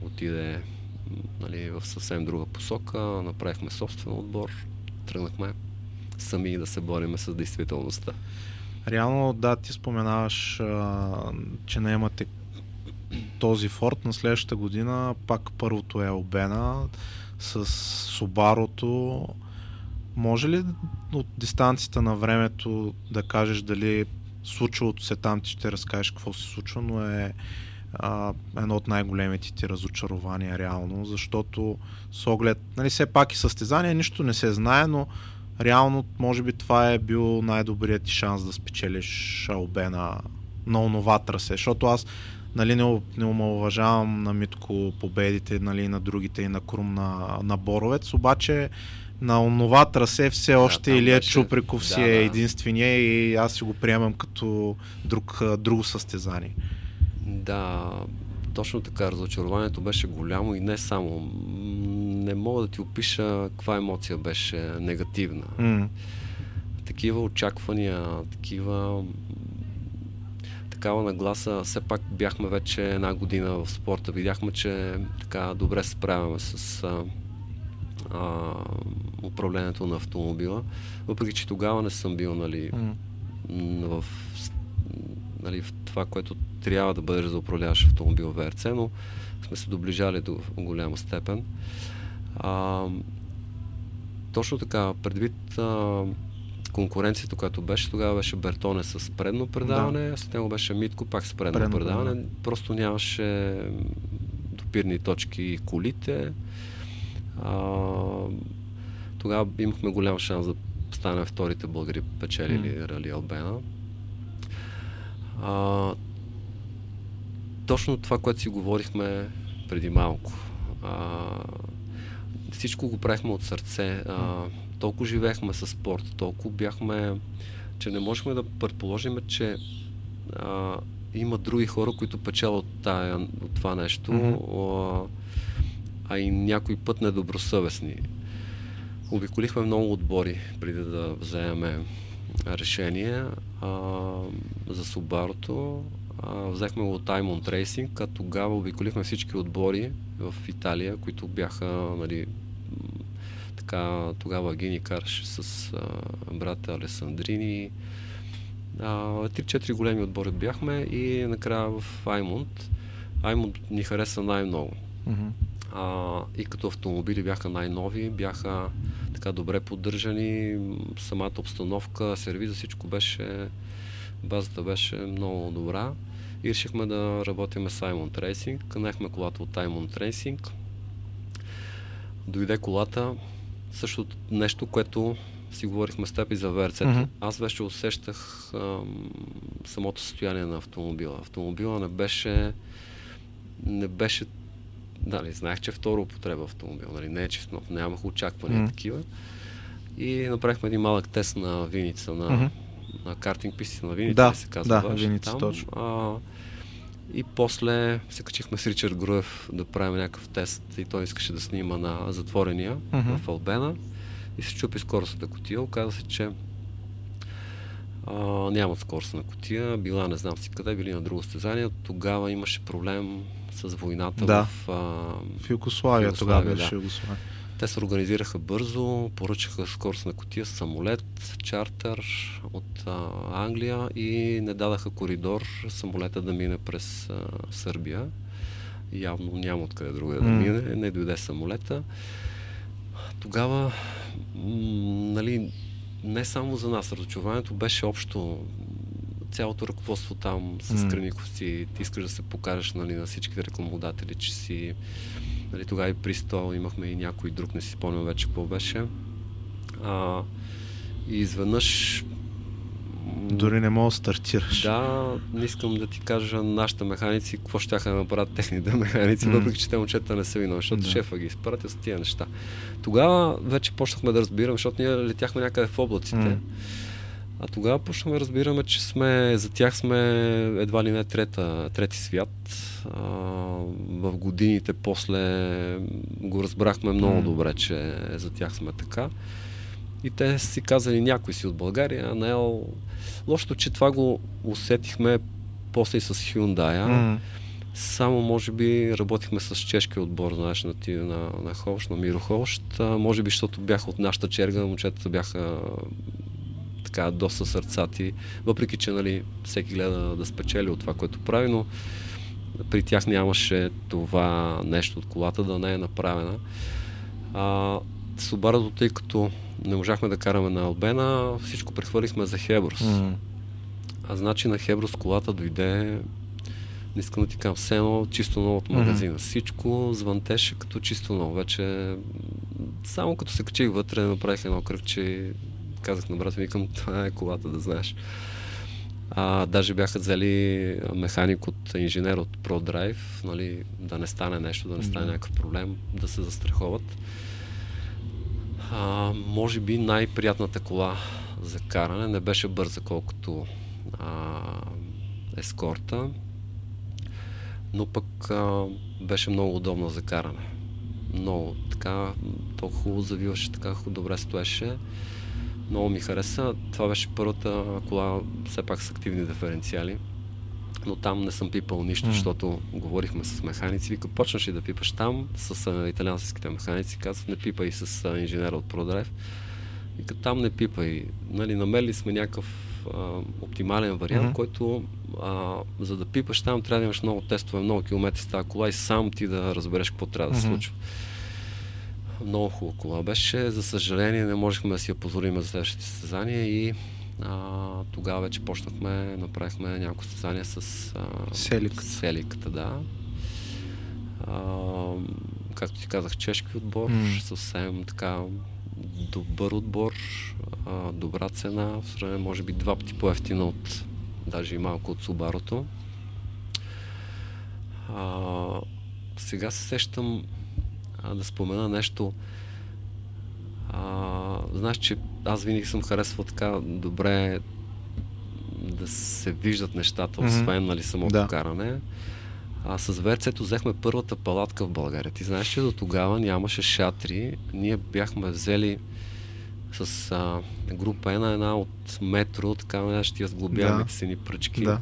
[0.02, 0.06] да.
[0.08, 0.62] отиде
[1.40, 3.00] нали, в съвсем друга посока.
[3.00, 4.52] Направихме собствен отбор,
[5.06, 5.54] тръгнахме
[6.22, 8.12] сами да се бориме с действителността.
[8.88, 11.12] Реално, да, ти споменаваш, а,
[11.66, 12.26] че не имате
[13.40, 16.88] този форт на следващата година, пак първото е обена
[17.40, 19.28] с Субарото.
[20.16, 20.64] Може ли
[21.14, 24.06] от дистанцията на времето да кажеш дали
[24.44, 27.34] случилото се там, ти ще разкажеш какво се случва, но е
[27.94, 31.78] а, едно от най-големите ти разочарования реално, защото
[32.12, 35.08] с оглед, нали все пак и състезание, нищо не се знае, но
[35.62, 40.18] реално може би това е бил най-добрият ти шанс да спечелиш Албена
[40.68, 42.06] на онова трасе, защото аз
[42.56, 47.58] нали, не, не омалуважавам на Митко победите нали, на другите и на Крум на, на
[47.58, 48.70] Боровец, обаче
[49.22, 51.32] на онова трасе все още да, Илия беше...
[51.32, 54.76] Чуприков си да, е единствения и аз си го приемам като
[55.06, 56.56] друг, друго състезание.
[57.26, 57.92] Да,
[58.54, 59.12] точно така.
[59.12, 61.32] Разочарованието беше голямо и не само.
[62.26, 65.46] Не мога да ти опиша каква емоция беше негативна.
[65.60, 65.88] Mm.
[66.86, 69.04] Такива очаквания, такива
[70.70, 74.12] такава нагласа, все пак бяхме вече една година в спорта.
[74.12, 77.04] Видяхме, че така добре се справяме с а,
[78.12, 78.54] а,
[79.24, 80.64] управлението на автомобила.
[81.08, 83.86] Въпреки, че тогава не съм бил нали, mm.
[83.86, 84.06] в,
[85.44, 88.90] нали, в това, което трябва да бъдеш за управляваш автомобил ВРЦ, но
[89.48, 91.44] сме се доближали до голяма степен.
[92.36, 92.86] А,
[94.34, 96.04] точно така, предвид а,
[96.72, 100.18] конкуренцията, която беше, тогава беше Бертоне с предно предаване, да.
[100.18, 102.22] след него беше Митко пак с предно, предно предаване.
[102.22, 102.28] Да.
[102.44, 103.60] Просто нямаше
[104.52, 106.32] допирни точки и колите.
[107.44, 107.62] А,
[109.18, 110.54] тогава имахме голям шанс да
[110.92, 112.90] станем вторите българи печелили mm.
[112.90, 113.58] Рали Албена.
[115.42, 115.94] А,
[117.72, 119.30] точно това, което си говорихме
[119.70, 120.34] преди малко.
[120.84, 121.28] А,
[122.52, 123.90] всичко го правихме от сърце.
[123.90, 124.44] А,
[124.80, 127.14] толкова живеехме с спорт, толкова бяхме,
[127.80, 129.56] че не можехме да предположим, че
[130.36, 130.78] а,
[131.14, 135.08] има други хора, които печелят от, тая, от това нещо, mm-hmm.
[136.10, 137.96] а, а и някой път недобросъвестни.
[139.12, 141.86] Обиколихме много отбори преди да вземем
[142.48, 143.24] решение
[143.62, 144.12] а,
[144.70, 145.84] за Субарото.
[146.24, 151.66] А, взехме го от Diamond Racing, а тогава обиколихме всички отбори в Италия, които бяха
[151.98, 152.26] нали,
[153.56, 157.72] така, тогава Гини караше с а, брата Алесандрини.
[159.34, 162.70] Три-четири големи отбори бяхме и накрая в Аймунд.
[163.24, 164.72] Аймунд ни хареса най-много.
[165.10, 165.30] Mm-hmm.
[165.74, 168.70] А, и като автомобили бяха най-нови, бяха
[169.14, 170.60] така добре поддържани,
[170.98, 173.48] самата обстановка, сервиза, всичко беше,
[174.24, 175.92] базата беше много добра.
[176.44, 178.68] И решихме да работим с Аймунд Racing.
[178.68, 180.50] Канахме колата от Аймунд Racing.
[182.28, 183.16] Дойде колата,
[183.72, 185.16] също нещо, което
[185.52, 186.80] си говорихме с теб и за ВРЦ.
[186.80, 187.08] Mm-hmm.
[187.22, 189.12] Аз вече усещах ам,
[189.66, 191.20] самото състояние на автомобила.
[191.22, 192.54] Автомобила не беше
[193.66, 194.26] не беше
[195.06, 198.70] Дали, знаех, че е второ употреба автомобил, нали, не е чист нов, нямах очаквания mm-hmm.
[198.70, 199.02] такива.
[199.98, 202.50] И направихме един малък тест на Виница, на, mm-hmm.
[203.06, 204.82] На картинг писти на Виница, да, се казва.
[204.82, 205.68] Да, Виница, точно.
[205.76, 206.16] А,
[207.14, 211.42] и после се качихме с Ричард Груев да правим някакъв тест и той искаше да
[211.42, 213.18] снима на затворения uh-huh.
[213.18, 213.76] в Албена
[214.38, 215.62] и се чупи скоростната котия.
[215.62, 216.30] Оказа се, че
[218.08, 218.14] а,
[218.52, 221.70] нямат скоростна котия, била не знам си къде, били на друго стезание.
[221.84, 224.44] Тогава имаше проблем с войната да.
[224.44, 224.74] в, а,
[225.44, 226.76] в Югославия, тогава беше да.
[226.76, 227.18] Югославия.
[227.62, 232.06] Те се организираха бързо, поръчаха скоростна котия, самолет, чартер
[232.54, 238.08] от а, Англия и не дадаха коридор самолета да мине през а, Сърбия.
[238.94, 241.84] Явно няма откъде друга да мине, не дойде самолета.
[243.20, 243.72] Тогава,
[244.36, 244.46] м-
[245.14, 245.52] нали,
[246.04, 248.40] не само за нас, разочарованието беше общо
[249.32, 250.90] цялото ръководство там с mm.
[250.90, 251.68] Кремиковци.
[251.76, 254.74] Ти искаш да се покажеш нали, на всичките рекламодатели, че си
[255.54, 258.84] Нали, тогава и при стол имахме и някой друг, не си спомням вече какво беше.
[259.84, 260.22] А,
[261.10, 262.04] и изведнъж
[263.32, 264.62] дори не мога да стартираш.
[264.62, 269.32] Да, не искам да ти кажа нашите механици, какво ще да направят техните механици, mm.
[269.32, 270.90] въпреки че те момчета не са виновни, защото да.
[270.90, 272.26] шефа ги изпратил с тия неща.
[272.82, 276.18] Тогава вече почнахме да разбираме, защото ние летяхме някъде в облаците.
[276.18, 276.38] Mm.
[277.40, 280.00] А тогава почнахме да разбираме, че сме, за тях сме
[280.60, 282.30] едва ли не трета, трети свят.
[282.90, 283.02] А,
[283.90, 285.78] в годините после
[286.22, 289.10] го разбрахме много добре, че за тях сме така.
[290.04, 292.66] И те си казали някой си от България, Ел...
[293.28, 295.20] Лошото, че това го усетихме
[295.72, 296.88] после и с Hyundai.
[296.88, 297.18] Mm.
[297.74, 302.62] Само, може би, работихме с чешки отбор, знаеш, на, на, на Холш, на Миро Холш.
[302.80, 305.60] Може би, защото бяха от нашата черга, момчетата бяха
[306.84, 308.14] така доста сърцати,
[308.46, 311.66] въпреки че нали, всеки гледа да спечели от това, което прави, но
[312.70, 316.34] при тях нямаше това нещо от колата да не е направена.
[317.34, 317.80] А,
[318.18, 319.32] Субарато, тъй като
[319.66, 322.80] не можахме да караме на Албена, всичко прехвърлихме за Хеброс.
[322.80, 323.14] Mm.
[324.10, 325.84] А значи на Хеброс колата дойде,
[326.96, 329.16] не искам да ти кажа, все едно чисто ново от магазина.
[329.16, 329.22] Mm-hmm.
[329.22, 331.34] Всичко звънтеше като чисто ново.
[331.34, 331.96] Вече
[332.84, 335.32] само като се качих вътре, направих едно кръгче
[335.82, 337.96] казах на брата, викам, това е колата, да знаеш.
[339.14, 344.78] А, даже бяха взели механик от инженер от ProDrive, нали, да не стане нещо, да
[344.78, 346.98] не стане някакъв проблем, да се застраховат.
[348.72, 350.98] А, може би най-приятната кола
[351.42, 353.46] за каране не беше бърза, колкото
[354.00, 354.42] а,
[355.38, 356.10] ескорта,
[357.74, 358.66] но пък а,
[359.02, 360.50] беше много удобна за каране.
[361.14, 362.14] Много така,
[362.58, 364.78] толкова хубаво завиваше, така добре стоеше.
[365.72, 366.54] Много ми хареса.
[366.72, 369.98] Това беше първата кола, все пак с активни диференциали.
[370.86, 372.12] Но там не съм пипал нищо, mm.
[372.12, 373.90] защото говорихме с механици.
[373.90, 376.98] Вика, почнаш ли да пипаш там с а, италианските механици?
[376.98, 379.08] Казват, не пипай с а, инженера от ProDrive.
[379.98, 381.06] Вика, там не пипай.
[381.30, 384.34] Нали, намерили сме някакъв а, оптимален вариант, mm-hmm.
[384.34, 384.84] който
[385.22, 388.70] а, за да пипаш там трябва да имаш много тестове, много километри с тази кола
[388.70, 390.36] и сам ти да разбереш какво трябва mm-hmm.
[390.36, 390.74] да се случва.
[392.26, 393.52] Много хубава кола беше.
[393.52, 396.74] За съжаление не можехме да си я позволим за следващите състезания и
[397.22, 400.58] а, тогава вече почнахме, направихме няколко състезания с
[400.96, 401.86] а, Селиката.
[401.86, 402.80] Селиката, да.
[404.28, 404.44] А,
[405.56, 407.20] както ти казах, чешки отбор, mm.
[407.20, 408.20] съвсем така
[409.12, 409.94] добър отбор,
[410.66, 413.84] а, добра цена, в сравнение може би два пъти по-ефтина от,
[414.28, 415.66] даже и малко от Субарото.
[417.90, 418.48] А,
[419.18, 420.24] сега се сещам
[421.04, 422.14] а, да спомена нещо.
[423.70, 427.40] А, знаеш, че аз винаги съм харесвал така добре
[428.62, 430.68] да се виждат нещата, освен mm-hmm.
[430.68, 431.28] нали, самото да.
[431.28, 431.80] каране.
[432.66, 435.12] А с Верцето взехме първата палатка в България.
[435.12, 437.38] Ти знаеш, че до тогава нямаше шатри.
[437.54, 438.78] Ние бяхме взели
[439.74, 440.42] с а,
[440.74, 443.90] група една, една от метро, така наречения с глобявите да.
[443.92, 444.64] си ни пръчки.
[444.64, 444.80] Да.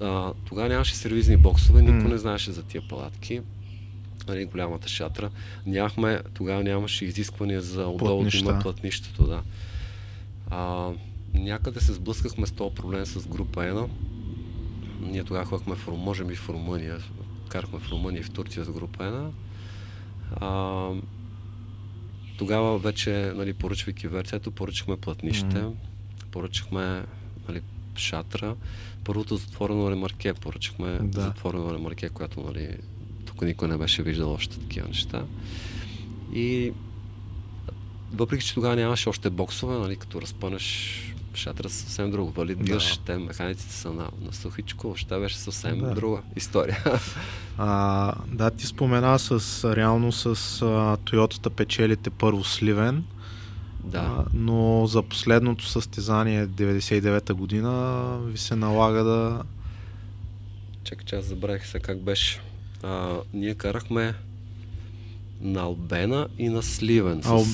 [0.00, 2.12] А, тогава нямаше сервизни боксове, никой mm.
[2.12, 3.40] не знаеше за тия палатки
[4.28, 5.30] нали, голямата шатра.
[5.66, 9.42] Нямахме, тогава нямаше изисквания за отдолу има плътнището, да.
[10.50, 10.90] А,
[11.34, 13.88] някъде се сблъскахме с този проблем с група 1.
[15.00, 16.98] Ние тогава ходихме в, може би в Румъния,
[17.48, 19.30] карахме в Румъния и в Турция с група 1.
[20.40, 20.90] А,
[22.38, 25.74] тогава вече, нали, поръчвайки версията, поръчахме плътнище, mm-hmm.
[26.30, 27.04] поръчахме
[27.48, 27.62] нали,
[27.96, 28.54] шатра.
[29.04, 31.20] Първото затворено ремарке поръчахме да.
[31.20, 32.76] затворено ремарке, която нали,
[33.38, 35.24] тук никой не беше виждал още такива неща.
[36.34, 36.72] И
[38.12, 41.04] въпреки, че тогава нямаше още боксове, нали, като разпънеш
[41.34, 42.30] шатра съвсем друго.
[42.30, 43.04] Валид биваш, да.
[43.04, 45.94] те механиците са на, на сухичко, ще беше съвсем да.
[45.94, 46.84] друга история.
[47.58, 53.04] А, да, ти спомена с реално с Тойотата печелите първо Сливен.
[53.84, 53.98] Да.
[53.98, 59.42] А, но за последното състезание 99-та година ви се налага да...
[60.84, 62.40] Чакай, че аз забравих се как беше
[62.82, 64.14] а, ние карахме
[65.40, 67.22] на Албена и на Сливен.
[67.22, 67.44] С, Ал...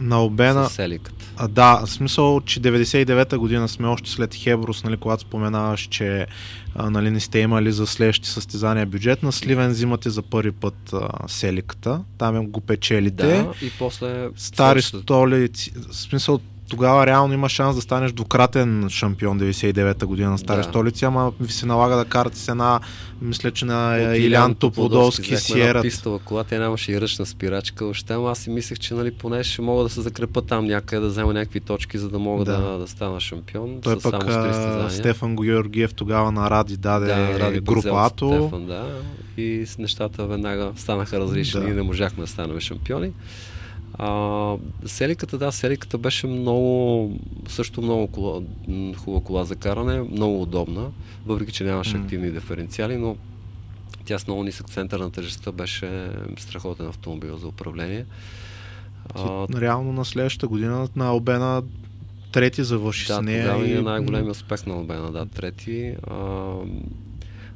[0.00, 0.68] На Албена.
[0.68, 1.24] С Еликата.
[1.36, 6.26] А, да, в смисъл, че 99-та година сме още след Хеброс, нали, когато споменаваш, че
[6.74, 9.22] а, нали, не сте имали за следващите състезания бюджет.
[9.22, 12.00] На Сливен взимате за първи път а, Селиката.
[12.18, 13.26] Там го печелите.
[13.26, 14.28] Да, и после...
[14.36, 15.72] Стари столици.
[15.90, 20.64] В смисъл, тогава реално има шанс да станеш двукратен шампион 99-та година на Стари да.
[20.64, 22.80] столици, ама ви се налага да карате с една,
[23.22, 25.82] мисля, че на От Илян Топодолски Сиерат.
[25.82, 29.44] пистова кола, тя нямаше и ръчна спирачка, още, ама аз си мислех, че нали, поне
[29.44, 32.58] ще мога да се закрепа там някъде, да взема някакви точки, за да мога да,
[32.58, 33.80] да, да стана шампион.
[33.82, 38.28] Той пък само Стефан Георгиев тогава на Ради даде да, Ради група Ато.
[38.28, 38.86] Стефан, да,
[39.36, 41.68] и с нещата веднага станаха различни да.
[41.68, 43.12] и не можахме да станем шампиони.
[43.98, 44.56] А,
[44.86, 47.12] селиката, да, селиката беше много,
[47.48, 48.40] също много кола,
[48.96, 50.90] хубава кола за каране, много удобна,
[51.26, 52.02] въпреки че нямаше mm.
[52.02, 53.16] активни диференциали, но
[54.04, 58.06] тя с много нисък център на тежестта беше страхотен автомобил за управление.
[59.14, 61.62] А, реално на следващата година на Албена
[62.32, 63.66] трети завърши да, с нея.
[63.66, 63.72] и...
[63.72, 65.94] е най-големият успех на Албена, да, трети.
[66.10, 66.54] А,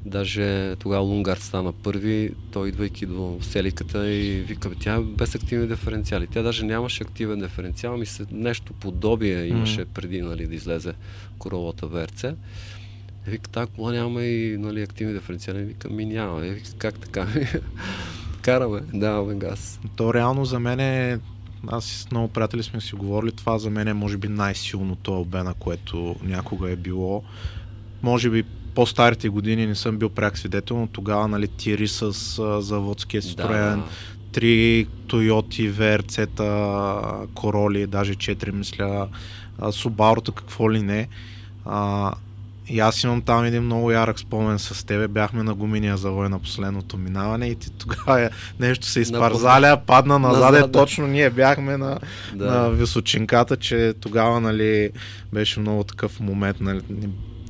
[0.07, 5.67] даже тогава Лунгард стана първи, той идвайки до селиката и вика, тя е без активни
[5.67, 6.27] диференциали.
[6.27, 10.93] Тя даже нямаше активен диференциал, ми се нещо подобие имаше преди нали, да излезе
[11.39, 12.25] королата ВРЦ.
[13.27, 15.63] Вика, тази кола няма и нали, активни диференциали.
[15.63, 16.41] Вика, ми няма.
[16.41, 17.27] Вика, как така?
[18.43, 19.81] Караме, даваме газ.
[19.97, 21.19] То реално за мен е
[21.67, 25.55] аз с много приятели сме си говорили, това за мен е може би най-силното обена,
[25.55, 27.23] което някога е било.
[28.03, 32.63] Може би по-старите години не съм бил пряк свидетел, но тогава нали, тири с а,
[32.63, 33.85] заводския строен, да.
[34.33, 37.01] три Тойоти, ВРЦ-та,
[37.35, 39.09] Короли, даже четири мисля,
[39.71, 41.09] Субарута, какво ли не.
[41.65, 42.13] А,
[42.69, 45.09] и аз имам там един много ярък спомен с тебе.
[45.09, 48.31] Бяхме на гуминия завой на последното минаване и ти тогава
[48.61, 50.53] нещо се изпарзаля, падна назад.
[50.53, 50.79] назад да.
[50.79, 51.99] Точно ние бяхме на,
[52.35, 52.45] да.
[52.45, 54.91] на височинката, че тогава нали,
[55.33, 56.57] беше много такъв момент.
[56.61, 56.81] Нали,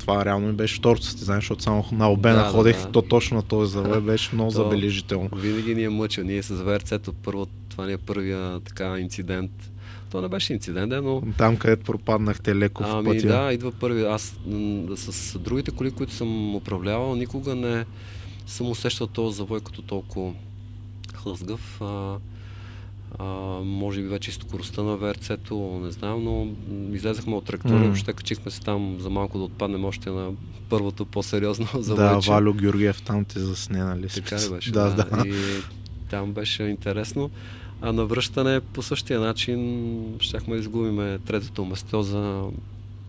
[0.03, 2.93] това реално ми беше второто състезание, защото само на обена да, ходех да, да.
[2.93, 5.29] то точно на този завой беше много то, забележително.
[5.37, 6.25] Винаги ни е мъчил.
[6.25, 9.51] Ние с ВРЦ-то първо, това ни е първия така инцидент
[10.13, 11.23] то не беше инцидент, но...
[11.39, 13.29] Там, където пропаднахте леко ами, в пътя.
[13.29, 14.05] да, идва първи.
[14.05, 14.37] Аз
[14.97, 17.85] с другите коли, които съм управлявал, никога не
[18.47, 20.33] съм усещал този завой като толкова
[21.15, 21.83] хлъзгав.
[21.83, 22.17] А,
[23.19, 23.25] а,
[23.65, 26.47] може би вече скоростта на ВРЦ-то, не знам, но
[26.97, 27.85] излезахме от трактора mm.
[27.85, 30.31] въобще качихме се там за малко да отпаднем още на
[30.69, 32.29] първото по-сериозно завойче.
[32.31, 34.09] Да, Валю Георгиев там те засне, нали?
[34.09, 34.73] Така ли беше?
[34.73, 35.05] Да, да.
[35.05, 35.29] да.
[35.29, 35.35] И
[36.11, 37.31] там беше интересно.
[37.81, 42.45] А на връщане по същия начин щяхме да изгубиме третото место за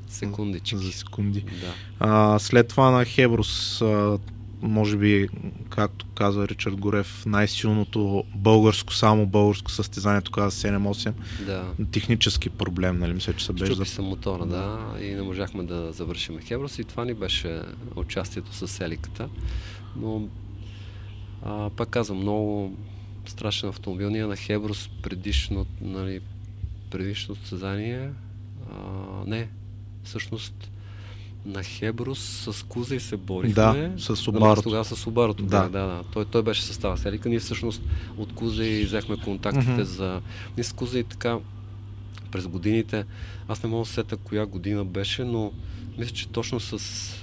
[0.07, 0.77] секундички.
[0.77, 1.41] За секунди.
[1.41, 1.73] Да.
[1.99, 4.17] А, след това на Хеброс, а,
[4.63, 5.29] може би,
[5.69, 11.13] както каза Ричард Горев, най-силното българско, само българско състезание тогава 7-8.
[11.45, 11.65] Да.
[11.91, 13.13] Технически проблем, нали?
[13.13, 13.73] Мисля, че се беше.
[13.73, 13.85] за...
[13.85, 14.95] се мотора, да.
[15.01, 16.79] И не можахме да завършим Хеброс.
[16.79, 17.61] И това ни беше
[17.95, 19.29] участието с Селиката.
[19.95, 20.27] Но,
[21.45, 22.77] а, пак казвам, много
[23.25, 24.09] страшен автомобил.
[24.09, 26.21] Ние на Хеброс предишно, нали,
[26.89, 28.09] предишно състезание,
[28.71, 28.77] а,
[29.27, 29.49] не,
[30.03, 30.71] всъщност
[31.45, 33.53] на Хеброс с Куза и се борихме.
[33.53, 34.61] Да, с Субарото.
[34.61, 35.43] Тогава с Субарото.
[35.43, 35.61] Да.
[35.61, 36.03] да, да.
[36.13, 37.29] Той, той беше състава Селика.
[37.29, 37.81] Ние всъщност
[38.17, 39.81] от Куза и взехме контактите mm-hmm.
[39.81, 40.21] за...
[40.57, 41.39] Ние с Куза и така
[42.33, 43.05] през годините,
[43.47, 45.51] аз не мога да сета коя година беше, но
[45.97, 46.79] мисля, че точно с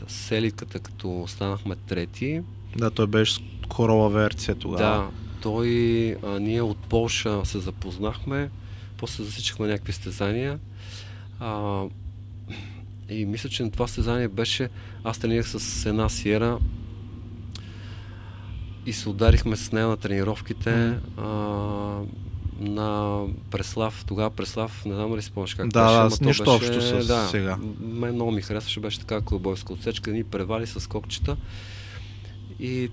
[0.09, 2.43] Селиката, като станахме трети.
[2.77, 4.79] Да, той беше с Корола ВРЦ тогава.
[4.79, 5.11] Да,
[5.43, 8.51] той, а, ние от Полша се запознахме,
[8.97, 10.59] после засичихме някакви стезания.
[11.41, 11.83] А,
[13.11, 14.69] и мисля, че на това стезание беше,
[15.05, 16.59] аз тренирах с една сиера
[18.87, 20.99] и се ударихме с нея на тренировките mm.
[21.17, 21.25] а,
[22.61, 23.21] на
[23.51, 24.05] Преслав.
[24.09, 26.19] Тогава Преслав, не знам ли спомняш как да, беше.
[26.19, 27.59] Да, нищо беше, общо с да, сега.
[27.81, 31.37] Мен много ми харесваше, беше така клубойска отсечка, ни превали с кокчета
[32.61, 32.91] и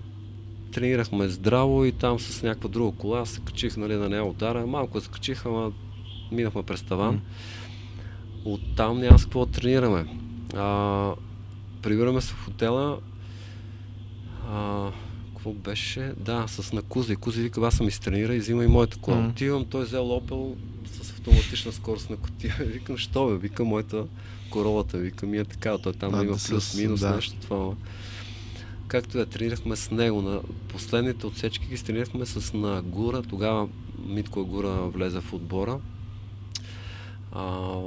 [0.72, 4.68] тренирахме здраво и там с някаква друга кола се качих нали, на нея удара.
[4.68, 5.72] Малко се качих, ама
[6.31, 7.15] минахме през таван.
[7.15, 7.19] Mm.
[8.48, 10.06] Оттам няма с какво да тренираме.
[10.56, 11.14] А,
[11.82, 12.99] прибираме се в хотела.
[14.49, 14.91] А,
[15.34, 16.14] какво беше?
[16.18, 17.14] Да, с на Куза.
[17.14, 19.18] И Куза вика, аз съм изтренира и взима и моята кола.
[19.18, 19.30] Mm.
[19.30, 20.56] Отивам, той взел Опел
[20.86, 22.56] с автоматична скорост на котия.
[22.60, 23.38] Викам, що бе?
[23.38, 24.06] Вика, моята
[24.49, 24.98] королата.
[24.98, 25.78] Вика, ми е така.
[25.78, 27.15] Той там да, има плюс-минус да.
[27.15, 27.74] нещо това
[28.88, 30.22] както да тренирахме с него.
[30.22, 33.24] На последните отсечки ги тренирахме с на Гура.
[33.24, 33.68] Тогава
[34.06, 35.80] Митко Гура влезе в отбора.
[37.38, 37.82] А,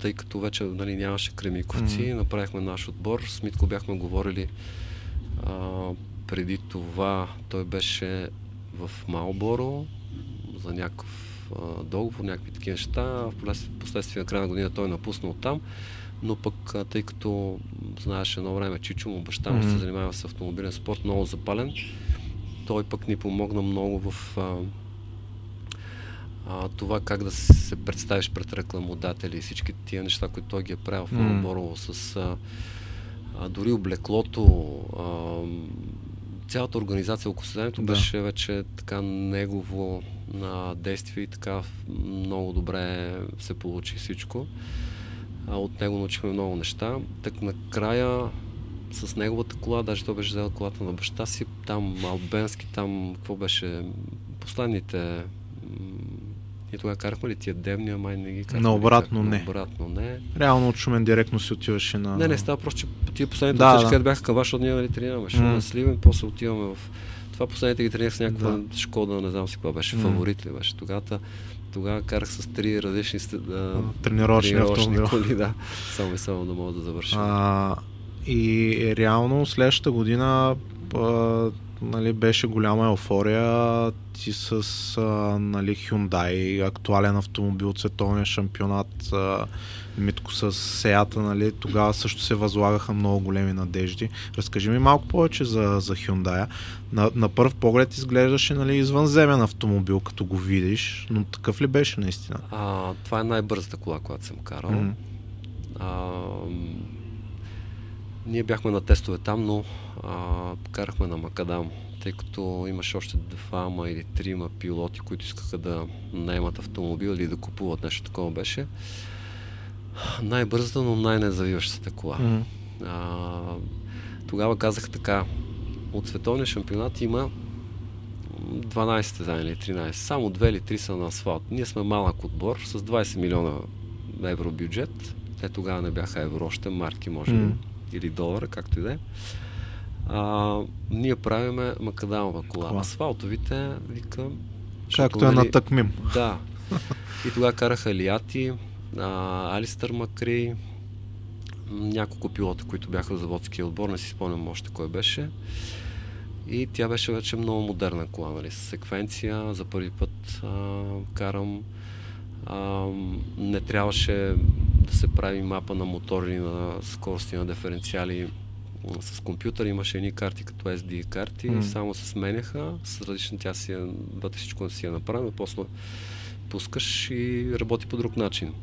[0.00, 2.14] тъй като вече нали, нямаше кремиковци, mm-hmm.
[2.14, 3.20] направихме наш отбор.
[3.20, 4.48] С Митко бяхме говорили
[5.42, 5.88] а,
[6.26, 7.28] преди това.
[7.48, 8.28] Той беше
[8.78, 9.86] в Малборо
[10.64, 13.02] за някакъв а, договор, някакви такива неща.
[13.02, 13.32] В
[13.80, 15.60] последствие на края на година той напуснал там
[16.22, 17.58] но пък тъй като
[18.00, 19.72] знаеш едно време Чичо му баща му mm-hmm.
[19.72, 21.72] се занимава с автомобилен спорт, много запален,
[22.66, 24.56] той пък ни помогна много в а,
[26.48, 30.72] а, това как да се представиш пред рекламодатели и всички тия неща, които той ги
[30.72, 31.74] е правил в mm-hmm.
[31.74, 32.36] с а,
[33.38, 34.44] а, дори облеклото,
[34.98, 35.42] а,
[36.48, 37.92] цялата организация около създанието да.
[37.92, 40.02] беше вече така негово
[40.34, 41.62] на действие и така
[42.04, 44.46] много добре се получи всичко.
[45.46, 46.96] А, от него научихме много неща.
[47.22, 48.30] Так накрая
[48.92, 53.36] с неговата кола, даже той беше взел колата на баща си, там Албенски, там какво
[53.36, 53.82] беше
[54.40, 55.24] последните
[56.72, 58.68] и тогава карахме ли тия дебни, ама не ги карахме.
[58.68, 59.44] На обратно не.
[59.48, 60.20] обратно не.
[60.40, 62.16] Реално от Шумен директно си отиваше на...
[62.16, 64.00] Не, не, става просто, че тия последните да, отсечки, да.
[64.00, 65.26] бяха към ваша, ние нали тренираме.
[65.28, 65.40] Mm.
[65.40, 66.78] на Сливен, после отиваме в...
[67.32, 68.76] Това последните ги тренирах с някаква да.
[68.76, 70.02] Шкода, не знам си какво беше, mm.
[70.02, 71.02] фаворит ли беше тогава.
[71.72, 75.54] тогава карах с три различни а, тренировъчни, тренировъчни коли, да.
[75.92, 77.18] Само и само да мога да завършим.
[77.20, 77.76] А,
[78.26, 80.56] и реално следващата година
[80.94, 81.50] а,
[81.82, 83.92] нали, беше голяма еуфория.
[84.12, 84.52] Ти с
[84.98, 85.02] а,
[85.38, 89.46] нали, Hyundai, актуален автомобил, световния шампионат, а,
[89.98, 94.08] Митко с Сеята, нали, тогава също се възлагаха много големи надежди.
[94.38, 96.46] Разкажи ми малко повече за, за Hyundai.
[96.92, 102.00] На, на първ поглед изглеждаше нали, извънземен автомобил, като го видиш, но такъв ли беше
[102.00, 102.38] наистина?
[102.50, 104.70] А, това е най-бързата кола, която съм карал.
[104.70, 104.92] Mm-hmm.
[105.80, 106.10] А,
[108.26, 109.64] ние бяхме на тестове там, но
[110.04, 111.70] а, карахме на Макадам,
[112.02, 117.36] тъй като имаше още двама или трима пилоти, които искаха да наемат автомобил или да
[117.36, 118.66] купуват нещо такова беше.
[120.22, 122.18] Най-бързата, но най-незавиващата кола.
[122.18, 122.42] Mm-hmm.
[122.86, 123.54] А,
[124.26, 125.24] тогава казах така,
[125.92, 127.30] от световния шампионат има
[128.40, 129.92] 12 състезания или 13.
[129.92, 131.42] Само 2 или 3 са на асфалт.
[131.50, 133.52] Ние сме малък отбор с 20 милиона
[134.22, 135.14] евро бюджет.
[135.40, 137.38] Те тогава не бяха евро, още марки може би.
[137.38, 137.52] Mm
[137.92, 138.98] или долара, както и да е.
[140.90, 142.68] Ние правиме макадамова кола.
[142.68, 142.80] кола.
[142.80, 144.26] Асфалтовите, вика...
[144.96, 145.92] Както е на тъкмим.
[146.14, 146.38] Да.
[147.26, 148.52] И тогава караха Лиати,
[148.98, 150.54] а, Алистър Макри,
[151.70, 155.30] няколко пилота, които бяха в заводския отбор, не си спомням още кой беше.
[156.48, 159.54] И тя беше вече много модерна кола, нали, с секвенция.
[159.54, 160.82] За първи път а,
[161.14, 161.62] карам.
[162.46, 162.86] А,
[163.38, 164.34] не трябваше
[164.74, 168.30] да се прави мапа на мотори, на скорости, на диференциали
[169.00, 169.66] с компютър.
[169.66, 171.60] Имаше едни карти като SD карти, mm.
[171.60, 173.76] само се сменяха с различни, тя си
[174.14, 175.62] вътре всичко си я направи, после
[176.48, 178.54] пускаш и работи по друг начин.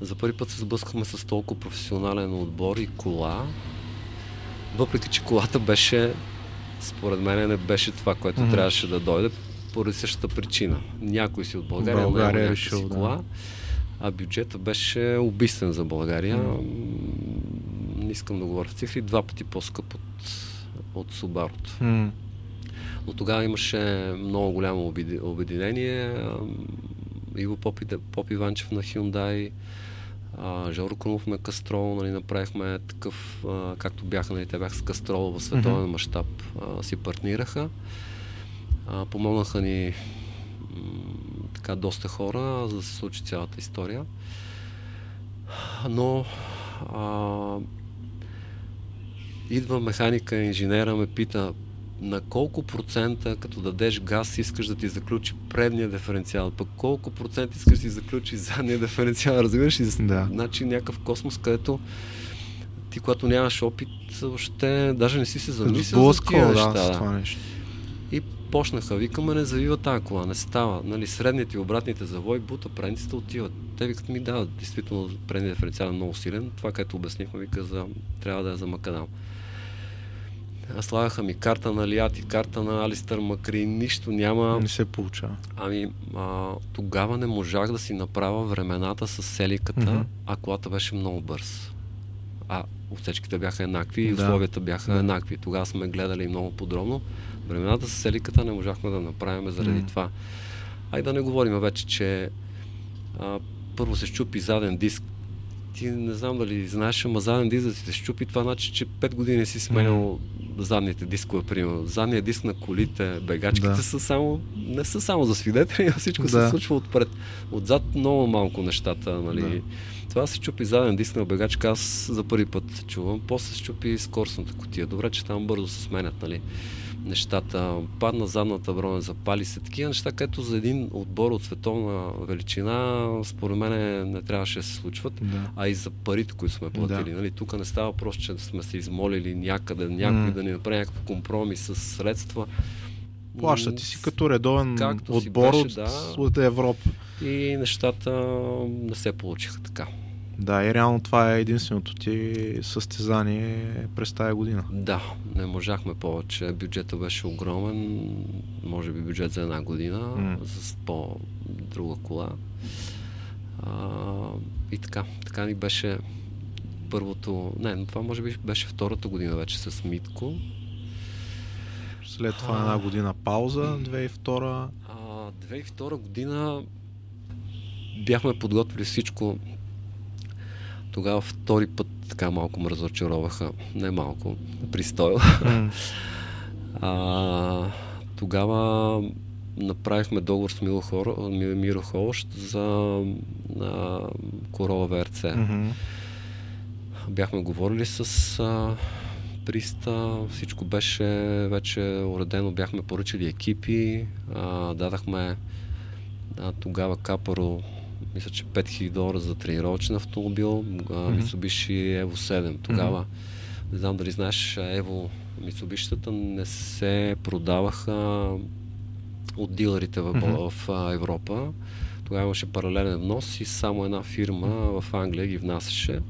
[0.00, 3.46] За първи път се сблъскахме с толкова професионален отбор и кола,
[4.76, 6.12] въпреки че колата беше,
[6.80, 8.50] според мен не беше това, което mm.
[8.50, 9.30] трябваше да дойде,
[9.72, 10.80] поради същата причина.
[11.00, 13.16] Някой си от България, България е решил, кола.
[13.16, 13.22] Да
[14.00, 16.36] а бюджета беше убийствен за България.
[16.36, 16.64] Mm.
[17.96, 20.00] Не искам да говоря в цифри, два пъти по-скъп от,
[20.94, 21.70] от Субарото.
[21.80, 22.10] Mm.
[23.06, 26.14] Но тогава имаше много голямо обединение.
[27.36, 27.80] Иво Поп,
[28.12, 29.50] Поп Иванчев на Hyundai,
[30.70, 35.32] Жоро Крумов на Кастрол, нали, направихме такъв, а, както бяха, нали, те бяха с Кастрол
[35.32, 35.90] в световен mm-hmm.
[35.90, 36.26] мащаб,
[36.82, 37.68] си партнираха.
[38.86, 39.94] А, помогнаха ни
[41.60, 44.02] така доста хора, за да се случи цялата история.
[45.88, 46.24] Но
[46.94, 47.56] а,
[49.50, 51.52] идва механика, инженера ме пита
[52.00, 57.56] на колко процента, като дадеш газ, искаш да ти заключи предния диференциал, пък колко процент
[57.56, 60.06] искаш да ти заключи задния диференциал, разбираш ли?
[60.06, 60.28] Да.
[60.30, 61.80] Значи някакъв космос, където
[62.90, 63.88] ти, когато нямаш опит,
[64.20, 66.72] въобще даже не си се замислил за тия неща.
[66.72, 67.38] Да, това нещо
[68.50, 70.80] почнаха, викаме, не завива тази кола, не става.
[70.84, 73.52] Нали, средните и обратните завой, бута, предниците отиват.
[73.78, 76.50] Те викат ми, да, действително предният диференциал е много силен.
[76.56, 77.86] Това, което обяснихме, вика, за,
[78.20, 79.06] трябва да е за Макадам.
[80.80, 84.60] Слагаха ми карта на Лиати, карта на Алистър Макри, нищо няма.
[84.60, 85.36] Не се получава.
[85.56, 90.04] Ами, а, тогава не можах да си направя времената с селиката, mm-hmm.
[90.26, 91.70] а колата беше много бърз.
[92.48, 94.22] А отсечките бяха еднакви и да.
[94.22, 94.98] условията бяха да.
[94.98, 95.36] еднакви.
[95.36, 97.00] Тогава сме гледали много подробно.
[97.50, 99.88] Времената с селиката не можахме да направим заради mm.
[99.88, 100.08] това.
[100.92, 102.28] Ай да не говорим вече, че
[103.18, 103.38] а,
[103.76, 105.02] първо се щупи заден диск.
[105.74, 108.86] Ти не знам дали знаеш, ама заден диск да си се щупи, това значи, че
[108.86, 110.60] 5 години си сменял mm.
[110.60, 111.86] задните дискове, примерно.
[111.86, 113.82] Задният диск на колите, бегачките да.
[113.82, 116.28] са само, не са само за свидетели, а всичко да.
[116.28, 117.08] се случва отпред.
[117.52, 119.42] Отзад много малко нещата, нали.
[119.42, 119.60] Да.
[120.08, 123.20] Това се чупи заден диск на бегачка, аз за първи път чувам.
[123.26, 124.86] После се чупи скоростната котия.
[124.86, 126.40] Добре, че там бързо се сменят, нали
[127.04, 127.76] нещата.
[127.98, 129.60] Падна задната броня, запали се.
[129.60, 133.72] Такива неща, където за един отбор от световна величина, според мен
[134.12, 135.50] не трябваше да се случват, да.
[135.56, 137.10] а и за парите, които сме платили.
[137.10, 137.16] Да.
[137.16, 140.32] Нали, тук не става просто, че сме се измолили някъде, някой mm.
[140.32, 142.46] да ни направи някакъв компромис с средства.
[143.38, 146.90] Плащат ти си като редовен Както отбор беше, от, да, от Европа.
[147.22, 148.10] И нещата
[148.68, 149.86] не се получиха така.
[150.40, 154.64] Да, и реално това е единственото ти състезание през тази година.
[154.72, 155.02] Да,
[155.34, 156.52] не можахме повече.
[156.52, 158.08] Бюджета беше огромен,
[158.64, 160.44] може би бюджет за една година, mm.
[160.44, 162.28] с по-друга кола.
[163.62, 163.72] А,
[164.72, 165.98] и така, така ни беше
[166.90, 170.34] първото, не, това може би беше втората година вече с Митко.
[172.06, 174.68] След това а, една година пауза, 2002.
[174.88, 176.62] А, 2002 година
[178.06, 179.38] бяхме подготвили всичко
[180.92, 183.50] тогава втори път така малко ме разочароваха.
[183.74, 184.36] Не малко,
[184.72, 185.18] пристойл.
[185.18, 185.70] Mm.
[186.80, 187.72] а,
[188.16, 189.02] тогава
[189.56, 192.96] направихме договор с Миро, Хор, Миро Холощ за
[193.60, 194.00] а,
[194.52, 195.24] Корола ВРЦ.
[195.36, 195.68] Мгм.
[197.08, 198.76] Бяхме говорили с а,
[199.46, 201.04] Приста, всичко беше
[201.50, 205.36] вече уредено, бяхме поръчали екипи, а, дадахме
[206.40, 207.62] а, тогава Капаро,
[208.14, 211.20] мисля, че 5000 долара за тренировъчен автомобил, а, Мгм.
[211.20, 212.56] Mitsubishi Evo 7.
[212.62, 213.04] Тогава,
[213.72, 215.08] не знам дали знаеш, Evo
[215.42, 218.28] Mitsubishi-тата не се продаваха
[219.36, 220.48] от дилерите в, Мгм.
[220.50, 221.52] в, Европа.
[222.04, 224.46] Тогава имаше паралелен внос и само една фирма
[224.80, 226.00] в Англия ги внасяше.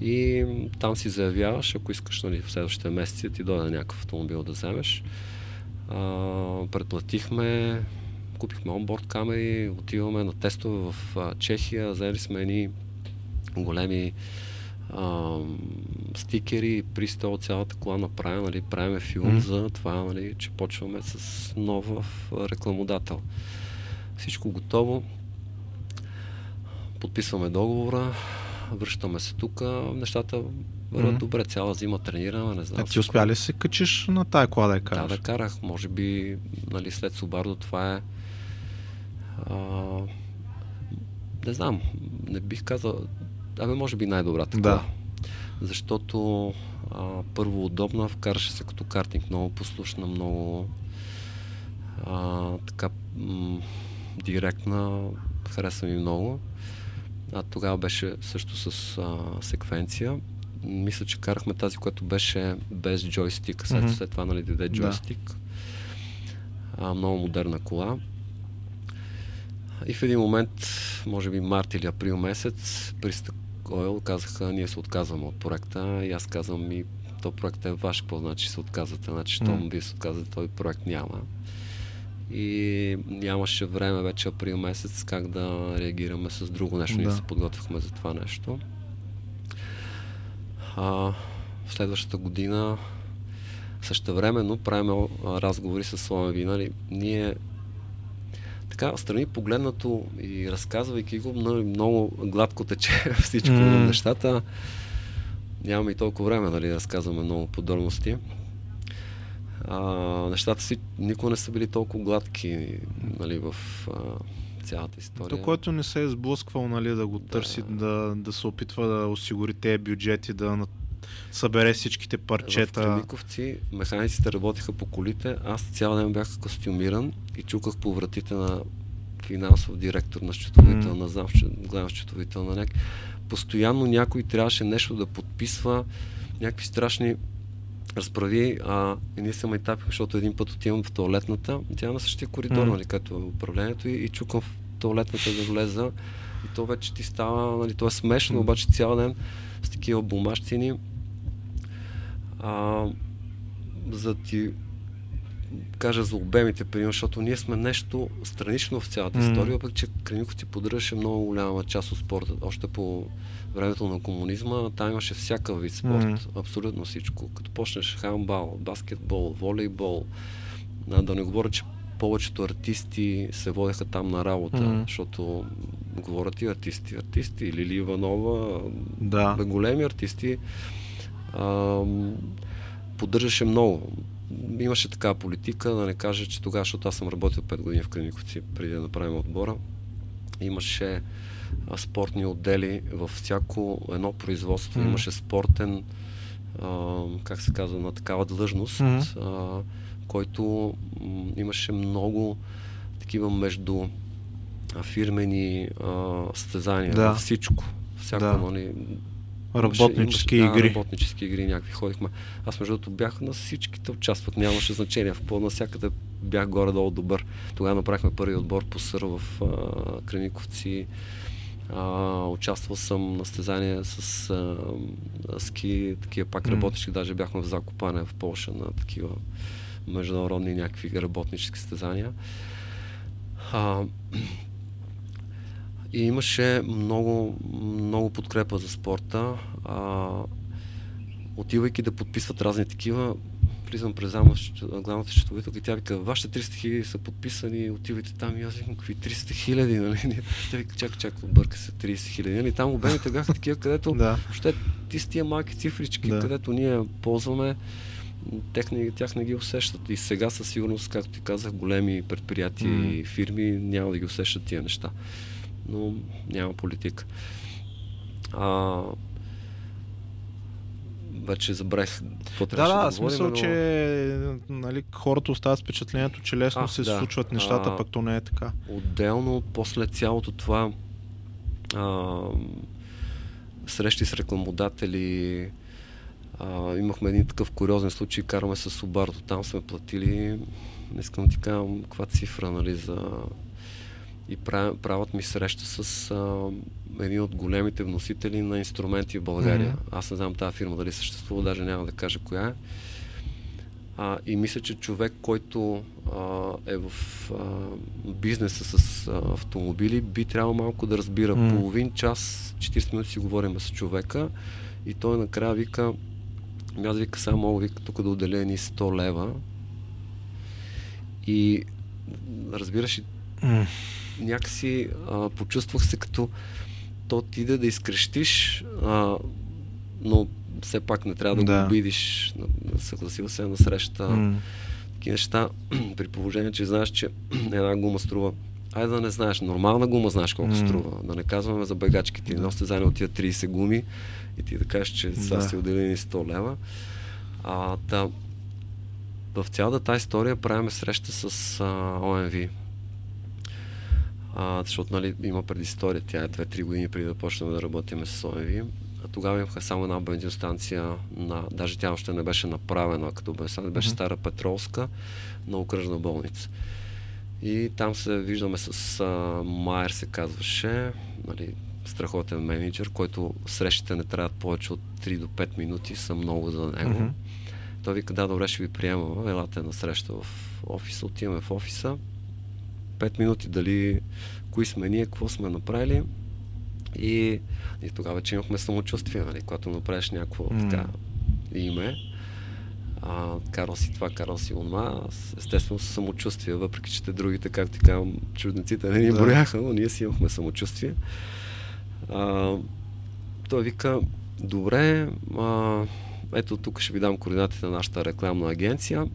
[0.00, 0.44] И
[0.78, 5.02] там си заявяваш, ако искаш нали, в следващите месеци ти дойде някакъв автомобил да вземеш.
[5.88, 5.96] А,
[6.70, 7.80] предплатихме,
[8.38, 10.94] купихме онборд камери, отиваме на тестове в
[11.38, 12.68] Чехия, взели сме едни
[13.56, 14.12] големи
[14.90, 15.38] а,
[16.16, 19.38] стикери, при стол цялата кола направя, нали, правиме филм Мгм.
[19.38, 21.86] за това, нали, че почваме с нов
[22.32, 23.20] рекламодател.
[24.16, 25.02] Всичко готово.
[27.00, 28.12] Подписваме договора,
[28.72, 29.60] връщаме се тук,
[29.94, 30.42] нещата
[30.92, 31.18] върват Мгм.
[31.18, 32.80] добре, цяла зима тренираме, не знам.
[32.80, 35.10] А ти успя ли да се качиш на тая кола да я Да, караш?
[35.10, 35.62] да карах.
[35.62, 36.36] Може би,
[36.70, 38.00] нали, след Субардо това е...
[39.46, 39.56] А,
[41.46, 41.80] не знам,
[42.28, 43.00] не бих казал...
[43.60, 44.84] Абе, може би най-добрата Да.
[45.60, 46.48] Защото
[46.90, 50.68] а, първо удобна, вкараше се като картинг, много послушна, много
[52.04, 53.60] а, така м-
[54.24, 55.08] директна,
[55.50, 56.40] хареса ми много.
[57.32, 60.20] А тогава беше също с а, секвенция.
[60.62, 63.66] Мисля, че карахме тази, която беше без джойстик.
[63.66, 63.92] След, Мгм.
[63.92, 64.74] след това нали, даде Да.
[64.74, 65.36] джойстик.
[66.78, 67.96] А, много модерна кола.
[69.86, 70.50] И в един момент,
[71.06, 73.34] може би март или април месец, Пристък
[73.70, 76.00] Ойл казаха, ние се отказваме от проекта.
[76.04, 76.84] И аз казвам, ми,
[77.22, 79.10] то проект е ваш, какво значи се отказвате?
[79.10, 79.68] Значи, щом М.
[79.70, 81.20] вие се отказвате, този проект няма.
[82.32, 86.96] И нямаше време вече април месец как да реагираме с друго нещо.
[86.96, 87.12] Ние Да.
[87.12, 88.58] се подготвихме за това нещо.
[90.76, 91.12] А,
[91.68, 92.78] следващата година
[93.82, 96.70] същевременно правим а, разговори с Славен Винали.
[96.90, 97.34] Ние
[98.76, 102.90] така, страни погледнато и разказвайки го, много, много гладко тече
[103.22, 103.86] всичко mm.
[103.86, 104.42] нещата.
[105.64, 108.16] Нямаме и толкова време, нали, да разказваме много подробности.
[109.68, 109.80] А,
[110.30, 112.78] нещата си никога не са били толкова гладки,
[113.20, 113.54] нали, в
[113.88, 114.00] а,
[114.64, 115.38] цялата история.
[115.38, 119.06] То, който не се е сблъсквал, нали, да го търси, да, да се опитва да
[119.06, 120.66] осигури тези бюджети, да на-
[121.32, 122.82] събере всичките В парчета.
[122.82, 128.60] Кремиковци механиците работиха по колите, аз цял ден бях костюмиран и чуках по вратите на
[129.26, 130.96] финансов директор на счетоводител, М.
[130.96, 131.26] на знам,
[131.56, 132.76] главен счетоводител на някак.
[133.28, 135.84] Постоянно някой трябваше нещо да подписва,
[136.40, 137.16] някакви страшни
[137.96, 142.00] разправи, а и ние се майтапихме, защото един път отивам в туалетната, тя е на
[142.00, 142.72] същия коридор, М.
[142.72, 145.90] нали, като е управлението и, и чукам в туалетната да влеза
[146.44, 148.40] и то вече ти става, нали, то е смешно, М.
[148.40, 149.14] обаче цял ден
[149.62, 150.72] с такива бумащини
[152.40, 152.86] а,
[153.90, 154.50] за да ти
[155.78, 159.24] кажа за обемите, примерно, защото ние сме нещо странично в цялата М.
[159.24, 162.32] история, пък че Кремиковци поддържаше много голяма част от спорта.
[162.40, 163.06] Още по
[163.54, 166.18] времето на комунизма там имаше всякакъв вид спорт, М.
[166.36, 167.28] абсолютно всичко.
[167.28, 170.06] Като почнеш хандбал, баскетбол, волейбол,
[170.90, 171.62] а, да не говоря, че
[171.98, 174.84] повечето артисти се водеха там на работа, М.
[174.88, 175.44] защото
[175.96, 178.60] говорят и артисти, артисти, Лили Иванова,
[179.00, 179.36] Да.
[179.44, 180.36] големи артисти,
[181.34, 182.14] ам,
[182.96, 183.92] поддържаше много.
[184.58, 187.88] Имаше такава политика, да не кажа, че тогава, защото аз съм работил 5 години в
[187.88, 189.56] Кремиковци, преди да направим отбора,
[190.40, 191.02] имаше
[191.68, 194.88] а, спортни отдели във всяко едно производство, Мгм.
[194.88, 195.84] имаше спортен,
[196.62, 198.98] а, как се казва, на такава длъжност, Мгм.
[199.20, 199.60] а,
[200.06, 202.36] който м, имаше много
[203.00, 203.84] такива между
[204.76, 207.14] а, фирмени а, състезания Да.
[207.14, 207.64] всичко.
[207.96, 208.36] Всяко, Да.
[208.38, 208.72] нали,
[209.54, 210.68] Работнически имаше, игри.
[210.68, 212.08] Да, работнически игри някакви ходихме.
[212.46, 215.14] Аз между другото бях на всичките участвах, нямаше значение.
[215.14, 215.90] В по навсякъде
[216.22, 217.26] бях горе-долу добър.
[217.54, 220.86] Тогава направихме първи отбор по сър в а, Кремиковци.
[221.72, 224.56] А, участвал съм на стезания с а,
[225.38, 226.52] ски, такива пак М.
[226.52, 226.90] работещи.
[226.90, 229.08] Даже бяхме в Закопане в Польша на такива
[229.88, 232.12] международни някакви работнически стезания.
[233.52, 233.82] А,
[235.94, 239.32] и имаше много, много подкрепа за спорта.
[239.64, 240.08] А,
[241.36, 243.14] отивайки да подписват разни такива,
[243.70, 248.42] влизам през главната- счетоводителка и тя вика, вашите 300 хиляди са подписани, отивайте там и
[248.42, 250.20] аз викам, какви 300 хиляди, нали?
[250.50, 252.36] Тя вика, чакай, чакай, обърка се 30 хиляди.
[252.36, 252.52] Нали?
[252.52, 254.18] Там обемите бяха такива, където Да.
[254.24, 254.54] въобще
[254.88, 256.20] ти с тия малки цифрички, Да.
[256.20, 257.56] където ние ползваме,
[258.52, 259.80] тях не, тях не ги усещат.
[259.88, 262.90] И сега със сигурност, както ти казах, големи предприятия mm.
[262.90, 264.90] и фирми няма да ги усещат тия неща.
[265.68, 265.92] Но
[266.28, 267.04] няма политика.
[268.32, 268.82] А,
[271.24, 273.36] вече забрах какво трябваше да, да, да смисъл, но...
[273.36, 276.98] че нали, хората остават с впечатлението, че лесно а, се да.
[276.98, 278.52] случват нещата, а, пък то не е така.
[278.68, 280.72] Отделно, после цялото това
[281.74, 282.20] а,
[283.66, 285.50] срещи с рекламодатели,
[286.38, 290.40] а, имахме един такъв куриозен случай, караме с Субарто, там сме платили,
[290.92, 293.08] не искам да ти кажа каква цифра, нали, за...
[294.28, 296.50] И правят, ми среща с а,
[297.04, 299.72] един от големите вносители на инструменти в България.
[299.72, 299.98] Mm-hmm.
[299.98, 302.52] Аз не знам тази фирма дали съществува, даже няма да кажа коя е.
[303.96, 305.82] А, и мисля, че човек, който
[306.12, 306.92] а, е в
[307.30, 307.44] а,
[308.10, 311.36] бизнеса с а, автомобили, би трябвало малко да разбира.
[311.36, 311.56] Mm.
[311.56, 314.28] Половин час, 40 минути си говорим с човека
[314.86, 315.92] и той накрая вика,
[316.84, 319.32] аз вика само мога вика тук да отделя ни 100 лева
[321.26, 321.64] и
[322.52, 323.00] разбираш,
[323.42, 323.66] mm.
[324.20, 326.28] Някакси а, почувствах се като
[327.08, 329.16] то отиде да изкрещиш, а,
[330.02, 330.26] но
[330.62, 331.60] все пак не трябва да, да.
[331.60, 332.34] го обидиш,
[332.78, 334.02] съгласил се на среща.
[334.02, 334.34] Mm.
[334.94, 335.48] Таки неща,
[335.96, 337.08] при положение, че знаеш, че
[337.52, 338.32] една гума струва
[338.76, 340.66] Айде да не знаеш, нормална гума знаеш колко mm.
[340.66, 340.90] струва.
[341.04, 342.36] Да не казваме за бегачките.
[342.50, 343.82] Сте заедно от тия 30 гуми
[344.38, 345.48] и ти да кажеш, че сега да.
[345.48, 346.56] си отделени 100 лева.
[347.44, 348.08] А, да,
[349.34, 351.64] в цялата тази история правиме среща с а,
[352.02, 352.48] ОМВ
[354.36, 356.02] а, защото нали, има предистория.
[356.06, 358.66] Тя е 2-3 години преди да почнем да работим с ОМВ.
[359.04, 363.70] А тогава имаха само една бензиностанция, на, даже тя още не беше направена като бензиностанция,
[363.70, 363.92] беше mm-hmm.
[363.92, 364.88] Стара Петролска
[365.46, 366.48] на окръжна болница.
[367.42, 370.92] И там се виждаме с а, Майер се казваше,
[371.28, 371.54] нали,
[371.84, 376.66] страхотен менеджер, който срещите не трябват повече от 3 до 5 минути, са много за
[376.66, 377.00] него.
[377.00, 377.10] Mm-hmm.
[377.84, 380.26] Той вика, да, добре, ще ви приема, елате на среща в
[380.66, 381.96] офиса, отиваме в офиса,
[382.98, 384.00] 5 минути дали
[384.50, 386.02] кои сме ние, какво сме направили.
[386.98, 387.40] И,
[387.82, 390.70] и тогава вече имахме самочувствие, нали, когато направиш някакво mm.
[390.70, 390.86] така
[391.54, 391.96] име.
[393.02, 395.02] А, карал си това, карал си онма,
[395.38, 399.18] естествено с самочувствие, въпреки че те другите, както ти казвам, чудниците не ни да.
[399.18, 400.94] брояха, но ние си имахме самочувствие.
[402.08, 402.54] А,
[403.48, 404.00] той вика,
[404.40, 405.08] добре,
[405.38, 405.82] а,
[406.34, 409.06] ето тук ще ви дам координатите на нашата рекламна агенция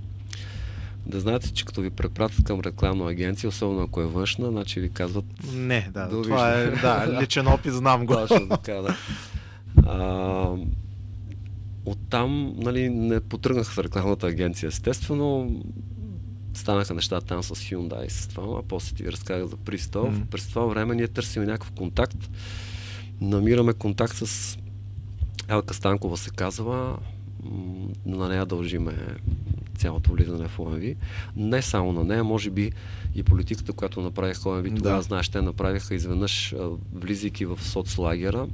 [1.05, 4.89] да знаете, че като ви препратят към рекламна агенция, особено ако е външна, значи ви
[4.89, 5.25] казват...
[5.53, 8.13] Не, да, да това е да, личен опит, знам го.
[8.13, 8.97] Точно така, да.
[9.85, 10.55] А,
[11.85, 14.67] оттам нали, не потръгнах в рекламната агенция.
[14.67, 15.55] Естествено,
[16.53, 20.15] станаха неща там с Hyundai и с това, а после ти разказах за Пристов.
[20.15, 20.25] Mm.
[20.25, 22.29] През това време ние търсим някакъв контакт.
[23.21, 24.57] Намираме контакт с
[25.47, 26.97] Елка Станкова се казва.
[28.05, 28.93] На нея дължиме
[29.79, 30.95] цялото влизане в ОМВ.
[31.35, 32.71] Не само на нея, може би
[33.15, 35.01] и политиката, която направиха ОМВ, тогава да.
[35.01, 36.55] знаеш, те направиха изведнъж,
[36.93, 38.47] влизайки в соцлагера,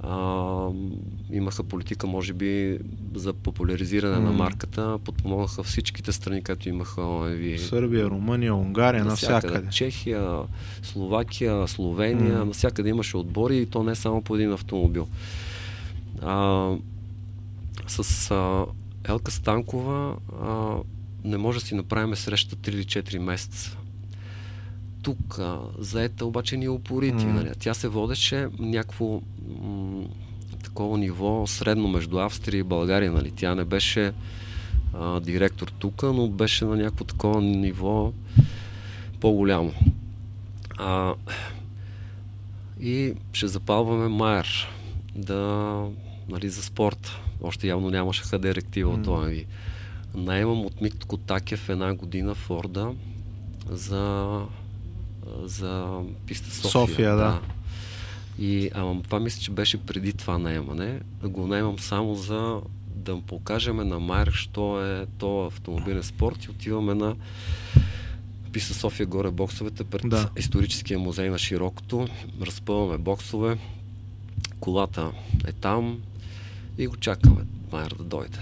[0.00, 0.68] а,
[1.32, 2.78] имаха политика, може би,
[3.14, 4.24] за популяризиране mm.
[4.24, 7.58] на марката, подпомогнаха всичките страни, където имаха ОМВ.
[7.58, 9.46] Сърбия, Румъния, Унгария, навсякъде.
[9.46, 9.70] навсякъде.
[9.70, 10.38] Чехия,
[10.82, 12.44] Словакия, Словения, mm.
[12.44, 15.08] навсякъде имаше отбори и то не само по един автомобил.
[16.22, 16.70] А,
[17.86, 18.64] с а,
[19.08, 20.76] Елка Станкова а,
[21.24, 23.76] не може да си направим среща 3 или 4 месеца.
[25.02, 27.24] Тук а, заета обаче ни е упорити.
[27.24, 27.32] Mm.
[27.32, 27.50] Нали?
[27.58, 29.20] Тя се водеше някакво
[29.60, 30.04] м-
[30.64, 33.12] такова ниво средно между Австрия и България.
[33.12, 33.30] Нали?
[33.30, 34.12] Тя не беше
[34.94, 38.12] а, директор тук, но беше на някакво такова ниво
[39.20, 39.72] по-голямо.
[40.78, 41.14] А,
[42.80, 44.68] и ще запалваме Майер
[45.14, 45.84] да,
[46.28, 49.00] нали, за спорта още явно нямаше директива mm.
[49.00, 49.44] от ОМВ.
[50.14, 52.90] Наемам от Мик Котакев една година в Орда
[53.70, 54.40] за,
[55.44, 56.70] за писта София.
[56.70, 57.16] София, да.
[57.16, 57.40] да.
[58.38, 61.00] И, ама това мисля, че беше преди това наемане.
[61.22, 62.60] Го наемам само за
[62.94, 67.16] да покажем на Майер, що е то автомобилен спорт и отиваме на
[68.52, 70.30] писа София горе боксовете пред да.
[70.38, 72.08] историческия музей на Широкото.
[72.42, 73.58] Разпъваме боксове.
[74.60, 75.12] Колата
[75.46, 76.00] е там,
[76.78, 78.38] и го чакаме Майер да дойде.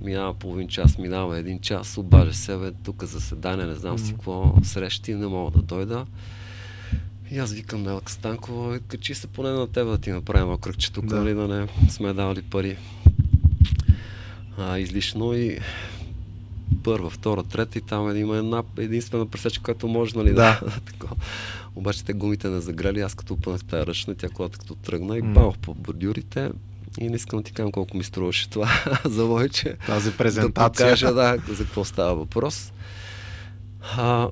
[0.00, 4.54] Минава половин час, минава един час, обажа се, бе, тук заседание, не знам си какво,
[4.62, 6.06] срещи, не мога да дойда.
[7.30, 10.92] И аз викам на Елка Станкова, качи се поне на теб да ти направим кръгче
[10.92, 11.16] тук, да.
[11.16, 12.76] нали, да не сме давали пари.
[14.58, 15.58] А, излишно и
[16.82, 20.60] първа, втора, трета и там има една единствена пресечка, която може, нали, да.
[21.00, 21.06] да
[21.76, 25.22] Обаче те гумите не загрели, аз като опънах тази ръчна, тя колата като тръгна и
[25.22, 26.50] бах по бордюрите,
[27.00, 28.70] И не искам да ти кажа колко ми струваше това
[29.04, 29.76] за Лойче.
[29.86, 30.86] Тази презентация.
[30.86, 32.72] Да покажа, да, за какво става въпрос.
[33.96, 34.28] А,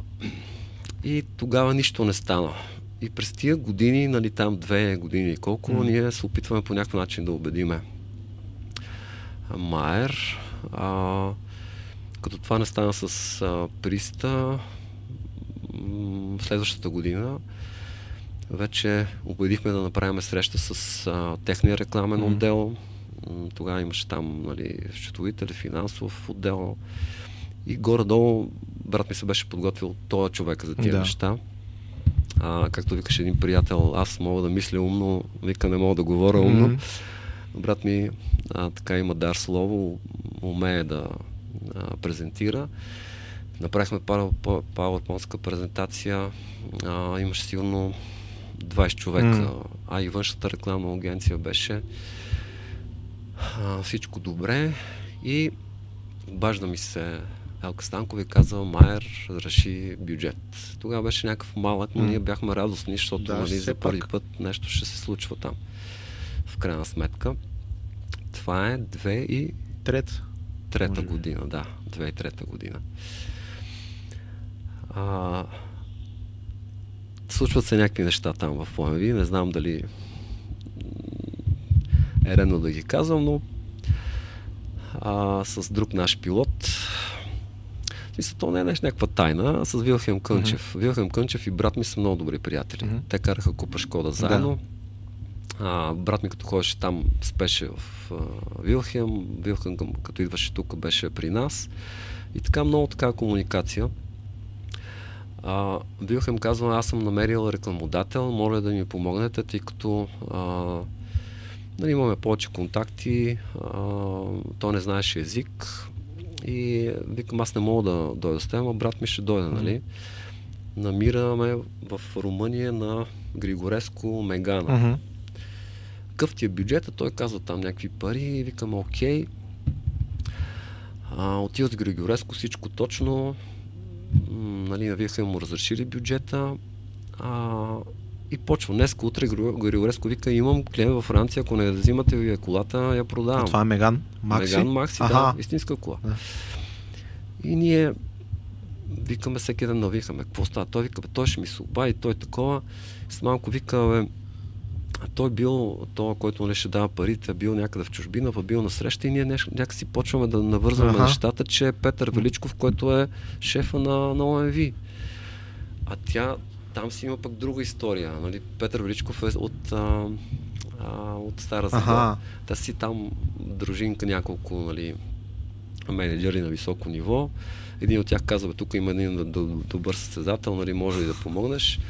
[1.05, 2.53] и тогава нищо не стана.
[3.01, 5.85] И през тия години, нали там две години и колко, mm.
[5.85, 7.81] ние се опитваме по някакъв начин да убедиме
[9.57, 10.39] Майер.
[10.73, 11.31] А,
[12.21, 14.59] като това не стана с а, Приста,
[16.41, 17.39] следващата година
[18.51, 22.33] вече убедихме да направим среща с а, техния рекламен mm-hmm.
[22.33, 22.77] отдел.
[23.55, 26.77] Тогава имаше там нали, счетовител, финансов отдел.
[27.67, 28.51] И горе-долу
[28.85, 30.99] брат ми се беше подготвил този човек за тия да.
[30.99, 31.37] неща.
[32.41, 36.39] А, както викаше един приятел, аз мога да мисля умно, вика не мога да говоря
[36.39, 36.69] умно.
[36.69, 37.61] Mm-hmm.
[37.61, 38.11] Брат ми
[38.55, 39.99] а, така има дар слово,
[40.43, 41.09] умее да
[41.75, 42.69] а, презентира.
[43.61, 46.31] Направихме PowerPoint презентация.
[46.85, 47.95] А, имаше сигурно
[48.65, 49.65] 20 човека, mm.
[49.89, 51.83] а и външната рекламна агенция беше
[53.61, 54.73] а, всичко добре
[55.25, 55.51] и
[56.29, 57.21] обажда ми се
[57.65, 60.77] Елка Станкова и казва, Майер разреши бюджет.
[60.81, 64.69] Тогава беше някакъв малък, но ние бяхме радостни, защото да, нали, за първи път нещо
[64.69, 65.55] ще се случва там.
[66.47, 67.35] В крайна сметка.
[68.33, 69.55] Това е две и...
[69.85, 70.23] Трета.
[70.71, 71.67] Трета година, да.
[71.87, 72.79] Две и трета година.
[74.91, 75.45] А,
[77.33, 78.99] случват се някакви неща там в ОМВ.
[78.99, 79.85] Не знам дали
[82.27, 83.41] е редно да ги казвам, но
[85.01, 86.69] а, с друг наш пилот.
[88.19, 89.67] Мисля, то не е нещо някаква тайна.
[89.67, 90.75] С Вилхем Кънчев.
[90.75, 90.79] Mm-hmm.
[90.79, 92.81] Вилхем Кънчев и брат ми са много добри приятели.
[92.81, 93.01] Mm-hmm.
[93.09, 94.59] Те караха купа Шкода заедно.
[95.59, 95.67] Да.
[95.67, 98.15] А, брат ми като ходеше там, спеше в а,
[98.63, 99.27] Вилхем.
[99.41, 101.69] Вилхем като идваше тук беше при нас.
[102.35, 103.89] И така много така комуникация.
[105.49, 110.41] А, Вилхем казва, аз съм намерил рекламодател, моля да ми помогнете, тъй като а,
[111.79, 113.81] нали, имаме повече контакти, а,
[114.59, 115.89] той не знаеше език
[116.45, 119.83] и викам, аз не мога да дойда с теб, брат ми ще дойде, нали?
[120.77, 121.57] Намираме
[121.89, 123.07] в Румъния на
[123.37, 124.69] Григореско Мегана.
[124.69, 124.97] Uh-huh.
[126.11, 126.91] Какъв ти е бюджета?
[126.91, 129.27] Той казва там някакви пари и викам, окей.
[131.17, 133.37] А, отива с Григореско, всичко точно
[134.69, 136.53] нали, вие му разрешили бюджета
[137.19, 137.65] а,
[138.31, 138.75] и почва.
[138.75, 143.43] Днес, утре Григореско вика, имам клиент във Франция, ако не взимате вие колата, я продавам.
[143.43, 144.57] А това е Меган Макси?
[144.57, 145.97] Меган Макси, да, истинска кола.
[146.05, 146.17] Да.
[147.45, 147.93] И ние
[149.03, 150.67] викаме всеки ден, навихаме, какво става?
[150.67, 152.63] Той вика, бе, той ще ми се обади, той такова.
[153.11, 154.09] С малко вика, бе,
[155.15, 158.71] той бил, това, който не ще дава парите, бил някъде в чужбина, па бил на
[158.71, 161.03] среща и ние някакси почваме да навързваме ага.
[161.03, 163.09] нещата, че е Петър Величков, който е
[163.41, 164.73] шефа на, на ОМВ.
[165.87, 166.37] А тя,
[166.75, 168.13] там си има пък друга история.
[168.23, 168.41] Нали?
[168.59, 170.07] Петър Величков е от, а,
[170.81, 172.17] а, от Стара Загора.
[172.47, 173.11] Та си там
[173.41, 174.95] дружинка няколко нали,
[175.89, 177.31] менеджери на високо ниво.
[177.81, 179.33] Един от тях казва, тук има един
[179.69, 181.81] добър състезател, нали, може ли да помогнеш?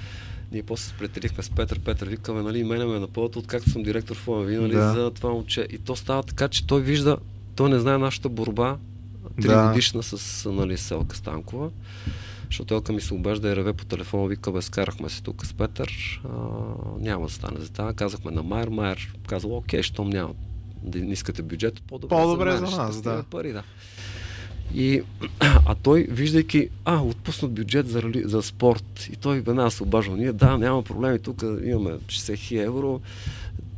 [0.52, 1.80] Ние после се претелихме с Петър.
[1.80, 4.92] Петър викаме, нали, мене ме напълват, откакто съм директор в ОМВ, нали, да.
[4.92, 5.66] за това момче.
[5.70, 7.16] И то става така, че той вижда,
[7.56, 8.76] той не знае нашата борба,
[9.42, 9.68] три да.
[9.68, 11.70] годишна с нали, Селка Станкова.
[12.50, 15.54] Защото Елка ми се обежда и реве по телефона, вика, бе, скарахме се тук с
[15.54, 16.28] Петър, а,
[16.98, 17.92] няма да стане за това.
[17.92, 20.34] Казахме на Майер, Майер казал, окей, щом няма
[20.82, 23.24] да искате бюджет, по-добре, по-добре за, мен, за нас, да.
[23.30, 23.62] Пари, да.
[24.74, 25.02] И,
[25.40, 30.16] а той, виждайки, а, отпуснат бюджет за, за спорт, и той веднага се обажда.
[30.16, 33.00] Ние, да, няма проблеми, тук имаме 60 хи евро.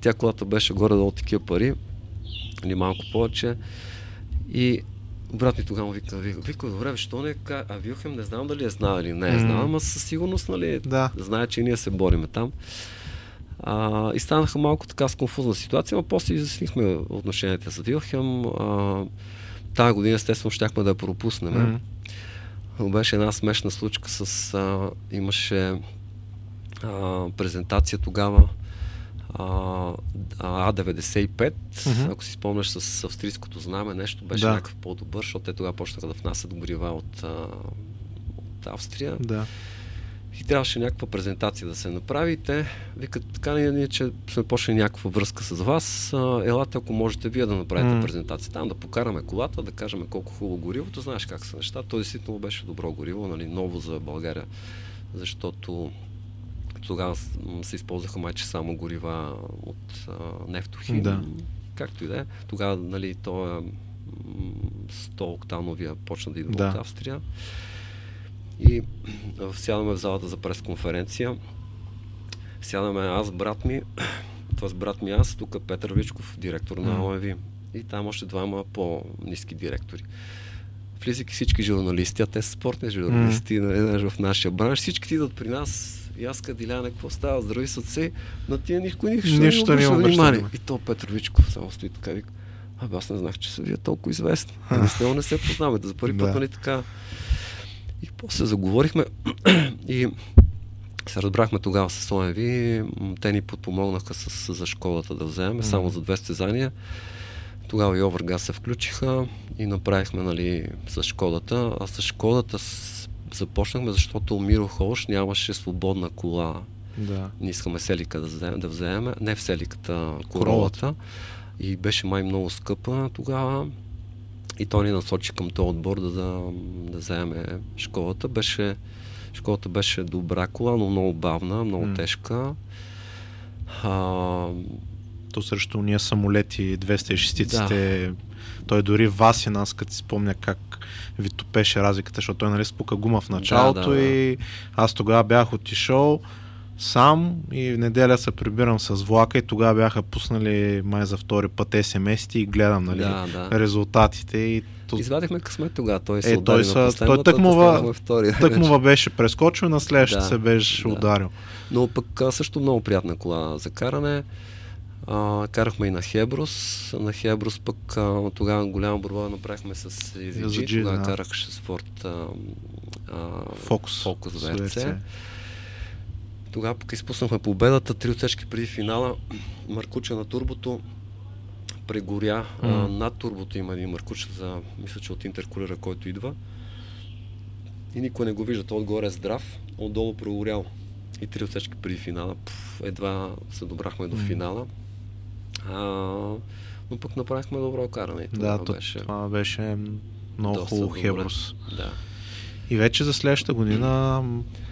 [0.01, 1.75] Тя колата беше горе долу такива пари,
[2.65, 3.57] или малко повече.
[4.53, 4.81] И
[5.33, 8.71] брат ми тогава вика, вика, вика добре, защо не А Вилхем не знам дали е
[8.71, 11.11] знал или не е знал, ама със сигурност, нали, да.
[11.17, 12.53] знае, че ние се бориме там.
[13.63, 18.47] А, и станаха малко така с конфузна ситуация, но после изяснихме отношенията с Вилхем.
[18.47, 19.05] А,
[19.79, 21.81] тази година естествено щяхме да я пропуснем.
[22.81, 22.91] Mm-hmm.
[22.91, 24.55] Беше една смешна случка с...
[24.55, 25.81] А, имаше
[26.83, 28.49] а, презентация тогава
[29.35, 29.45] а,
[30.73, 32.13] 95 mm-hmm.
[32.13, 34.51] ако си спомняш с австрийското знаме, нещо беше да.
[34.51, 37.47] някакъв по-добър, защото те тогава почнаха да внасят горива от, а,
[38.39, 39.17] от Австрия.
[39.21, 39.47] Да.
[40.41, 42.37] И трябваше някаква презентация да се направи.
[42.37, 42.67] Те
[42.97, 46.13] викат така, ние, че сме почнали някаква връзка с вас.
[46.45, 48.03] елате, ако можете вие да направите mm.
[48.03, 48.53] презентация.
[48.53, 51.01] Там да покараме колата, да кажем колко хубаво горивото.
[51.01, 51.83] Знаеш как са неща.
[51.83, 54.45] То действително беше добро гориво, нали, ново за България,
[55.15, 55.91] защото
[56.87, 57.17] тогава
[57.63, 60.13] се използваха майче само горива от а,
[60.49, 61.03] нефтохим.
[61.03, 61.23] Да.
[61.75, 62.25] Както и да е.
[62.47, 63.61] Тогава, нали, то е
[64.93, 66.69] 100 октановия почна да идва да.
[66.69, 67.21] от Австрия.
[68.61, 68.83] И
[69.53, 71.37] сядаме в залата за пресконференция.
[72.63, 73.83] Сядаме аз, брат ми
[74.61, 74.75] т.е.
[74.75, 77.35] брат ми аз, тук Петър Вичков, директор на ОМВ.
[77.75, 80.03] И там още двама по-низки директори.
[81.05, 84.09] Влизайки всички журналисти, а те са спортни журналисти, mm.
[84.09, 87.43] в нашия бранш, всички идват при нас и аз Диляна, какво става?
[87.43, 88.13] Здрави са се.
[88.49, 90.45] На тия никой нищо, нищо не обръща внимание.
[90.55, 92.29] И то Петровичков само стои така вика.
[92.79, 94.59] Абе, аз не знах, че са вие толкова известни.
[94.71, 95.79] Не с него не се познаваме.
[95.83, 96.83] За първи път, нали така.
[98.03, 99.05] И после заговорихме
[99.89, 100.09] и
[101.07, 102.35] се разбрахме тогава с ОМВ.
[103.21, 106.73] Те ни подпомогнаха с, за школата да вземем, само за две стезания.
[107.69, 111.77] Тогава и Овърга се включиха и направихме нали, с школата.
[111.81, 112.59] А с школата
[113.35, 116.63] започнахме, защото Миро Холш нямаше свободна кола.
[116.99, 117.31] Да.
[117.41, 119.15] Не искаме селика да вземем, да вземем.
[119.21, 120.95] не в селиката, королата.
[121.61, 123.67] И беше май много скъпа тогава.
[124.59, 126.41] И той ни насочи към този отбор да, да,
[126.93, 127.45] да вземе
[127.77, 128.29] школата.
[128.29, 128.77] Беше,
[129.33, 131.97] школата беше добра кола, но много бавна, много mm.
[131.97, 132.55] тежка.
[133.83, 133.91] А,
[135.33, 138.15] То срещу уния самолети 206-ците да.
[138.67, 140.79] Той дори вас и нас, като си спомня как
[141.19, 144.01] ви топеше разликата, защото той нали спука гума в началото да, да, да.
[144.03, 144.39] и
[144.77, 146.21] аз тогава бях отишъл
[146.79, 151.49] сам и в неделя се прибирам с влака и тогава бяха пуснали май за втори
[151.49, 153.61] път смс и гледам нали, да, да.
[153.61, 154.63] резултатите и
[154.97, 156.01] Извадихме късмет тогава.
[156.01, 157.95] Той се е, той, са, той тъкмува,
[158.41, 160.89] тъкмува беше прескочил на следващата да, се беше да.
[160.89, 161.29] ударил.
[161.71, 164.23] Но пък също много приятна кола за каране.
[165.07, 166.95] А, карахме и на Хеброс.
[167.01, 170.83] На Хеброс пък а, тогава голяма борба направихме с EasyG.
[170.83, 171.03] Тогава да.
[171.03, 172.07] карахше с Ford
[173.69, 174.97] Focus, Focus VRC.
[176.53, 179.17] Тогава пък изпуснахме победата, три отсечки преди финала.
[179.69, 180.81] Маркуча на турбото
[181.87, 182.47] прегоря.
[182.63, 182.85] Mm.
[182.85, 186.35] А, над турбото има един маркуч, за, мисля, че от интеркулера, който идва.
[187.95, 188.65] И никой не го вижда.
[188.65, 190.65] Той отгоре е здрав, отдолу прегорял.
[191.21, 192.35] И три отсечки преди финала.
[192.45, 194.09] Пф, едва се добрахме mm.
[194.09, 194.67] до финала.
[195.69, 195.79] А,
[196.91, 198.29] но пък направихме добро каране.
[198.33, 199.77] Да, това беше, това беше
[200.39, 201.55] много хубаво Хеброс.
[201.77, 201.93] Да.
[202.71, 204.23] И вече за следващата година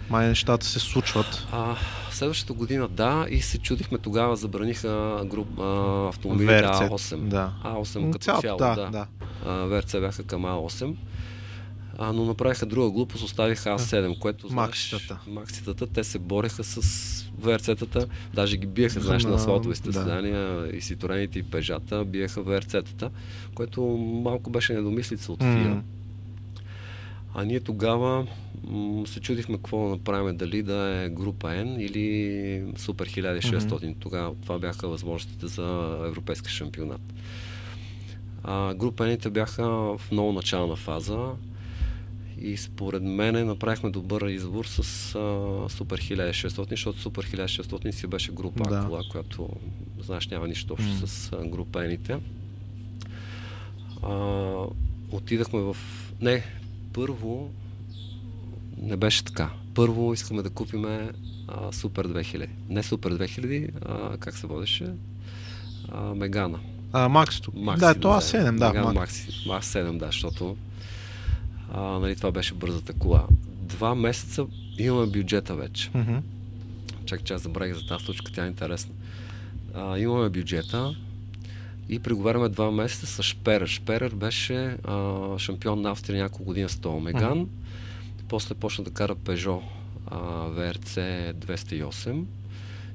[0.09, 1.47] май нещата се случват.
[1.51, 1.75] А,
[2.11, 7.17] следващата година да, и се чудихме тогава, забраниха груп, а, автомобилите А8.
[7.17, 7.53] Да.
[7.63, 8.75] А8 като цяло, цяло да.
[8.75, 8.89] да.
[8.89, 9.07] да.
[9.45, 10.95] А, ВРЦ бяха към А8
[11.97, 15.19] а, но направиха друга глупост, оставиха А7, което Макситата.
[15.27, 16.81] Макситата, те се бореха с
[17.41, 20.69] ВРЦ-тата, даже ги биеха, знаеш, на асфалтовите да.
[20.73, 23.09] и Ситурените, и Пежата, биеха ВРЦ-тата,
[23.55, 23.81] което
[24.23, 25.83] малко беше недомислица от ФИА.
[27.39, 28.27] А ние тогава
[28.63, 33.51] м- се чудихме какво да направим, дали да е група N или Супер 1600.
[33.51, 33.95] Mm-hmm.
[33.99, 37.01] Тогава това бяха възможностите за европейски шампионат.
[38.43, 41.31] А, група N бяха в много начална фаза.
[42.41, 48.31] И според мен направихме добър избор с а, Супер 1600, защото Супер 1600 си беше
[48.31, 48.85] група да.
[48.85, 49.49] кола, която,
[49.99, 51.05] знаеш, няма нищо общо mm.
[51.05, 52.17] с а, групените.
[54.03, 54.13] А,
[55.11, 55.77] отидахме в...
[56.21, 56.43] Не,
[56.97, 57.51] първо
[58.81, 59.49] не беше така.
[59.73, 61.11] Първо искаме да купиме
[61.47, 62.47] а, Супер 2000.
[62.69, 64.93] Не Супер 2000, а как се водеше?
[65.91, 66.59] А, Мегана.
[66.93, 67.51] А, Максито.
[67.55, 68.67] Макси, да, това 7, да.
[68.67, 69.43] Мегана, Макси.
[69.47, 70.57] Макс 7, да, защото
[71.73, 73.27] а, нали, това беше бързата кола.
[73.61, 74.45] Два месеца
[74.77, 75.91] имаме бюджета вече.
[75.91, 76.21] Mm-hmm.
[77.05, 78.93] Чак, че аз забравих за тази случка, тя е интересна.
[79.73, 80.95] А, имаме бюджета
[81.89, 83.67] и преговаряме два месеца с Шперер.
[83.67, 87.45] Шперер беше а, шампион на Австрия няколко години с този Меган.
[87.45, 88.27] Mm-hmm.
[88.29, 89.61] После почна да кара Peugeot
[90.07, 90.17] а,
[90.49, 92.23] VRC 208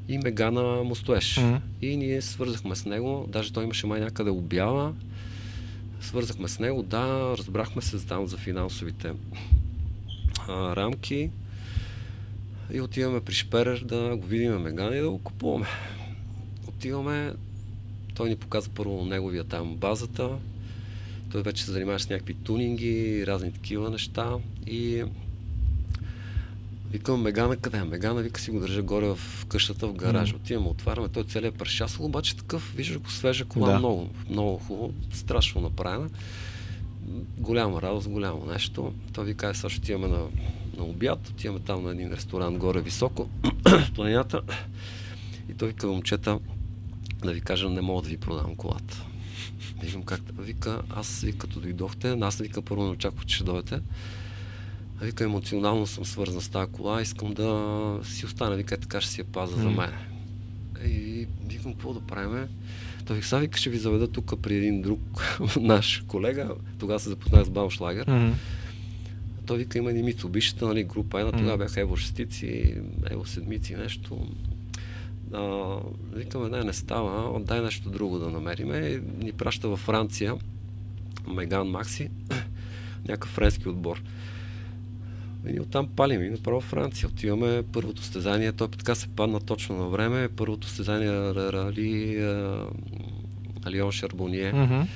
[0.08, 1.40] и Мегана му стоеше.
[1.40, 1.60] Mm-hmm.
[1.82, 4.92] И ние свързахме с него, даже той имаше май някъде обява
[6.02, 9.12] Свързахме с него, да, разбрахме се там за финансовите
[10.48, 11.30] а, рамки
[12.72, 15.66] и отиваме при Шперер да го видим Меган и да го купуваме.
[16.68, 17.32] Отиваме,
[18.22, 20.30] той ни показа първо неговия там базата,
[21.30, 24.36] той вече се занимава с някакви тунинги, разни такива неща
[24.66, 25.04] и
[26.90, 27.84] Викам Мегана къде е?
[27.84, 30.34] Мегана вика си го държа горе в къщата, в гаража.
[30.34, 30.36] Mm.
[30.36, 33.78] Отиваме, отваряме, той целият прашасъл, обаче такъв, виждаш го свежа кола, да.
[33.78, 36.08] много, много хубаво, страшно направена.
[37.38, 38.92] Голяма радост, голямо нещо.
[39.12, 40.18] Той ви каже, сега ще отиваме на,
[40.76, 43.28] на обяд, отиваме там на един ресторант горе високо,
[43.64, 44.40] в планината.
[45.50, 46.38] И той вика, момчета,
[47.26, 49.04] да ви кажа, не мога да ви продам колата.
[49.82, 53.80] Викам как, вика, аз ви като дойдохте, аз вика първо не очаквах, че ще дойдете.
[55.02, 59.20] Вика, емоционално съм свързан с тази кола, искам да си остана, вика, така ще си
[59.20, 59.62] я паза mm.
[59.62, 59.90] за мен.
[60.86, 62.48] И викам, какво да правим?
[63.06, 65.00] Той вика, вика, ще ви заведа тук при един друг
[65.60, 66.54] наш колега.
[66.78, 68.06] Тогава се запознах с Баумшлагер.
[68.06, 68.32] Mm-hmm.
[69.46, 72.74] Той вика, има и Мицубишите, нали, група една, тогава бяха Ево шестици,
[73.10, 74.26] Ево седмици, нещо.
[75.34, 75.76] А,
[76.12, 78.76] викаме, не, не става, дай нещо друго да намериме.
[78.76, 80.34] И ни праща във Франция
[81.28, 82.10] Меган Макси,
[83.08, 84.02] някакъв френски отбор.
[85.48, 87.08] И оттам палим и направо Франция.
[87.08, 90.28] Отиваме първото стезание, той така се падна точно на време.
[90.28, 92.16] Първото стезание Рали
[93.64, 94.52] Алион Шарбония.
[94.52, 94.86] Mm-hmm.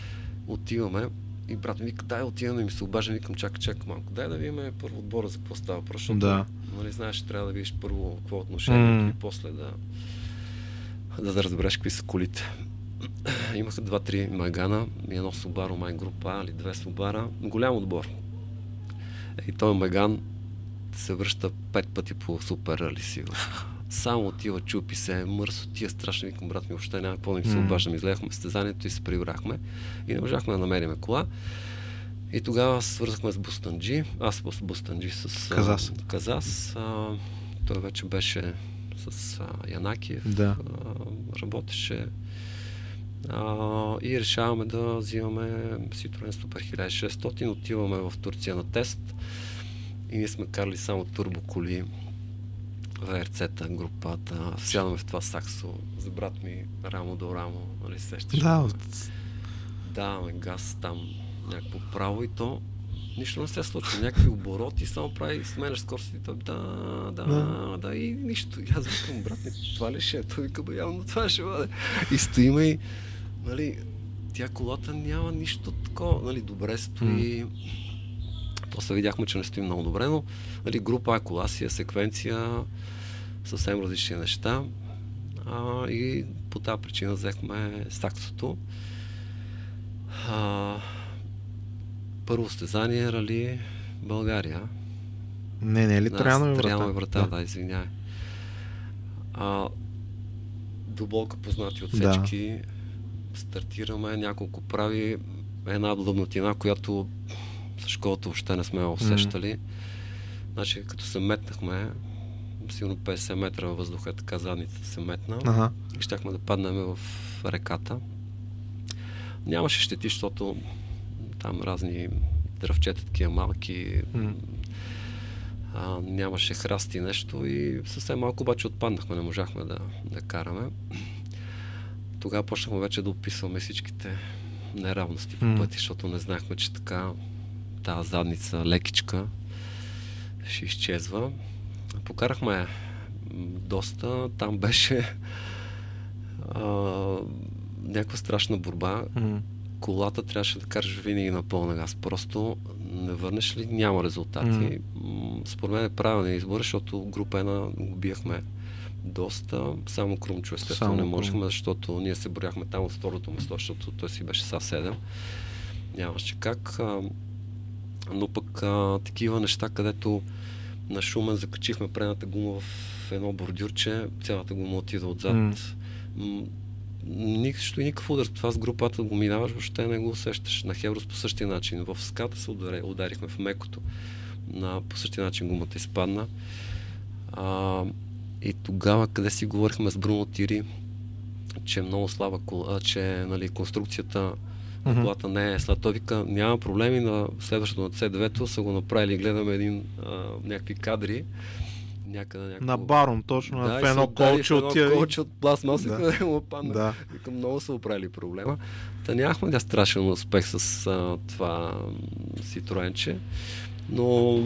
[0.46, 1.08] Отиваме
[1.48, 4.12] и брат ми вика, дай отиваме и ми се обажда, викам, чакай, чакай малко.
[4.12, 5.82] Дай да видим първо отбора за какво става.
[5.92, 6.44] Защото, да.
[6.78, 9.10] нали, знаеш, трябва да видиш първо какво е отношението mm.
[9.10, 9.70] и после да,
[11.22, 12.42] да, да разбереш какви са колите.
[13.54, 17.28] Имаха два-три Магана и едно Субаро май група или две Субара.
[17.40, 18.08] Голям отбор.
[19.48, 20.20] И той Меган
[20.92, 23.36] се връща пет пъти по супер рали сигурно.
[23.88, 27.44] Само отива, чупи се, мърсо, тия страшно, викам брат ми, въобще няма какво да ми
[27.44, 27.94] се обаждам.
[27.94, 29.58] Излехме стезанието и се прибрахме
[30.08, 31.26] и не можахме да намерим кола.
[32.32, 35.92] И тогава свързахме с Бустанджи, аз с Бустанджи с Казас.
[36.06, 36.76] Казас.
[36.76, 37.08] А,
[37.66, 38.54] той вече беше
[39.10, 40.56] с а, Янакиев, да.
[40.66, 42.06] а, работеше.
[43.28, 49.14] А, и решаваме да взимаме Citroen Super 1600, отиваме в Турция на тест.
[50.10, 51.84] И ние сме карали само турбоколи,
[53.00, 58.40] ВРЦ-та, групата, сядаме в това саксо, за брат ми рамо до рамо, нали сещаш?
[58.40, 59.10] Да, от...
[59.94, 61.08] Даваме газ там,
[61.46, 62.62] някакво право и то
[63.18, 64.00] нищо не се случва.
[64.00, 66.54] Някакви обороти, само прави, сменяш скоростите, да,
[67.12, 68.60] да, да, да, и нищо.
[68.60, 70.22] И аз викам, брат ми, това ли ще е?
[70.22, 71.68] Той вика, явно това ще бъде.
[72.12, 72.78] И стоиме и,
[73.44, 73.78] нали,
[74.34, 77.44] тя колата няма нищо такова, нали, добре стои.
[77.44, 77.48] Mm.
[78.70, 80.24] После видяхме, че не стои много добре, но
[80.64, 82.64] нали, група кола си е секвенция,
[83.44, 84.62] съвсем различни неща.
[85.46, 88.56] А, и по тази причина взехме саксото.
[90.28, 90.76] А,
[92.26, 93.60] първо стезание Рали
[94.02, 94.62] България.
[95.62, 96.62] Не, не е ли да, Тряно врата?
[96.62, 97.84] Тряно врата, да, да извиняй.
[99.34, 99.68] А,
[100.88, 102.48] до познати отсечки.
[102.48, 103.38] Да.
[103.38, 105.16] Стартираме, няколко прави
[105.66, 107.08] една длъбнатина, която
[107.78, 109.52] с школата въобще не сме усещали.
[109.52, 109.58] Mm.
[110.52, 111.90] Значи, като се метнахме,
[112.70, 115.70] сигурно 50 метра във въздуха, така задницата се метна ага.
[115.98, 116.98] и щяхме да паднем в
[117.44, 117.98] реката.
[119.46, 120.56] Нямаше щети, защото
[121.46, 122.08] там разни
[122.60, 124.34] дръвчета, такива малки, mm.
[125.74, 130.70] а, нямаше храсти нещо и съвсем малко обаче отпаднахме, не можахме да, да караме.
[132.20, 134.18] Тогава почнахме вече да описваме всичките
[134.74, 135.58] неравности по mm.
[135.58, 137.12] пъти, защото не знаехме, че така
[137.82, 139.26] тази задница лекичка
[140.48, 141.32] ще изчезва.
[142.04, 142.66] Покарахме
[143.60, 144.28] доста.
[144.38, 145.16] Там беше
[146.54, 146.60] а,
[147.82, 149.04] някаква страшна борба.
[149.14, 149.40] Mm.
[149.80, 151.94] Колата трябваше да караш винаги на пълна газ.
[151.94, 152.56] Просто
[152.92, 154.46] не върнеш ли, няма резултати.
[154.48, 155.48] Mm.
[155.48, 158.42] Според мен е правилен избор, защото група една го биехме
[159.04, 159.74] доста.
[159.86, 163.90] Само Крумчо естествено Само не можехме, защото ние се боряхме там от второто место, защото
[163.90, 164.94] той си беше са 7.
[165.98, 166.78] Нямаше как.
[168.14, 170.22] Но пък а, такива неща, където
[170.90, 175.34] на Шумен закачихме предната гума в едно бордюрче, цялата гума отида отзад.
[176.18, 176.46] Mm.
[177.08, 178.26] Нищо и никакъв удар.
[178.26, 180.62] Това с групата го минаваш, въобще не го усещаш.
[180.62, 181.84] На Хеврос по същия начин.
[181.84, 183.80] В ската се удари, ударихме в мекото.
[184.52, 186.26] На, по същия начин гумата изпадна.
[187.32, 187.82] А,
[188.42, 190.62] и тогава, къде си говорихме с Бруно Тири,
[191.64, 192.38] че е много слаба,
[192.80, 194.32] че нали, конструкцията
[194.84, 195.02] mm-hmm.
[195.02, 195.80] колата не е след.
[195.80, 200.74] Той вика, няма проблеми на следващото на C9 са го направили, гледаме един, а, някакви
[200.74, 201.24] кадри
[202.06, 202.66] някъде някакво...
[202.66, 205.96] На барон, точно, да, в едно колче от едно колче от пластмаса, да.
[205.96, 206.72] къде му падна.
[206.72, 206.94] Да.
[207.12, 208.58] Вика, много са оправили проблема.
[209.06, 211.80] Та нямахме да страшен успех с а, това
[212.42, 213.18] Ситроенче.
[213.88, 214.38] Но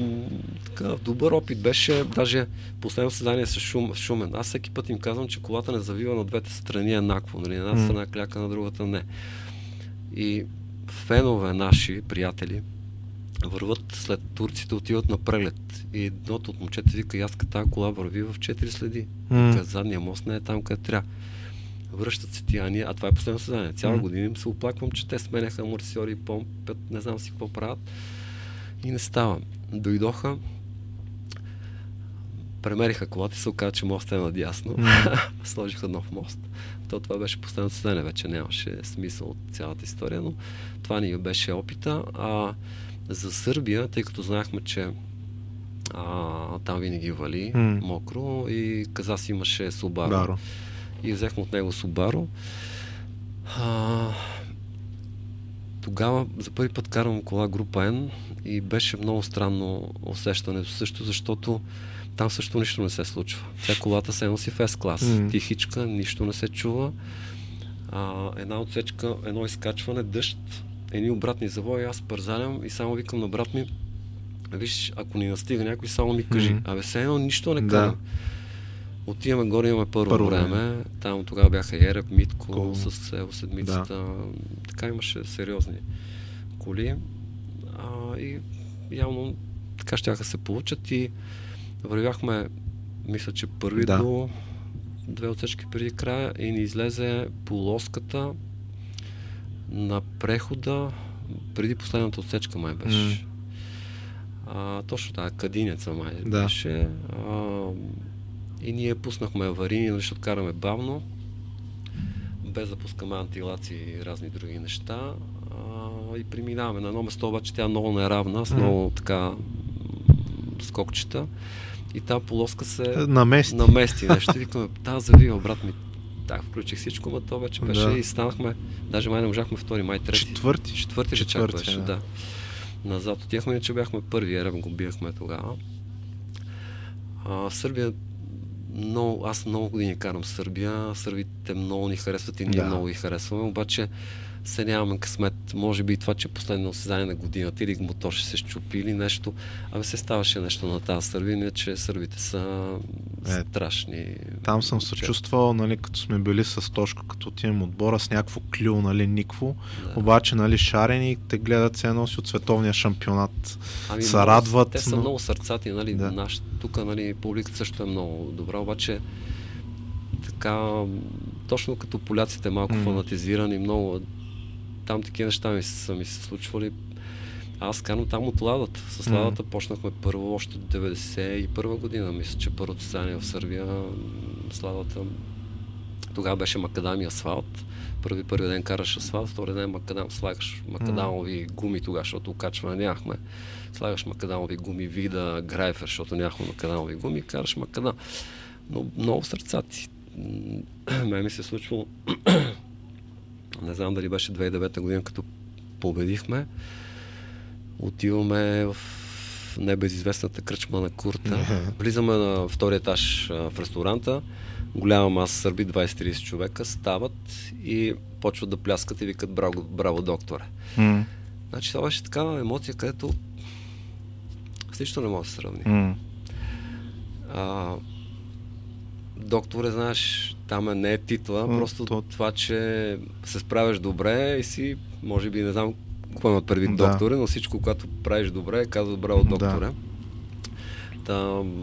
[0.65, 2.47] така, добър опит беше, даже
[2.81, 4.35] последно създание с шум, Шумен.
[4.35, 7.41] Аз всеки път им казвам, че колата не завива на двете страни еднакво.
[7.41, 7.55] Нали?
[7.55, 9.03] Една страна кляка, на другата не.
[10.17, 10.45] И
[10.87, 12.63] фенове наши, приятели,
[13.47, 15.87] върват след турците, отиват на преглед.
[15.95, 19.07] И едното от момчета вика, аз тази кола върви в четири следи.
[19.33, 19.61] Mm.
[19.61, 21.09] задния мост не е там, къде трябва.
[21.93, 23.73] Връщат се тия, а това е последно създание.
[23.73, 24.01] Цяла mm.
[24.01, 27.91] година им се оплаквам, че те сменяха амортисьори, помпят, не знам си какво правят.
[28.85, 29.41] И не става.
[29.73, 30.39] Дойдоха,
[32.63, 34.73] премериха колата и се оказа, че мост е надясно.
[34.73, 35.21] Mm.
[35.45, 36.39] Сложиха нов мост.
[36.89, 40.35] То това беше последното съдене, вече нямаше смисъл от цялата история, но
[40.83, 42.03] това ни беше опита.
[42.15, 42.55] А
[43.11, 44.89] за Сърбия, тъй като знаехме, че
[45.95, 47.81] а, там винаги вали mm.
[47.81, 50.11] мокро и Казас имаше Субаро.
[50.11, 50.39] Даро.
[51.03, 52.29] И взехме от него Субаро.
[53.59, 54.09] А,
[55.81, 58.11] тогава за първи път карам кола група N
[58.45, 61.61] и беше много странно усещането също, защото
[62.17, 63.47] там също нищо не се случва.
[63.67, 65.03] Тя колата се носи в S-клас.
[65.03, 65.31] Mm.
[65.31, 66.93] Тихичка, нищо не се чува.
[67.93, 73.29] А, една отсечка, едно изкачване, дъжд, едни обратни завои, аз пързалям и само викам на
[73.29, 73.67] брат ми,
[74.53, 76.55] виж, ако ни настига някой, само ми кажи.
[76.55, 76.69] Mm-hmm.
[76.69, 77.91] Абе, все едно нищо не казвам.
[77.91, 79.11] Да.
[79.11, 80.85] Отиваме горе, имаме първо, първо време.
[81.01, 82.75] Там тогава бяха Ереб, Митко, Кол.
[82.75, 83.95] с Ево седмицата.
[83.95, 84.15] Да.
[84.69, 85.77] Така имаше сериозни
[86.59, 86.95] коли.
[87.79, 88.39] А, и
[88.91, 89.35] явно
[89.79, 91.11] така ще се получат и
[91.83, 92.49] вървяхме,
[93.09, 93.99] мисля, че първи да.
[93.99, 94.29] до
[95.09, 98.33] две отсечки преди края и ни излезе полоската
[99.71, 100.91] на прехода
[101.55, 102.97] преди последната отсечка май беше.
[102.97, 103.25] Mm.
[104.47, 106.43] А, точно така, кадинеца май да.
[106.43, 106.89] беше.
[107.29, 107.67] А,
[108.63, 111.03] и ние пуснахме аварийни, нали, ще откараме бавно,
[112.45, 115.13] без да пускаме антилации и разни други неща.
[115.51, 119.33] А, и преминаваме на едно место, обаче тя е много неравна, с много така
[120.61, 121.27] скокчета.
[121.95, 124.33] И тази полоска се намести, намести нещо.
[124.37, 125.73] Викаме, тази завива, брат ми.
[126.31, 127.99] Так, включих всичко, но то вече беше да.
[127.99, 130.19] и станахме, даже май не можахме втори, май трети.
[130.19, 130.75] Четвърти?
[130.75, 131.85] Четвърти, Четвърти беше, да.
[131.85, 132.01] да.
[132.85, 135.57] Назад отихме, че бяхме първи, ерем го бихме тогава.
[137.25, 137.93] А, в Сърбия
[138.75, 140.95] много, аз много години карам Сърбия.
[140.95, 142.67] Сърбите много ни харесват и ние да.
[142.67, 143.89] много ги харесваме, обаче
[144.45, 145.35] се нямаме късмет.
[145.55, 148.79] Може би и това, че е последно създание на годината или мотор ще се щупи
[148.79, 149.33] или нещо.
[149.73, 152.75] Абе се ставаше нещо на тази Сърбия, че сърбите са
[153.29, 154.07] е, страшни.
[154.43, 158.41] Там съм се чувствал, нали, като сме били с Тошко, като отивам отбора с някакво
[158.41, 159.57] клю, нали, никво.
[159.85, 160.01] Да.
[160.01, 163.59] Обаче, нали, шарени, те гледат се носи от световния шампионат.
[163.91, 164.71] Ами, се радват.
[164.71, 165.01] Те са но...
[165.01, 166.13] много сърцати, нали, да.
[166.13, 169.01] наш, тук, нали, публиката също е много добра, обаче
[170.27, 170.85] така,
[171.49, 172.85] точно като поляците малко mm.
[172.85, 174.01] фанатизирани, много
[174.91, 176.73] там такива неща ми са ми се случвали.
[177.61, 178.81] Аз карам там от ладата.
[178.81, 179.47] С ладата mm.
[179.47, 182.13] почнахме първо още 91 година.
[182.13, 183.67] Мисля, че първото състояние в Сърбия
[184.51, 185.01] с ладата.
[186.15, 187.65] Тогава беше макадами асфалт.
[188.03, 193.15] Първи, първи ден караш асфалт, втори ден макадам, слагаш макадамови гуми тогава, защото окачване нямахме.
[193.73, 197.97] Слагаш макадамови гуми, вида, грайфер, защото нямахме макадамови гуми, караш макадам.
[198.71, 199.89] Но много сърцати.
[201.07, 201.87] Ме ми се е случвало
[203.63, 205.25] не знам дали беше 2009 година, като
[205.81, 206.47] победихме.
[207.79, 208.77] Отиваме в
[209.59, 211.47] небезизвестната кръчма на Курта.
[211.79, 214.23] Влизаме на втория етаж в ресторанта.
[214.75, 220.45] Голяма маса сърби, 20-30 човека, стават и почват да пляскат и викат браво, браво докторе.
[220.79, 221.05] Mm.
[221.51, 223.11] Значи това беше такава емоция, където
[224.73, 225.61] всичко не може да се сравни.
[225.61, 225.95] Mm.
[227.35, 227.75] А,
[229.31, 232.03] докторе, знаеш, там е не е титла, mm, просто то...
[232.03, 235.75] това, че се справяш добре и си, може би, не знам
[236.13, 236.89] какво имат предвид да.
[236.89, 239.67] доктори, но всичко, което правиш добре, казва браво докторе.
[239.67, 239.73] Да.
[241.05, 241.19] Та,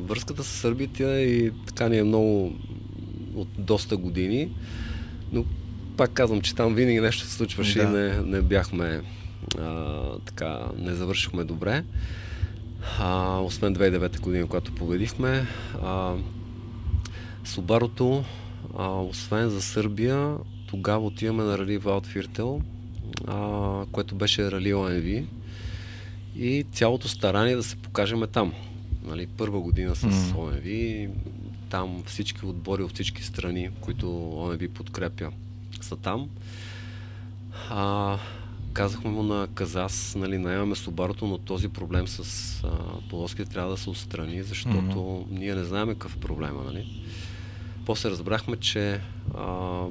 [0.08, 2.54] връзката с сърбите и така ни е много
[3.36, 4.50] от доста години,
[5.32, 5.46] но
[5.98, 7.84] пак казвам, че там винаги нещо се случваше да.
[7.84, 9.02] и не, не бяхме
[9.60, 11.84] а, така, не завършихме добре.
[13.00, 15.46] А, освен 2009 година, когато победихме.
[15.84, 16.14] А,
[17.48, 18.24] Субарото,
[18.78, 20.36] а, освен за Сърбия,
[20.68, 22.62] тогава отиваме на рали Валдфиртел,
[23.28, 25.24] а, което беше рали ОНВ
[26.36, 28.54] и цялото старание да се покажем там.
[29.04, 30.38] Нали, първа година с mm.
[30.38, 31.10] ОНВ,
[31.70, 35.32] там всички отбори от всички страни, които ОНВ подкрепя,
[35.82, 36.30] са там.
[37.70, 38.18] А,
[38.74, 42.24] казахме му на Казас, нали, наемаме Субарото, но този проблем с
[42.64, 42.70] а,
[43.10, 45.26] полоските трябва да се отстрани, защото mm-hmm.
[45.32, 46.64] ние не знаем какъв проблема.
[46.64, 47.07] Нали?
[47.88, 49.00] После разбрахме, че
[49.38, 49.84] а,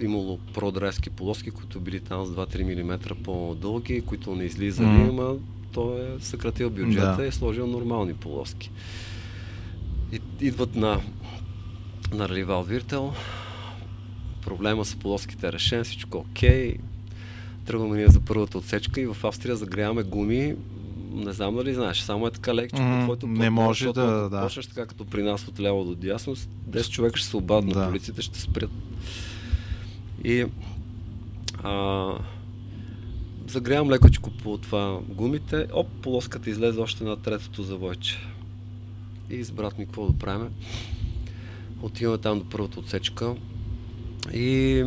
[0.00, 5.10] имало продрайски полоски, които били там с 2-3 мм по-дълги, които не излизали, mm.
[5.10, 5.36] но
[5.72, 7.24] той е съкратил бюджета да.
[7.24, 8.70] и е сложил нормални полоски.
[10.12, 11.00] И, идват на,
[12.12, 13.12] на Ривал Виртел,
[14.42, 16.76] проблема с полоските е решен, всичко окей.
[17.66, 20.54] Тръгваме ние за първата отсечка и в Австрия загряваме гуми
[21.12, 24.42] не знам дали знаеш, само е така лекче mm, твоето Не може да, да.
[24.42, 27.88] Почнеш така като при нас от ляво до дясно, 10 човека ще се обаднат, да.
[27.88, 28.70] полиците ще спрят.
[30.24, 30.46] И
[31.62, 32.08] а,
[33.46, 38.18] загрявам лекочко по това гумите, оп, полоската излезе още на третото завойче.
[39.30, 40.48] И с брат ми какво да правим?
[41.82, 43.34] Отиваме там до първата отсечка
[44.34, 44.84] и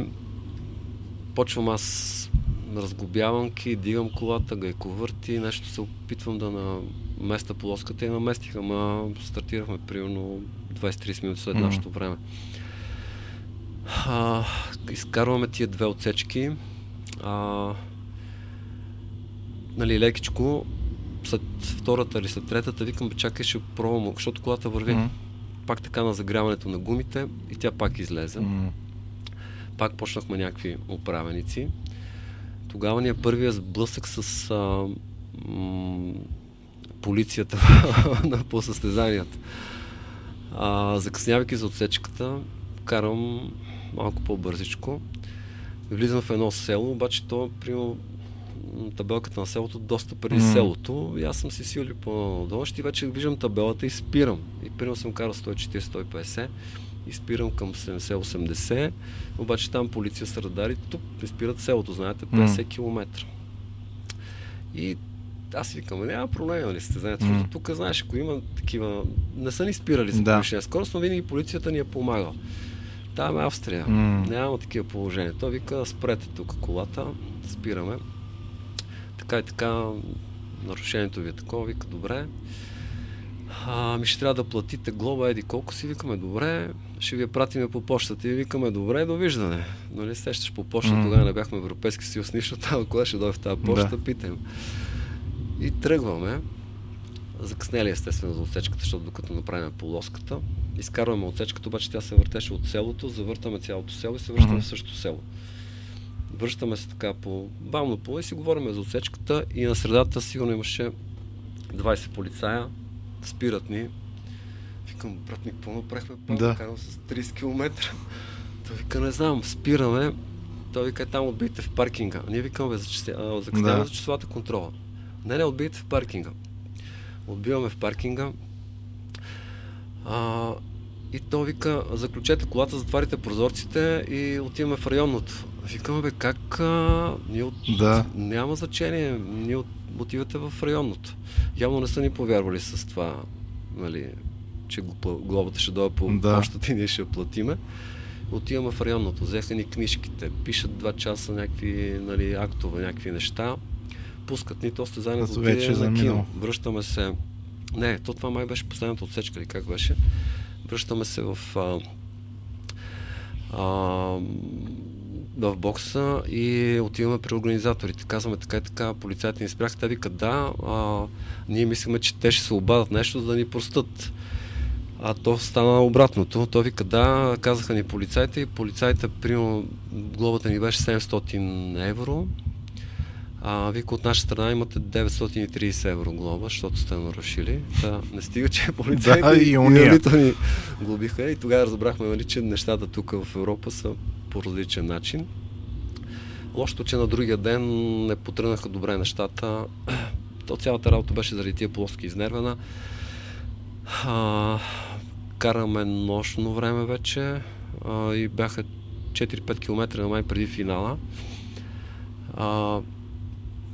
[1.35, 2.29] почвам аз
[2.77, 6.79] разглобяванки, дигам колата, гайковърти, нещо се опитвам да
[7.19, 10.41] наместа полоската и наместиха, ама стартирахме примерно
[10.73, 11.61] 20-30 минути след mm-hmm.
[11.61, 12.15] нашето време.
[14.05, 14.43] А,
[14.91, 16.51] изкарваме тия две отсечки.
[17.23, 17.69] А,
[19.77, 20.65] нали, лекичко
[21.23, 24.93] след втората или след третата викам, бе, чакай, ще пробвам, защото колата върви.
[24.93, 25.05] Мгм.
[25.67, 28.39] Пак така на загряването на гумите и тя пак излезе.
[28.39, 28.71] М.
[29.77, 31.67] Пак почнахме някакви оправеници.
[32.73, 34.87] Тогава ни е първия сблъсък с а,
[35.47, 36.13] м-
[37.01, 37.57] полицията
[38.23, 39.37] на по състезанията.
[40.55, 42.37] А, закъснявайки за отсечката,
[42.85, 43.51] карам
[43.95, 45.01] малко по-бързичко.
[45.91, 47.97] Влизам в едно село, обаче то, примерно,
[48.97, 50.51] табелката на селото доста преди М.
[50.53, 51.15] селото.
[51.17, 52.63] И аз съм си сили по-долу.
[52.77, 54.39] И вече виждам табелата и спирам.
[54.65, 56.47] И примерно съм карал 140-150
[57.07, 58.91] и спирам към 70-80.
[59.37, 63.25] Обаче там полиция с радари, тук не спират селото, знаете, 50 км.
[64.75, 64.97] И
[65.55, 67.25] аз викам, няма проблем, нали, състезанието.
[67.25, 67.51] Mm.
[67.51, 69.03] Тук, знаеш, ако има такива...
[69.35, 70.33] Не са ни спирали за Да.
[70.35, 72.33] повишена скорост, но винаги полицията ни е помагала.
[73.15, 73.87] Там е Австрия.
[73.87, 74.25] М.
[74.29, 75.33] Няма такива положения.
[75.39, 77.05] Той вика, спрете тук колата,
[77.47, 77.95] спираме.
[79.17, 79.83] Така и така,
[80.67, 82.25] нарушението ви е такова, вика, добре.
[83.99, 86.69] Ми ще трябва да платите глоба, еди колко си, викаме, добре,
[87.03, 89.65] ще ви я пратиме по почтата и викаме, добре, довиждане.
[89.91, 91.03] Нали, сещаш по почта, М.
[91.03, 94.03] тогава не бяхме в Европейски съюз, нищо там, кога ще дойде в тази почта, Да.
[94.03, 94.37] питаем.
[95.61, 96.41] И тръгваме.
[97.39, 100.39] Закъснели естествено за отсечката, защото докато направим полоската,
[100.77, 104.61] изкарваме отсечката, обаче тя се въртеше от селото, завъртаме цялото село и се връщаме Мгм.
[104.61, 105.19] в същото село.
[106.33, 110.51] Връщаме се така по бавно по и си говорим за отсечката и на средата сигурно
[110.51, 110.89] имаше
[111.73, 112.65] 20 полицая,
[113.23, 113.87] спират ни.
[114.93, 116.15] Викам, брат ми, какво направихме?
[116.29, 116.55] Да.
[116.55, 117.93] карам с 30 км.
[118.67, 120.13] Той вика, не знам, спираме.
[120.73, 122.21] Той вика, там отбийте в паркинга.
[122.29, 123.77] Ние викаме, закъсняваме Да.
[123.77, 123.85] да.
[123.85, 124.71] за часовата контрола.
[125.25, 126.29] Не, не, отбийте в паркинга.
[127.27, 128.31] Отбиваме в паркинга.
[130.05, 130.49] А,
[131.13, 135.45] и то вика, заключете колата, затварите прозорците и отиваме в районното.
[135.65, 137.77] Викаме, бе, как а, ние от...
[137.77, 138.05] Да.
[138.15, 139.67] няма значение, ние от...
[139.99, 141.15] отивате в районното.
[141.57, 143.15] Явно не са ни повярвали с това,
[143.77, 144.09] нали,
[144.73, 146.35] че глобата ще дойде по Да.
[146.35, 147.57] почтата и ние ще я платиме.
[148.31, 153.55] Отиваме в районното, взеха ни книжките, пишат два часа някакви нали, актове, някакви неща,
[154.25, 156.25] пускат ни то състезание да вече е на кино.
[156.37, 157.11] Връщаме се.
[157.75, 159.95] Не, то това май беше последната отсечка или как беше.
[160.69, 161.79] Връщаме се в а,
[163.51, 163.63] а,
[165.37, 168.03] в бокса и отиваме при организаторите.
[168.07, 171.03] Казваме така и така, полицайите ни спряха, те викат да, а,
[171.49, 174.11] ние мислиме, че те ще се обадат нещо, за да ни простат.
[175.05, 176.45] А то стана обратното.
[176.45, 182.27] Той вика да, казаха ни полицайите и полицайите, примерно, глобата ни беше 700 евро.
[183.41, 187.61] А, вика от наша страна имате 930 евро глоба, защото сте нарушили.
[187.81, 189.99] Да, не стига, че полицайите Да, и уния.
[189.99, 190.33] то ни
[190.81, 193.91] глобиха и тогава разбрахме, нали, че нещата тук в Европа са
[194.29, 195.27] по различен начин.
[196.55, 197.65] Лошото, че на другия ден
[198.05, 199.65] не потръгнаха добре нещата.
[200.45, 202.57] То цялата работа беше заради тия плоски изнервена.
[204.05, 204.59] А,
[205.43, 207.41] караме нощно време вече
[207.85, 208.63] а, и бяха
[209.11, 210.97] 4-5 км на май преди финала.
[212.33, 212.79] А,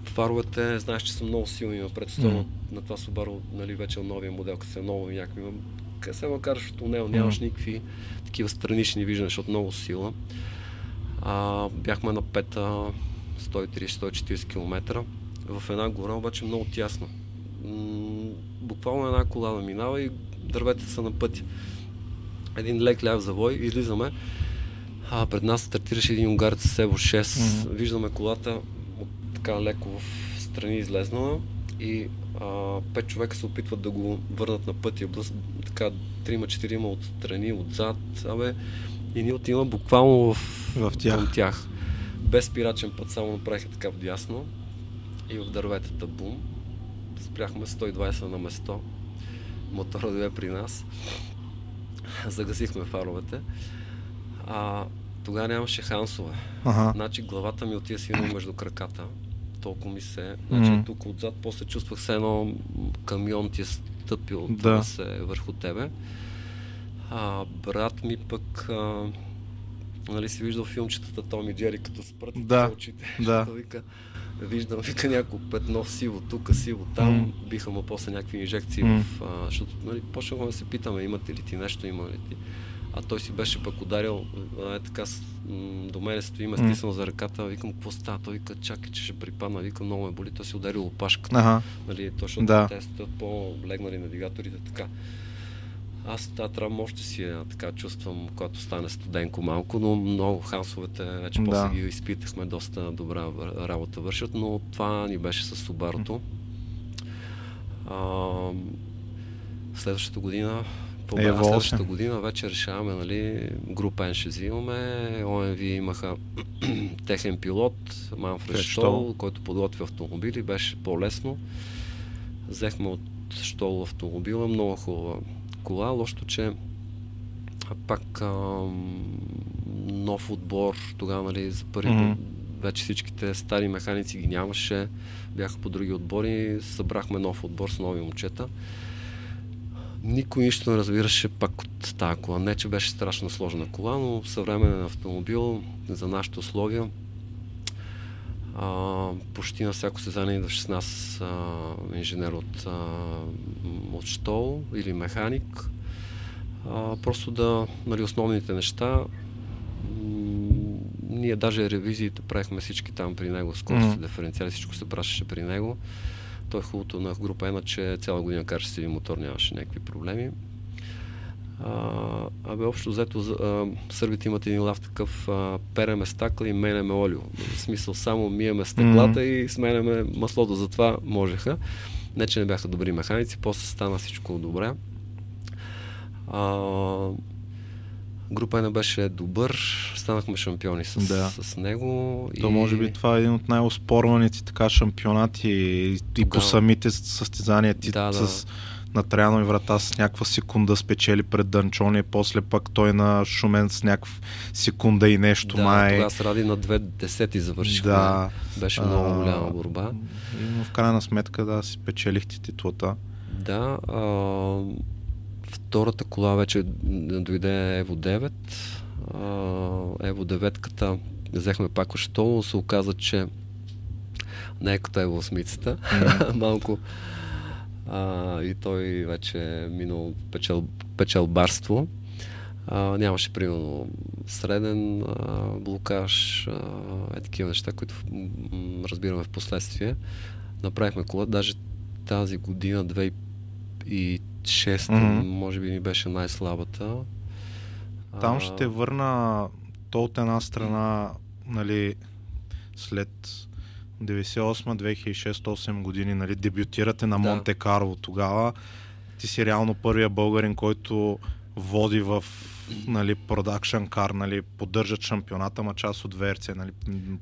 [0.04, 2.46] фаровете, знаеш, че са много силни напред, mm.
[2.72, 5.42] На това Subaru, нали, вече е новия модел, като се е ново някакви,
[6.00, 7.46] къде се ма караш в тунел, нямаш Мгм.
[7.46, 7.82] никакви
[8.26, 10.14] такива странични виждания, защото много сила.
[11.22, 12.86] А, бяхме на пета
[13.40, 15.04] 130-140 км.
[15.48, 17.08] В една гора, обаче много тясно.
[17.66, 18.32] М-
[18.62, 20.10] буквално една кола да минава и
[20.52, 21.42] дърветата са на пътя.
[22.58, 24.12] Един лек ляв завой, излизаме.
[25.12, 27.64] А, пред нас стартираше един унгарец с Evo 6.
[27.66, 27.76] Мгм.
[27.76, 28.58] Виждаме колата
[29.00, 31.40] от, така леко в страни излезнала
[31.80, 32.08] и
[32.42, 35.08] а, пет човека се опитват да го върнат на пътя.
[35.08, 35.34] Блъс,
[35.66, 35.90] така,
[36.24, 37.98] трима-четирима от страни, отзад.
[38.28, 38.56] Абе,
[39.16, 40.38] и ние отиваме буквално в,
[40.76, 41.32] В тях.
[41.34, 41.68] тях.
[42.18, 44.46] Без спирачен път, само направиха така вдясно
[45.30, 46.38] и в дърветата бум.
[47.22, 48.80] Спряхме 120 на место.
[49.72, 50.86] Мотора дойде при нас.
[52.28, 53.40] Загасихме фаровете.
[54.48, 54.86] А,
[55.24, 56.34] тогава нямаше хансове.
[56.66, 56.92] Ага.
[56.96, 59.04] Значи главата ми отиде силно между краката.
[59.62, 60.36] Толкова ми се...
[60.50, 60.84] Значи Мгм.
[60.84, 62.54] тук отзад после чувствах се едно
[63.06, 64.84] камион ти е стъпил Да.
[64.84, 65.90] се върху тебе.
[67.10, 68.68] А, брат ми пък...
[68.70, 69.06] А,
[70.10, 73.06] нали си виждал филмчетата Том и Джери, като спрат Да, очите.
[73.20, 73.44] да.
[73.48, 73.84] Вика,
[74.42, 77.16] виждам, вика някакво петно сиво тук, сиво там.
[77.18, 77.28] М.
[77.50, 79.04] Биха му после някакви инжекции М.
[79.04, 79.22] в...
[79.22, 82.36] А, защото нали, почнахме да се питаме, имате ли ти нещо, има ли ти.
[82.94, 84.26] А той си беше пък ударил,
[84.76, 85.04] е така,
[85.92, 88.20] до мене стои, ме стиснал за ръката, викам, какво става?
[88.20, 91.40] Той вика, чакай, че ще припадна, викам, много ме боли, той си ударил опашката.
[91.40, 91.62] Ага.
[91.88, 92.62] Нали, точно Да.
[92.62, 92.68] да.
[92.68, 94.88] те стоят по-легнали навигаторите, така.
[96.10, 101.04] Аз тази травма още си я така чувствам, когато стане студенко малко, но много хансовете
[101.04, 101.46] вече Да.
[101.46, 103.28] после ги изпитахме, доста добра
[103.68, 106.22] работа вършат, но това ни беше с Субарото.
[109.76, 110.64] Следващата година
[111.08, 116.16] по на следващата година вече решаваме, нали, група N ще взимаме, ОМВ имаха
[117.06, 121.38] техен пилот, Манфред Штол, който подготви автомобили, беше по-лесно.
[122.48, 123.02] Взехме от
[123.42, 125.16] Штол автомобила, много хубава
[125.70, 126.52] кола, лошото, че
[127.88, 128.28] пак а,
[129.88, 132.16] нов отбор, тогава, нали, за първи mm-hmm.
[132.62, 134.88] вече всичките стари механици ги нямаше,
[135.36, 138.48] бяха по други отбори, събрахме нов отбор с нови момчета
[140.04, 142.40] никой нищо не разбираше пак от тази кола.
[142.40, 146.90] Не, че беше страшно сложна кола, но съвременен автомобил за нашите условия
[148.56, 153.16] а, почти на всяко сезание идваше с нас а, инженер от, а,
[153.94, 155.70] от Штол или механик.
[156.70, 159.00] А, просто да, нали, основните неща.
[161.10, 164.02] ние даже ревизиите правихме всички там при него, скорости, mm-hmm.
[164.02, 165.78] диференциали, всичко се пращаше при него.
[166.50, 170.30] Той е хубавото на група Ена, че цяла година караше си мотор, нямаше някакви проблеми.
[171.64, 176.94] А, абе, общо взето, а, сърбите имат един лав такъв, а, переме стакла и менеме
[176.94, 177.20] олио.
[177.38, 179.46] В смисъл, само миеме стъклата mm-hmm.
[179.46, 181.58] и сменяме маслото, затова можеха.
[182.16, 184.72] Не, че не бяха добри механици, после стана всичко добре.
[186.28, 186.58] А,
[188.32, 189.58] група не беше добър,
[189.96, 191.30] станахме шампиони с, да.
[191.30, 192.32] с него.
[192.42, 192.52] То и...
[192.52, 196.28] може би това е един от най-оспорваните така шампионати и, Тогава...
[196.28, 198.48] и по самите състезания ти да, с
[198.96, 203.84] на Траянови врата с някаква секунда спечели пред Данчони, после пък той на Шумен с
[203.84, 204.14] някаква
[204.54, 205.92] секунда и нещо да, май.
[205.92, 207.92] Тогава се ради на две десети завършихме.
[207.92, 208.30] Да.
[208.58, 209.92] Беше много голяма борба.
[210.58, 212.96] Но в крайна сметка да, си печелихте титлата.
[213.32, 214.00] Да, а,
[215.52, 218.32] Втората кола вече дойде Ево 9.
[220.04, 221.00] Ево 9-ката
[221.34, 223.26] взехме пак още се оказа, че
[224.62, 226.34] не е като Ево 8 mm.
[226.36, 226.78] малко
[227.90, 230.68] а, и той вече е минал печел,
[230.98, 231.88] печелбарство.
[232.68, 233.88] А, нямаше, примерно,
[234.28, 235.06] среден а,
[235.60, 237.96] блокаж, а, е такива неща, които
[238.92, 239.96] разбираме в последствие.
[240.64, 241.54] Направихме кола, даже
[242.06, 245.24] тази година, 2000 шеста, mm-hmm.
[245.24, 246.96] може би ни беше най-слабата.
[248.22, 249.48] Там ще върна
[249.90, 251.12] то от една страна,
[251.48, 251.96] нали,
[252.76, 253.10] след
[254.04, 257.30] 98-2006-8 години, нали, дебютирате на да.
[257.30, 258.54] Монте Карло тогава.
[259.18, 261.20] Ти си реално първия българин, който
[261.56, 262.24] води в
[262.88, 266.72] нали, продакшн кар, нали, поддържат шампионата, ма част от ВРЦ, нали,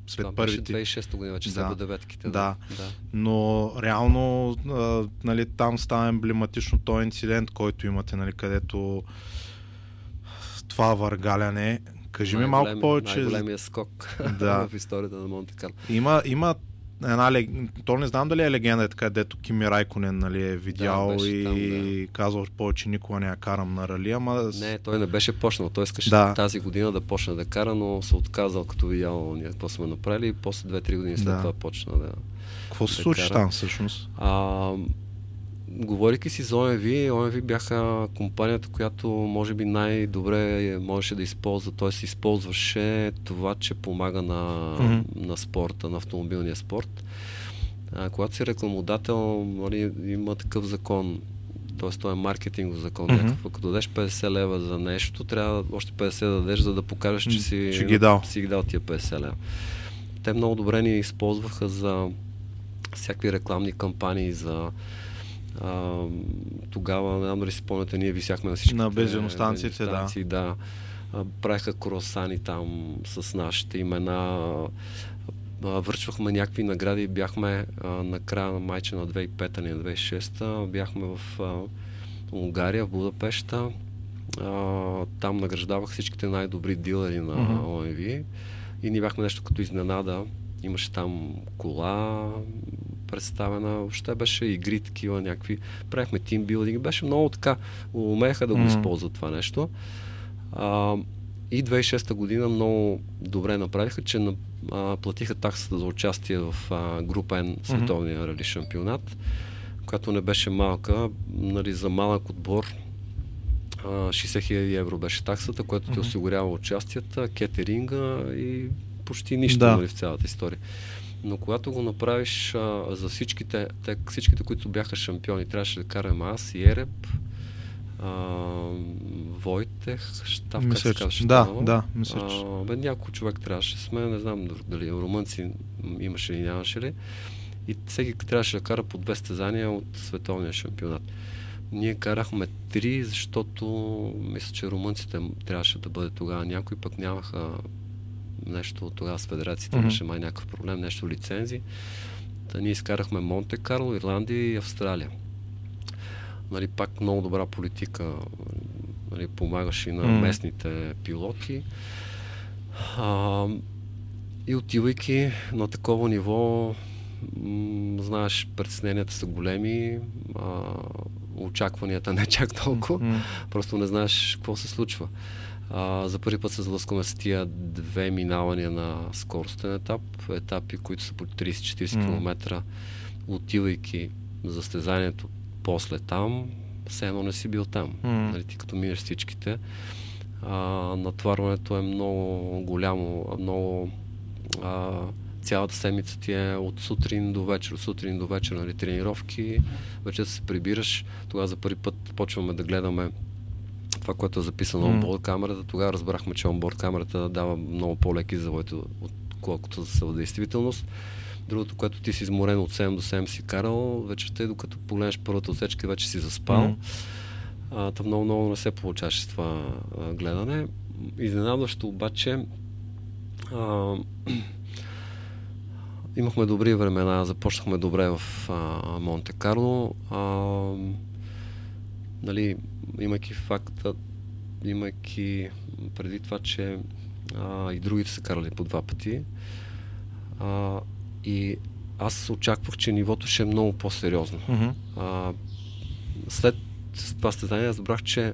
[0.08, 0.74] след Това първите...
[0.74, 2.30] беше 2006 година, че да, деветките.
[2.30, 2.56] Да.
[2.78, 2.86] да.
[3.14, 4.56] Но реално
[5.24, 9.04] нали, там става емблематично този инцидент, който имате, нали, където
[10.68, 11.80] това въргаляне.
[12.18, 13.20] Кажи ми малко повече.
[13.20, 14.68] Най-големия скок да.
[14.68, 15.74] в историята на Монте Карло.
[15.90, 16.56] Има, има
[17.04, 17.50] една лег...
[17.86, 21.28] То не знам дали е легенда, е така, дето Кими Райконен нали, е видял да,
[21.28, 22.08] и там, да.
[22.14, 24.52] казал повече никога не я карам на рали, ама...
[24.60, 25.70] Не, той не беше почнал.
[25.70, 26.34] Той искаше да.
[26.34, 30.28] тази година да почне да кара, но се отказал като видял ние какво сме направили
[30.28, 31.38] и после 2-3 години след да.
[31.38, 32.12] това почна да
[32.68, 33.34] Какво се да случи кара.
[33.34, 34.10] там всъщност?
[34.18, 34.72] А,
[35.70, 41.88] говорейки си за OMV, OMV бяха компанията, която може би най-добре можеше да използва, т.е.
[41.88, 45.04] използваше това, че помага на, mm-hmm.
[45.16, 47.04] на спорта, на автомобилния спорт.
[47.94, 51.20] А, когато си рекламодател, нали, има такъв закон,
[51.80, 51.90] т.е.
[51.90, 53.08] той е маркетингов закон.
[53.08, 53.24] Mm-hmm.
[53.24, 57.24] Някакъв, ако дадеш 50 лева за нещо, трябва още 50 да дадеш, за да покажеш,
[57.24, 58.22] че си, че ги дал.
[58.26, 59.36] си ги дал тия 50 лева.
[60.24, 62.10] Те много добре ни използваха за
[62.96, 64.72] всякакви рекламни кампании, за
[65.62, 66.04] а,
[66.70, 68.76] тогава, не знам дали си спомняте, ние висяхме на всички.
[68.76, 70.08] На бензиностанциите, да.
[70.26, 70.56] да.
[71.42, 74.68] правиха кросани там с нашите имена.
[75.62, 80.68] връчвахме някакви награди и бяхме а, на края на майче на 2005 или на 2006
[80.68, 81.62] бяхме в а,
[82.32, 83.70] Унгария, в Будапешта.
[84.42, 87.66] А, там награждавах всичките най-добри дилери на mm-hmm.
[87.66, 88.26] ОМВ
[88.84, 90.26] и ние бяхме нещо като изненада.
[90.64, 92.32] Имаше там кола,
[93.08, 93.70] представена.
[93.70, 95.58] Въобще беше игри такива някакви.
[95.90, 96.82] Правихме тимбилдинг.
[96.82, 97.56] Беше много така.
[97.94, 98.68] Умееха да го mm.
[98.68, 99.70] използват това нещо.
[100.54, 100.96] А,
[101.52, 104.36] и 2006 година много добре направиха, че
[104.72, 108.28] а, платиха таксата за участие в а, група N световния mm-hmm.
[108.28, 109.18] рали шампионат,
[109.86, 111.10] която не беше малка.
[111.34, 112.66] Нали, за малък отбор
[113.84, 115.94] 60 000 евро беше таксата, която mm-hmm.
[115.94, 118.70] ти осигурява участията, кетеринга и
[119.06, 119.76] почти нищо да.
[119.76, 120.60] нали, в цялата история.
[121.24, 126.26] Но когато го направиш а, за всичките, те, всичките, които бяха шампиони, трябваше да караме
[126.26, 127.08] аз и Ереб,
[128.00, 128.12] а,
[129.30, 131.28] Войтех, Штав, как се казваше?
[131.28, 135.52] Да, да, мисля, бе, някой човек трябваше сме, не знам дали румънци
[136.00, 136.94] имаше или нямаше ли.
[137.68, 141.02] И всеки трябваше да кара по две стезания от световния шампионат.
[141.72, 143.66] Ние карахме три, защото
[144.20, 146.46] мисля, че румънците трябваше да бъде тогава.
[146.46, 147.50] Някои пък нямаха
[148.46, 149.82] нещо тогава с федерацията, mm-hmm.
[149.82, 151.62] имаше май някакъв проблем, нещо лицензи.
[152.48, 155.10] Та ние изкарахме Монте Карло, Ирландия и Австралия.
[156.52, 158.14] Нали, пак много добра политика
[159.12, 160.20] нали, помагаше и на mm.
[160.20, 161.64] местните пилоти.
[162.98, 163.48] А,
[164.48, 166.76] и отивайки на такова ниво,
[167.38, 170.00] м- знаеш, притесненията са големи,
[170.36, 170.62] а,
[171.36, 173.22] очакванията не чак толкова, mm-hmm.
[173.50, 175.08] просто не знаеш какво се случва.
[175.70, 181.04] А, за първи път се сблъскваме с тия две минавания на скоростен етап, етапи, които
[181.04, 182.06] са по 30-40 mm.
[182.06, 182.62] км,
[183.28, 184.10] отивайки
[184.44, 185.30] за стезанието
[185.64, 186.50] после там,
[186.88, 187.94] все едно не си бил там.
[188.04, 188.32] Mm.
[188.32, 189.58] Нали, ти като минеш всичките,
[190.42, 190.56] а,
[190.98, 193.92] натварването е много голямо, много
[194.64, 195.00] а,
[195.42, 199.58] цялата седмица ти е от сутрин до вечер, от сутрин до вечер, нали, тренировки,
[200.06, 203.12] вече се прибираш, тогава за първи път почваме да гледаме
[204.08, 204.90] това, което е записано mm.
[204.90, 210.86] онборд камерата, тогава разбрахме, че онборд камерата дава много по-леки завоите, отколкото за действителност.
[211.50, 215.20] Другото, което ти си изморен от 7 до 7 си карал, вечерта и докато погледнеш
[215.20, 216.62] първата отсечка, вече си заспал.
[216.62, 216.76] Mm.
[217.72, 220.68] А, там много, много не се получаваше с това а, гледане.
[221.20, 222.46] Изненадващо обаче
[223.54, 223.96] а,
[226.16, 228.22] имахме добри времена, започнахме добре в
[229.00, 229.96] Монте Карло.
[232.24, 232.56] Нали,
[233.00, 233.94] имайки факта,
[234.66, 235.50] имайки
[235.96, 236.80] преди това, че
[237.36, 239.22] а, и другите са карали по два пъти.
[240.40, 240.80] А,
[241.24, 241.58] и
[242.00, 244.40] аз очаквах, че нивото ще е много по-сериозно.
[244.50, 244.74] Mm-hmm.
[244.98, 245.34] А,
[246.28, 246.56] след
[247.18, 248.34] това състезание аз добрах, че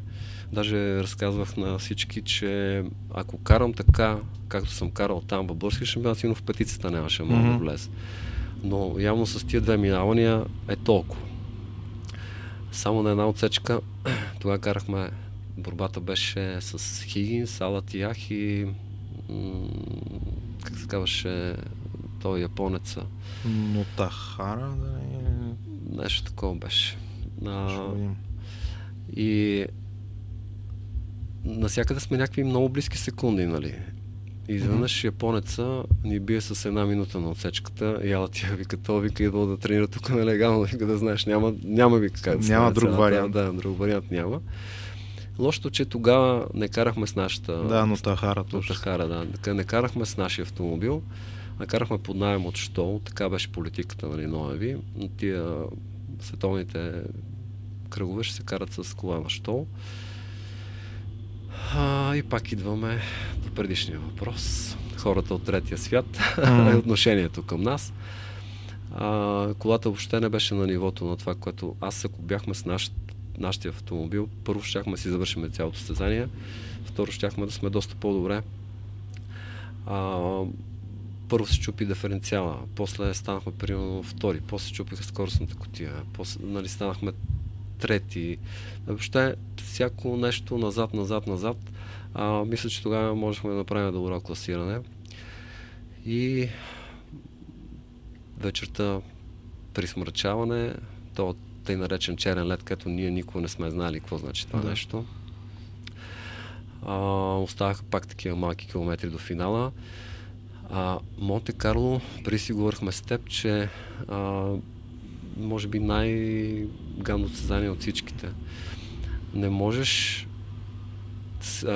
[0.51, 2.83] даже разказвах на всички, че
[3.13, 7.47] ако карам така, както съм карал там в български шампионат, сигурно в петицата нямаше много
[7.47, 7.51] mm-hmm.
[7.51, 7.89] да влезе.
[8.63, 11.21] Но явно с тия две минавания е толкова.
[12.73, 13.79] Само на една отсечка,
[14.39, 15.09] тогава карахме,
[15.57, 18.67] борбата беше с Хигин, Салат Ях и
[19.29, 19.67] м-
[20.63, 21.55] как се казваше
[22.21, 23.05] той японеца.
[23.45, 25.53] Нотахара, да не...
[26.03, 26.97] Нещо такова беше.
[27.45, 27.93] А,
[29.15, 29.65] и
[31.45, 33.75] насякъде сме някакви много близки секунди, нали?
[34.49, 37.99] И изведнъж японеца ни бие с една минута на отсечката.
[38.03, 41.53] И ала тя вика, то вика идва да тренира тук нелегално, вика да знаеш, няма,
[41.63, 43.33] няма вика как да Няма друг вариант.
[43.33, 44.41] Да, друг вариант няма.
[45.39, 47.63] Лошото, че тогава не карахме с нашата...
[47.63, 48.75] Да, но Тахара точно.
[48.75, 49.07] Тахара,
[49.43, 49.53] да.
[49.53, 51.01] Не карахме с нашия автомобил,
[51.59, 53.01] а карахме под найем от Штол.
[53.05, 54.77] Така беше политиката, нали, Ноеви.
[55.17, 55.55] Тия
[56.21, 56.91] световните
[57.89, 59.67] кръгове ще се карат с кола на Штол.
[61.71, 63.01] А, и пак идваме
[63.37, 64.75] до предишния въпрос.
[64.97, 66.75] Хората от третия свят mm.
[66.79, 67.93] отношението към нас.
[68.95, 72.91] А, колата въобще не беше на нивото на това, което аз ако бяхме с наш,
[73.37, 76.27] нашия автомобил, първо щяхме да си завършим цялото състезание,
[76.85, 78.41] второ щяхме да сме доста по-добре.
[79.85, 80.19] А,
[81.29, 86.67] първо се чупи диференциала, после станахме примерно втори, после се чупиха скоростната котия, после нали,
[86.67, 87.11] станахме
[87.83, 88.37] трети.
[88.87, 91.57] Въобще всяко нещо назад, назад, назад.
[92.13, 94.79] А, мисля, че тогава можехме да направим добро класиране.
[96.05, 96.49] И
[98.37, 99.01] вечерта
[99.73, 100.73] при смрачаване,
[101.15, 104.69] то тъй наречен черен лед, като ние никога не сме знали какво значи това да.
[104.69, 105.05] нещо.
[106.85, 106.97] А,
[107.37, 109.71] оставаха пак такива малки километри до финала.
[110.71, 113.69] А, Монте Карло, преди си говорихме с теб, че
[114.07, 114.51] а,
[115.37, 118.29] може би най-гадно състезание от всичките.
[119.33, 120.27] Не можеш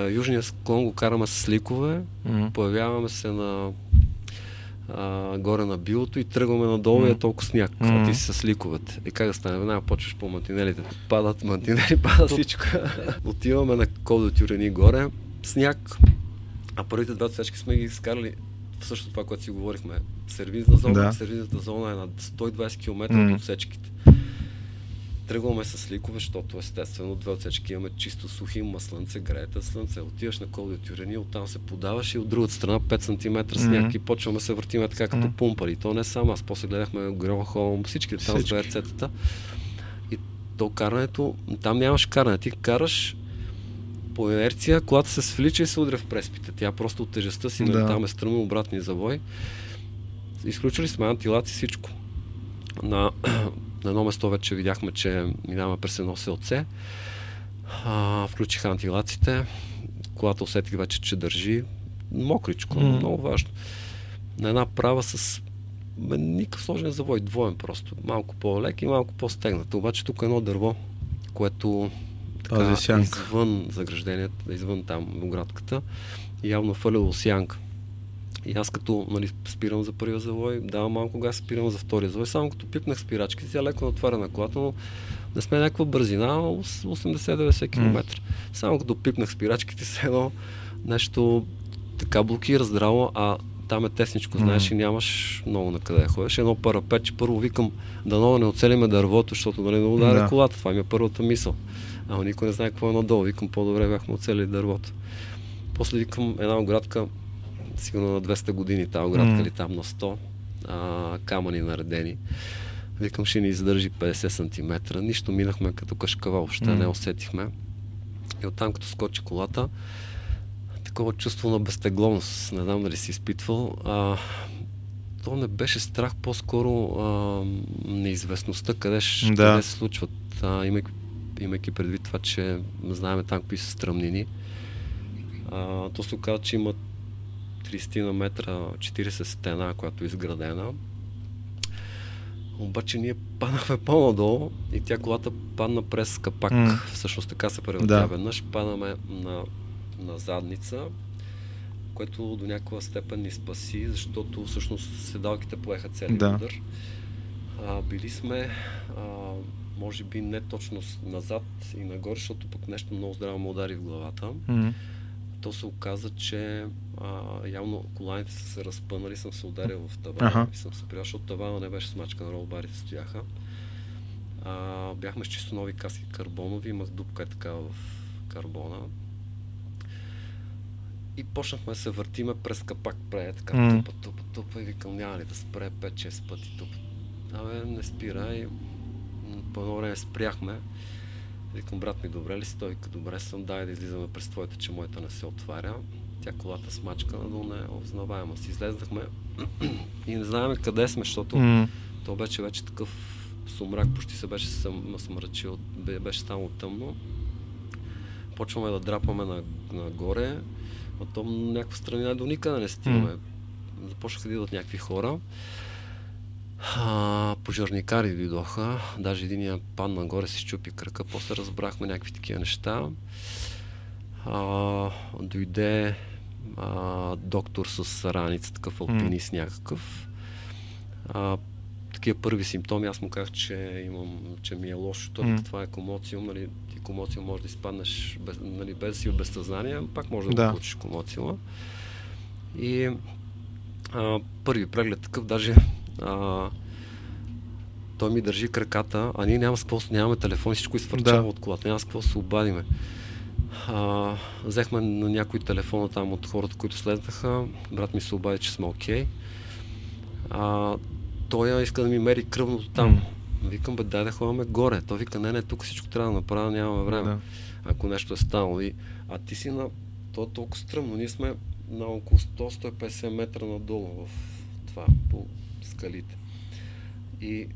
[0.10, 2.52] Южния склон го караме с ликове, mm-hmm.
[2.52, 3.72] появяваме се на
[4.94, 7.10] а, горе на билото и тръгваме надолу mm-hmm.
[7.10, 8.04] и е толкова сняг, mm-hmm.
[8.04, 9.02] а ти си с ликовете.
[9.06, 9.58] И как да стане?
[9.58, 10.82] Веднага почваш по мантинелите.
[11.10, 12.64] Падат мантинели, пада всичко.
[13.26, 15.08] Отиваме на Кодо Тюрени горе,
[15.44, 15.98] сняг,
[16.76, 18.34] а първите два цвечки сме ги скарали
[18.82, 19.96] също това, което си говорихме.
[20.28, 21.14] Сервизна зона, да.
[21.14, 23.34] сервизната зона е на 120 км mm.
[23.34, 23.92] от отсечките.
[25.28, 30.02] Тръгваме с ликове, защото естествено две отсечки имаме чисто сухи, има слънце, греята слънце.
[30.02, 33.96] Отиваш на Колди Тюрени, оттам се подаваш и от другата страна 5 см сняг mm-hmm.
[33.96, 35.36] и почваме се въртиме така като mm-hmm.
[35.36, 35.76] пумпали.
[35.76, 39.10] То не само аз, после гледахме Грохолм, всички там с БРЦ-тата.
[40.12, 40.18] И
[40.58, 43.16] то карането, там нямаш каране, ти караш
[44.18, 46.52] по инерция, колата се свлича и се удря в преспите.
[46.52, 47.88] Тя просто от тежестта си, нали, да.
[47.88, 49.20] там е стръмно обратни завой.
[50.46, 51.90] Изключили сме антилаци всичко.
[52.84, 53.12] На,
[53.84, 56.66] на едно место вече видяхме, че минаваме през едно селце.
[57.86, 59.46] А, включих антилаците.
[60.16, 61.64] Колата усетих вече, че държи
[62.12, 62.98] мокричко, mm.
[62.98, 63.50] много важно.
[64.40, 65.42] На една права с
[66.18, 67.96] никакъв сложен завой, двоен просто.
[68.04, 69.74] Малко по-лек и малко по-стегнат.
[69.74, 70.76] Обаче тук е едно дърво,
[71.34, 71.92] което
[72.50, 75.82] така, извън заграждението, извън там оградката,
[76.44, 77.58] явно фалило сянка.
[78.46, 82.28] И аз като нали, спирам за първия завой, давам малко газ, спирам за втория завой.
[82.28, 84.74] Само като пипнах спирачките, тя леко натваря на колата, но
[85.36, 88.04] не сме някаква бързина, 80-90 км.
[88.04, 88.20] Mm.
[88.54, 90.32] Само като пипнах спирачките, се едно
[90.86, 91.46] нещо
[91.98, 93.38] така блокира здраво, а
[93.68, 94.72] там е тесничко, знаеш, mm.
[94.72, 96.38] и нямаш много на къде ходиш.
[96.38, 97.72] Едно парапет, че първо викам
[98.06, 100.28] да не оцелиме дървото, защото нали, да удари да.
[100.28, 100.58] колата.
[100.58, 101.56] Това ми е първата мисъл.
[102.10, 103.24] Ама никой не знае какво е надолу.
[103.24, 104.94] Викам по-добре бяхме оцели дървото.
[105.74, 107.08] После викам една оградка,
[107.76, 109.42] сигурно на 200 години, тази оградка mm.
[109.42, 110.16] или там на 100,
[110.68, 112.18] а, камъни наредени.
[113.00, 115.00] Викам, ще ни издържи 50 см.
[115.00, 116.80] Нищо минахме като кашкава, въобще mm.
[116.80, 117.48] не усетихме.
[118.44, 119.70] И оттам като скочи колата,
[120.84, 123.76] такова чувство на безтегловност, не знам дали си изпитвал.
[123.86, 124.18] А,
[125.24, 127.44] то не беше страх, по-скоро а,
[127.86, 129.36] неизвестността, къде, ще, да.
[129.36, 130.10] къде се случват.
[130.42, 130.92] А, имайки,
[131.40, 134.26] имайки предвид това, че знаеме там какви са стръмнини.
[135.52, 136.74] А, то се оказа, че има
[137.64, 140.74] 30 на метра, 40 стена, която е изградена.
[142.60, 146.52] Обаче ние паднахме по-надолу и тя колата падна през капак.
[146.52, 146.86] Mm.
[146.86, 148.06] Всъщност така се превъртя да.
[148.06, 148.44] веднъж.
[148.44, 149.44] Падаме на,
[150.00, 150.84] на задница,
[151.94, 156.30] което до някаква степен ни спаси, защото всъщност седалките поеха целият да.
[156.30, 156.54] удар.
[157.68, 158.50] А, били сме,
[158.98, 159.04] а,
[159.80, 161.44] може би не точно назад
[161.78, 164.26] и нагоре, защото пък нещо много здраво му удари в главата.
[164.26, 164.74] Mm
[165.42, 166.66] то се оказа, че
[167.02, 170.48] а, явно коланите са се разпънали, съм се ударил в тавана ага.
[170.54, 173.22] и съм се приял, защото тавана не беше смачкан, ролбарите стояха.
[174.42, 177.70] А, бяхме с чисто нови каски карбонови, имах дупка е така в
[178.28, 178.80] карбона.
[181.18, 183.86] И почнахме да се въртиме през капак пре, така mm.
[183.86, 186.78] тупа, тупа, тупа и викам, няма ли да спре 5-6 пъти тупа.
[187.34, 188.48] Абе, не спира и
[189.58, 190.60] по едно време спряхме
[191.54, 192.58] Викам, брат ми, добре ли си?
[192.58, 195.74] Той вика, добре съм, дай да излизаме през твоята, че моята не се отваря.
[196.22, 198.38] Тя колата смачка, но не е узнаваема.
[198.38, 199.02] Си излезнахме
[200.08, 201.68] и не знаем къде сме, защото mm.
[202.06, 202.90] то беше вече такъв
[203.48, 204.48] сумрак, почти се беше
[204.98, 205.58] смрачил,
[206.02, 206.96] беше само тъмно.
[208.36, 210.38] Почваме да драпаме на, нагоре,
[211.02, 213.10] а то някаква страна до никъде не стигаме.
[213.10, 213.20] Mm.
[213.90, 215.20] Започнаха да идват някакви хора.
[216.60, 222.90] А, пожарникари дойдоха, даже един пан нагоре си чупи кръка, после разбрахме някакви такива неща.
[224.26, 224.90] А,
[225.22, 225.96] дойде
[226.58, 229.38] а, доктор с раница, такъв алпинист mm.
[229.38, 230.08] някакъв.
[231.10, 231.38] А,
[231.94, 235.12] такива първи симптоми, аз му казах, че имам, че ми е лошо.
[235.12, 235.46] Той mm.
[235.46, 239.18] това е комоциум, нали, ти комоциум може да изпаднеш без, нали, без да си в
[239.18, 240.50] безсъзнание, пак може да, да.
[240.50, 241.38] получиш комоциума.
[242.60, 242.90] И
[243.94, 245.56] а, първи преглед такъв, даже
[246.02, 246.50] а,
[247.98, 251.28] той ми държи краката, а ние няма с какво, нямаме телефон, всичко изфърчава да.
[251.28, 252.64] от колата, няма с какво се обадиме.
[253.68, 254.14] А,
[254.46, 257.46] взехме на някой телефона там от хората, които следнаха.
[257.72, 259.04] Брат ми се обади, че сме окей.
[259.04, 259.08] Okay.
[260.30, 260.76] А,
[261.30, 262.96] той иска да ми мери кръвното там.
[262.96, 263.50] Mm.
[263.50, 264.82] Викам, бе, дай да ходим горе.
[264.82, 267.10] Той вика, не, не, тук всичко трябва да направя, нямаме време.
[267.10, 267.20] Да.
[267.66, 268.62] Ако нещо е станало.
[268.62, 268.74] И,
[269.10, 269.70] а ти си на...
[270.12, 270.96] То е толкова стръмно.
[270.96, 271.34] Ние сме
[271.70, 274.10] на около 100-150 метра надолу в
[274.68, 275.26] това, по
[275.68, 276.18] скалите.
[277.22, 277.48] И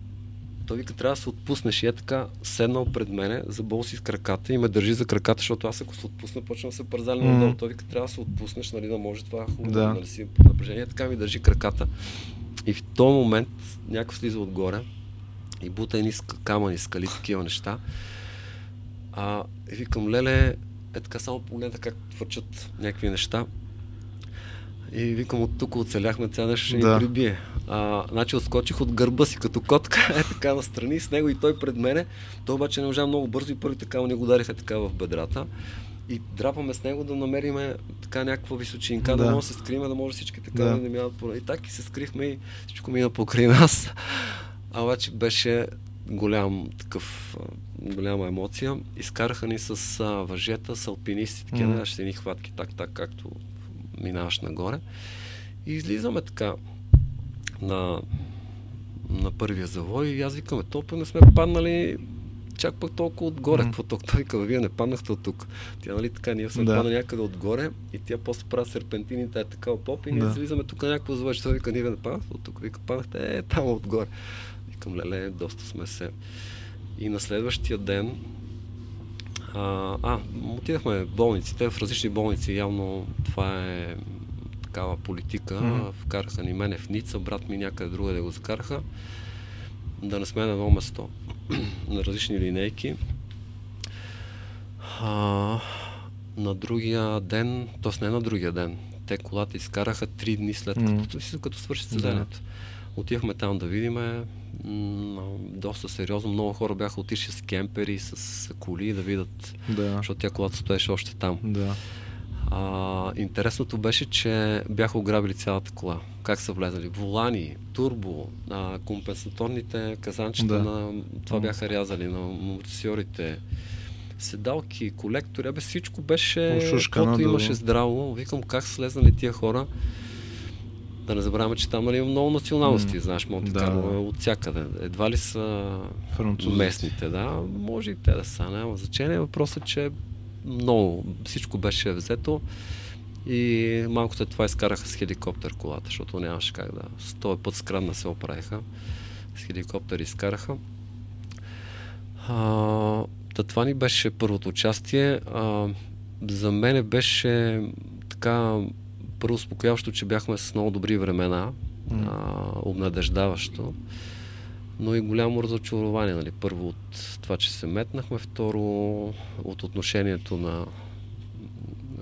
[0.65, 1.83] той вика, трябва да се отпуснеш.
[1.83, 5.39] И е така, седнал пред мене, забол си с краката и ме държи за краката,
[5.39, 7.23] защото аз ако се отпусна, почвам да се пързали mm.
[7.23, 7.53] надолу.
[7.53, 9.93] Той вика, трябва да се отпуснеш, нали, да може това хубаво, да.
[9.93, 10.85] нали, си под напрежение.
[10.85, 11.87] Така ми държи краката.
[12.65, 13.49] И в този момент
[13.89, 14.79] някой слиза отгоре
[15.61, 16.11] и бута едни
[16.43, 17.79] камъни, скали, такива неща.
[19.13, 20.55] А, и викам, леле,
[20.93, 23.45] е така само погледна как твърчат някакви неща.
[24.93, 26.93] И викам, от тук оцеляхме, ця нещо ще да.
[26.93, 27.37] ни прибие.
[27.67, 31.59] А, значи отскочих от гърба си като котка, е така настрани с него и той
[31.59, 32.05] пред мене.
[32.45, 35.45] Той обаче не можа много бързо и първи така ни го удариха така в бедрата.
[36.09, 37.57] И драпаме с него да намерим
[38.01, 40.77] така някаква височинка, да, да може да се скриме, да може всички така да, да
[40.77, 41.33] не минат по...
[41.33, 43.89] И так и се скрихме и всичко мина покрай нас.
[44.73, 45.67] А обаче беше
[46.07, 47.37] голям такъв,
[47.81, 48.77] голяма емоция.
[48.97, 51.85] Изкараха ни с а, въжета, с алпинисти, такива mm.
[51.85, 53.31] ще ни хватки, так, так, както
[54.03, 54.79] минаваш нагоре.
[55.65, 56.53] И излизаме така
[57.61, 58.01] на,
[59.09, 61.97] на първия завой и аз викаме, толкова не сме паднали
[62.61, 63.63] чак пък толкова отгоре.
[63.63, 64.11] Какво толкова?
[64.11, 65.47] Той казва, вие не паднахте от тук.
[65.83, 66.75] Тя, нали така, ние сме да.
[66.75, 70.29] паднали някъде отгоре и тя после прави серпентините, е така поп и ние да.
[70.29, 71.33] излизаме тук на някакво завой.
[71.43, 72.61] Той вика, ние не паднахте от тук.
[72.61, 74.07] Вика, паднахте, е, там отгоре.
[74.69, 76.09] Викам, леле, доста сме се.
[76.99, 78.15] И на следващия ден
[79.55, 83.95] а, а, отидахме в болниците, в различни болници, явно това е
[84.63, 85.53] такава политика.
[85.53, 85.91] Mm-hmm.
[85.91, 88.81] Вкараха ни мене в Ница, брат ми някъде друга да го закараха.
[90.03, 91.09] Да не сме на едно место.
[91.89, 92.95] на различни линейки.
[95.01, 95.59] А,
[96.37, 98.05] на другия ден, т.е.
[98.05, 101.01] не на другия ден, те колата изкараха три дни след mm.
[101.01, 102.37] като, като свърши седенето.
[102.37, 103.01] Да.
[103.01, 104.23] Отивахме там да видим
[105.39, 106.31] доста сериозно.
[106.31, 109.97] Много хора бяха отишли с кемпери, с коли да видят, да.
[109.97, 111.39] защото тя колата стоеше още там.
[111.43, 111.75] Да.
[112.51, 115.99] А, интересното беше, че бяха ограбили цялата кола.
[116.23, 116.87] Как са влезали?
[116.87, 120.63] Волани, турбо, а, компенсаторните казанчета да.
[120.63, 123.39] на това бяха рязали на мотосиорите,
[124.19, 128.13] седалки, колектори, абе всичко беше, каквото имаше здраво.
[128.13, 129.67] Викам как са слезнали тия хора.
[131.01, 132.99] Да не забравяме, че там нали, има много националности, mm.
[132.99, 133.99] знаеш, Монте Карло да.
[133.99, 134.65] от всякъде.
[134.81, 135.77] Едва ли са
[136.15, 136.63] Французите.
[136.63, 137.43] местните, да.
[137.59, 139.19] Може и те да са, няма значение.
[139.19, 139.89] Въпросът е, че
[140.45, 142.41] много, всичко беше взето
[143.27, 146.81] и малко след това изкараха с хеликоптер колата, защото нямаше как да.
[146.99, 148.59] С този път скрадна се оправиха.
[149.35, 150.57] С хеликоптер изкараха.
[152.27, 153.03] А,
[153.35, 155.19] Та това ни беше първото участие.
[155.33, 155.67] А,
[156.29, 157.63] за мен беше
[158.09, 158.59] така
[159.21, 161.51] първо успокояващо, че бяхме с много добри времена,
[161.91, 162.07] mm.
[162.07, 163.73] а, обнадеждаващо,
[164.79, 166.15] но и голямо разочарование.
[166.15, 166.31] Нали?
[166.31, 168.59] Първо от това, че се метнахме, второ
[169.43, 170.65] от отношението на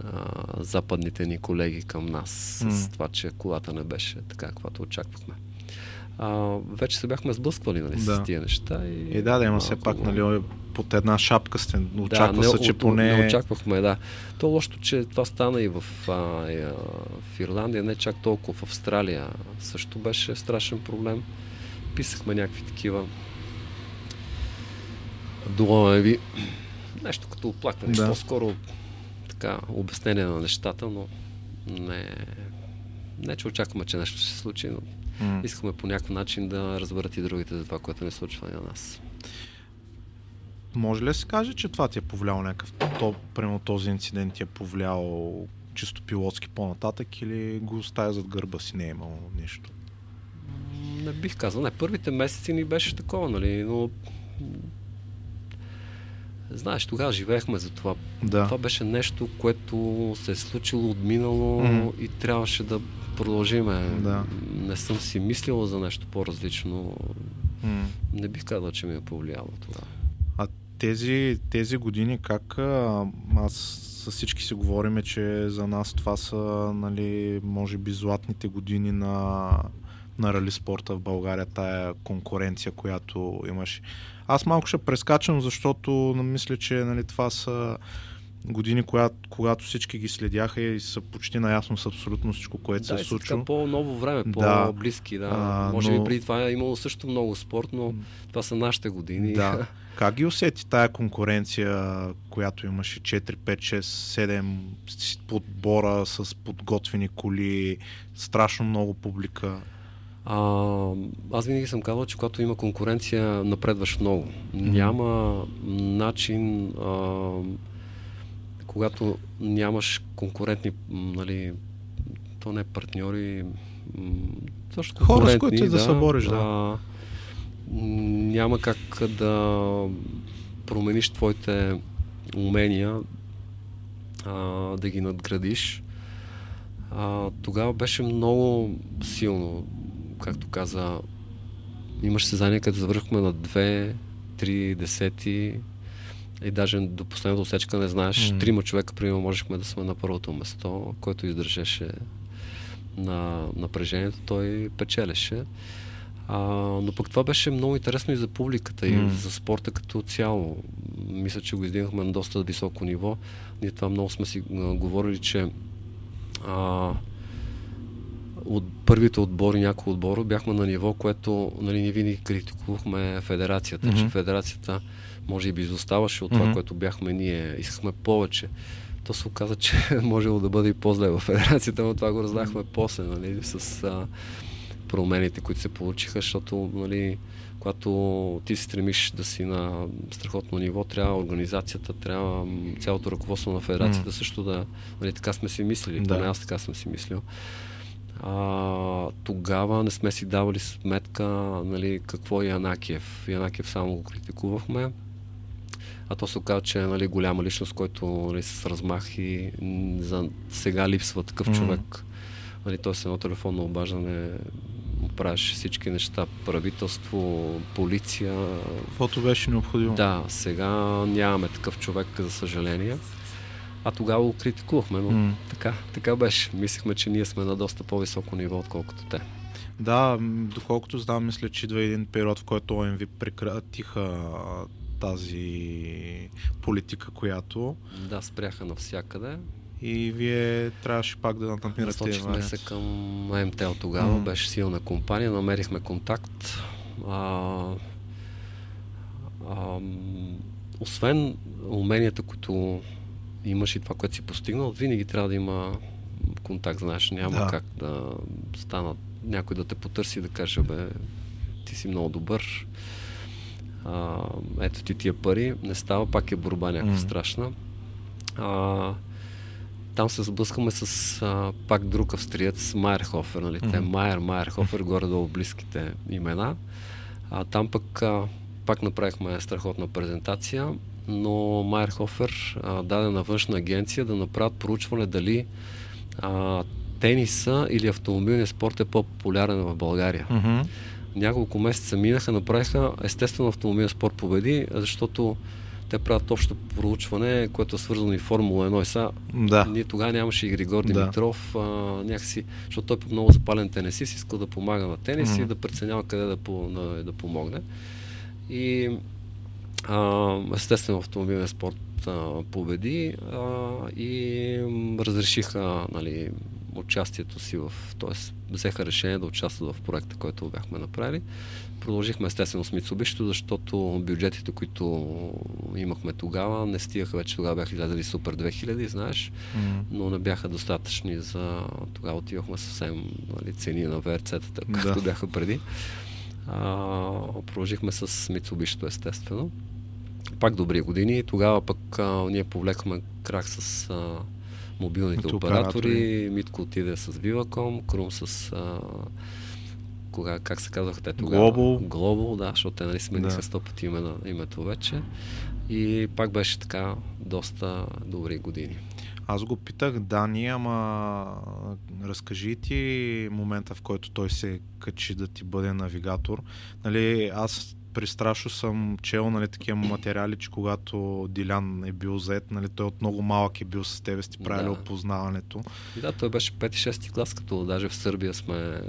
[0.03, 0.23] а,
[0.63, 2.69] западните ни колеги към нас, mm.
[2.69, 5.33] с това, че колата не беше така, каквато очаквахме.
[6.19, 8.15] А, вече се бяхме сблъсквали нали, да.
[8.15, 8.81] с тия неща.
[8.85, 10.41] И, и да, да, има все пак нали,
[10.73, 11.81] под една шапка сте.
[11.99, 13.17] Очаква да, се, че поне...
[13.17, 13.97] Не очаквахме, да.
[14.39, 16.73] То лошо, че това стана и в, а, и, а,
[17.33, 19.27] в Ирландия, не чак толкова в Австралия.
[19.59, 21.23] Също беше страшен проблем.
[21.95, 23.05] Писахме някакви такива
[25.49, 26.19] дуоеви.
[27.03, 27.93] Нещо като оплакване.
[27.93, 28.07] Да.
[28.07, 28.53] По-скоро
[29.29, 31.07] така, обяснение на нещата, но
[31.67, 32.09] не,
[33.19, 34.77] не че очакваме, че нещо ще се случи, но
[35.21, 35.45] mm.
[35.45, 38.61] искаме по някакъв начин да разберат и другите за това, което не случва и на
[38.61, 39.01] нас.
[40.75, 44.33] Може ли да се каже, че това ти е повлияло някакъв, то, примерно този инцидент
[44.33, 49.19] ти е повлиял чисто пилотски по-нататък или го оставя зад гърба си, не е имало
[49.41, 49.69] нищо?
[51.03, 51.61] Не бих казал.
[51.61, 53.89] Не, първите месеци ни беше такова, нали, но
[56.51, 57.95] Знаеш, тогава живеехме за това.
[58.23, 58.45] Да.
[58.45, 61.99] Това беше нещо, което се е случило, отминало mm-hmm.
[61.99, 62.79] и трябваше да
[63.23, 63.89] продължиме.
[63.99, 64.23] Да.
[64.53, 66.97] Не съм си мислила за нещо по-различно.
[67.65, 67.83] Mm.
[68.13, 69.81] Не бих казал, че ми е повлияло това
[70.79, 72.57] тези, тези години как
[73.37, 73.53] аз
[74.03, 76.35] с всички си говориме, че за нас това са,
[76.75, 79.49] нали, може би златните години на,
[80.19, 83.81] на рали спорта в България, тая конкуренция, която имаш.
[84.27, 85.91] Аз малко ще прескачам, защото
[86.23, 87.77] мисля, че нали, това са
[88.45, 92.97] години, когато, когато всички ги следяха и са почти наясно с абсолютно всичко, което да,
[92.97, 93.45] се е случва.
[93.45, 95.17] по-ново време, по-близки.
[95.17, 95.29] Да.
[95.31, 95.97] А, Може но...
[95.97, 97.93] би преди това е имало също много спорт, но
[98.27, 99.33] това са нашите години.
[99.33, 99.67] Да.
[99.95, 103.79] Как ги усети тая конкуренция, която имаше 4, 5, 6,
[104.87, 107.77] 7 подбора с подготвени коли,
[108.15, 109.61] страшно много публика?
[110.25, 110.91] А,
[111.33, 114.27] аз винаги съм казал, че когато има конкуренция, напредваш много.
[114.53, 116.91] Няма начин, а,
[118.69, 121.53] когато нямаш конкурентни, нали,
[122.39, 123.45] то не партньори,
[124.73, 126.35] също Хора, с които да, да се бориш, да.
[126.35, 126.77] А,
[127.71, 128.77] няма как
[129.09, 129.85] да
[130.65, 131.81] промениш твоите
[132.37, 132.99] умения,
[134.25, 134.33] а,
[134.77, 135.83] да ги надградиш.
[136.91, 139.67] А, тогава беше много силно,
[140.21, 140.99] както каза,
[142.03, 143.93] имаше съзнание, като завърхме на 2,
[144.37, 145.59] 3 десети
[146.43, 148.39] и даже до последната усечка не знаеш, mm.
[148.39, 151.89] трима човека, примерно, можехме да сме на първото место, който издържеше
[152.97, 155.43] на напрежението, той печелеше.
[156.27, 156.39] А,
[156.83, 159.07] но пък това беше много интересно и за публиката, mm.
[159.07, 160.63] и за спорта като цяло.
[161.07, 163.17] Мисля, че го издигнахме на доста високо ниво.
[163.61, 165.51] Ние това много сме си а, говорили, че
[166.47, 166.91] а,
[168.45, 174.03] от първите отбори, някои отбора, бяхме на ниво, което нали, ние винаги критикувахме федерацията, mm-hmm.
[174.03, 174.81] че федерацията
[175.29, 176.39] може би изоставаше от mm-hmm.
[176.39, 177.55] това, което бяхме ние.
[177.59, 178.47] Искахме повече.
[179.03, 182.61] То се оказа, че можело да бъде и по-зле в федерацията, но това го разнахме
[182.61, 182.73] mm-hmm.
[182.73, 184.07] после, нали, с а,
[184.87, 187.17] промените, които се получиха, защото нали,
[187.59, 192.47] когато ти се стремиш да си на страхотно ниво, трябва организацията, трябва
[192.79, 194.13] цялото ръководство на федерацията mm.
[194.13, 194.65] също да,
[195.01, 196.15] нали, така сме си мислили, да.
[196.15, 197.21] поне аз така съм си мислил.
[198.23, 201.23] А, тогава не сме си давали сметка
[201.65, 203.27] нали, какво е Янакиев.
[203.27, 204.91] Янакиев само го критикувахме,
[206.09, 209.51] а то се оказа, че е нали, голяма личност, който нали, с размах и
[209.99, 211.55] за сега липсва такъв mm.
[211.55, 212.05] човек
[212.65, 212.93] Нали, т.е.
[213.05, 214.29] едно телефонно обаждане
[215.15, 218.59] правиш всички неща, правителство, полиция.
[218.85, 219.95] Каквото беше необходимо.
[219.95, 220.69] Да, сега
[221.05, 222.97] нямаме такъв човек, за съжаление.
[223.83, 225.33] А тогава го критикувахме, но mm.
[225.49, 226.49] така, така беше.
[226.53, 229.19] Мислихме, че ние сме на доста по-високо ниво, отколкото те.
[229.79, 230.17] Да,
[230.55, 234.19] доколкото знам, мисля, че идва един период, в който ОМВ прекратиха
[234.99, 236.29] тази
[236.61, 237.75] политика, която...
[238.09, 239.37] Да, спряха навсякъде.
[239.81, 242.83] И вие трябваше пак да намирате Насочихме се към
[243.45, 244.23] МТЛ тогава, mm.
[244.23, 246.59] беше силна компания, намерихме контакт.
[247.07, 247.73] А,
[249.47, 249.79] а,
[250.79, 251.37] освен
[251.69, 252.81] уменията, които
[253.45, 255.77] имаш и това, което си постигнал, винаги трябва да има
[256.43, 257.47] контакт, знаеш, няма да.
[257.47, 258.13] как да
[258.57, 260.87] станат някой да те потърси и да каже, бе,
[261.65, 262.67] ти си много добър,
[263.85, 264.21] а,
[264.61, 267.01] ето ти тия пари, не става, пак е борба някаква mm.
[267.01, 267.51] страшна.
[268.37, 268.93] А,
[269.95, 273.59] там се сблъскаме с а, пак друг австриец, Майерхофер, нали?
[273.59, 273.71] Mm-hmm.
[273.71, 276.55] Те Майер, Майерхофер, горе-долу близките имена.
[277.31, 278.23] А, там пък а,
[278.65, 280.73] пак направихме страхотна презентация,
[281.07, 285.45] но Майерхофер а, даде на външна агенция да направят проучване дали
[286.17, 286.63] а,
[286.99, 290.27] тениса или автомобилния спорт е по-популярен в България.
[290.31, 290.65] Mm-hmm.
[291.15, 295.35] Няколко месеца минаха, направиха естествено автомобилния спорт победи, защото
[295.89, 299.11] те правят общо проучване, което е свързано и Формула 1 и са.
[299.33, 299.65] Да.
[299.65, 301.59] Ние тогава нямаше и Григор Димитров, да.
[301.59, 301.63] а,
[302.03, 305.43] някакси, защото той е много запален тенисист, искал да помага на тенис mm-hmm.
[305.43, 307.61] и да преценява къде да, по, на, да помогне.
[308.49, 308.89] И
[309.87, 314.57] а, естествено автомобилен спорт а, победи а, и
[314.99, 316.29] разрешиха нали,
[316.75, 318.33] участието си в, т.е.
[318.53, 321.21] взеха решение да участват в проекта, който бяхме направили.
[321.79, 325.33] Продължихме естествено с Митсубишито, защото бюджетите, които
[325.75, 327.35] имахме тогава, не стигаха вече.
[327.35, 329.81] Тогава бяха излезли Супер 2000, знаеш, mm-hmm.
[329.91, 331.61] но не бяха достатъчни за...
[331.93, 333.03] Тогава отивахме съвсем
[333.41, 334.79] нали, цени на ВРЦ-тата, да.
[334.79, 335.59] както бяха преди.
[336.47, 336.61] А,
[337.45, 339.51] продължихме с Митсубишито, естествено.
[340.39, 341.23] Пак добри години.
[341.23, 344.17] Тогава пък а, ние повлекахме крак с а,
[344.79, 345.87] мобилните оператори.
[345.89, 346.29] оператори.
[346.31, 348.79] Митко отиде с Viva.com, Крум с а,
[350.11, 351.51] кога, как се казваха те тогава?
[351.51, 351.87] Global.
[351.87, 353.65] Global, да, защото те нали смениха сто да.
[353.65, 355.01] пъти име на името вече.
[355.69, 358.77] И пак беше така доста добри години.
[359.27, 361.35] Аз го питах Дани, ама
[362.03, 366.41] разкажи ти момента, в който той се качи да ти бъде навигатор.
[366.85, 372.69] Нали, аз пристрашно съм чел нали, такива материали, че когато Дилян е бил зает, нали,
[372.69, 374.71] той от много малък е бил с тебе, сте правили да.
[374.71, 375.63] опознаването.
[376.01, 378.81] Да, той беше 5-6 клас, като даже в Сърбия сме,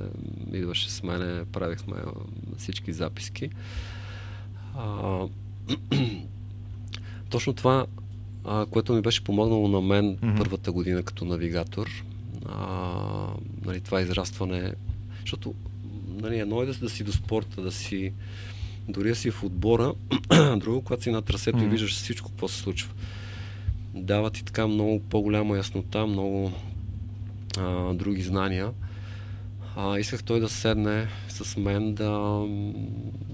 [0.52, 1.96] идваше с мене, правихме
[2.56, 3.50] всички записки.
[4.76, 5.26] А,
[7.30, 7.86] точно това,
[8.44, 10.38] а, което ми беше помогнало на мен mm-hmm.
[10.38, 12.04] първата година като навигатор,
[12.46, 13.26] а,
[13.64, 14.72] нали, това израстване,
[15.20, 15.54] защото
[16.08, 18.12] нали, едно е да, да си до спорта, да си
[18.92, 19.94] дори си в отбора,
[20.56, 21.64] друго, когато си на трасето mm.
[21.64, 22.92] и виждаш всичко, какво се случва.
[23.94, 26.52] Дава ти така много по-голяма яснота, много
[27.58, 28.70] а, други знания.
[29.76, 32.10] А, исках той да седне с мен да,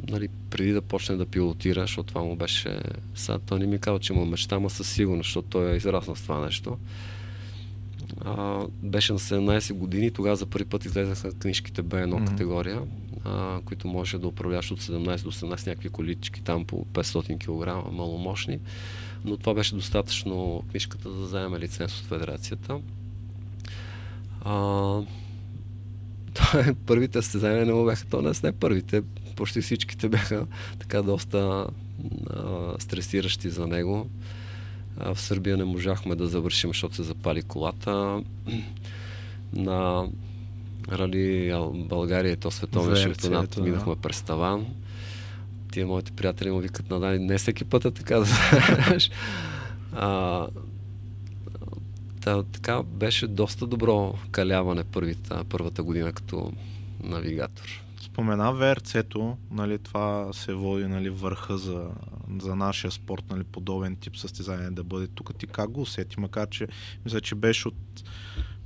[0.09, 2.81] нали, преди да почне да пилотира, защото това му беше...
[3.15, 6.17] Сега той не ми казва, че му мечта, ма със сигурност, защото той е израснал
[6.17, 6.79] с това нещо.
[8.25, 12.27] А, беше на 17 години, тогава за първи път излезаха книжките B1 mm-hmm.
[12.27, 12.83] категория
[13.27, 17.93] а, които може да управляваш от 17 до 18 някакви колички там по 500 кг
[17.93, 18.59] маломощни.
[19.25, 22.81] Но това беше достатъчно книжката да заеме лиценз от федерацията.
[24.41, 25.01] А,
[26.87, 29.03] първите състезания не му бяха, то не, не първите,
[29.37, 30.47] почти всичките бяха
[30.79, 31.67] така доста
[32.31, 34.11] а, стресиращи за него.
[34.99, 38.23] А, в Сърбия не можахме да завършим, защото се запали колата.
[39.53, 40.09] На
[40.93, 44.01] Рали България, то световен шампионат, минахме да.
[44.01, 44.67] през таван.
[45.73, 49.11] Тия моите приятели му викат на Дани, не всеки път е така да знаеш.
[49.93, 50.47] А,
[52.27, 56.53] да, така беше доста добро каляване първата, първата година като
[57.03, 57.83] навигатор.
[58.01, 61.91] Спомена ВРЦ-то, нали, това се води нали, върха за,
[62.41, 65.39] за нашия спорт, нали, подобен тип състезание да бъде тук.
[65.39, 66.21] Ти как го усети?
[66.21, 66.69] Макар, че
[67.05, 67.75] мисля, че беше от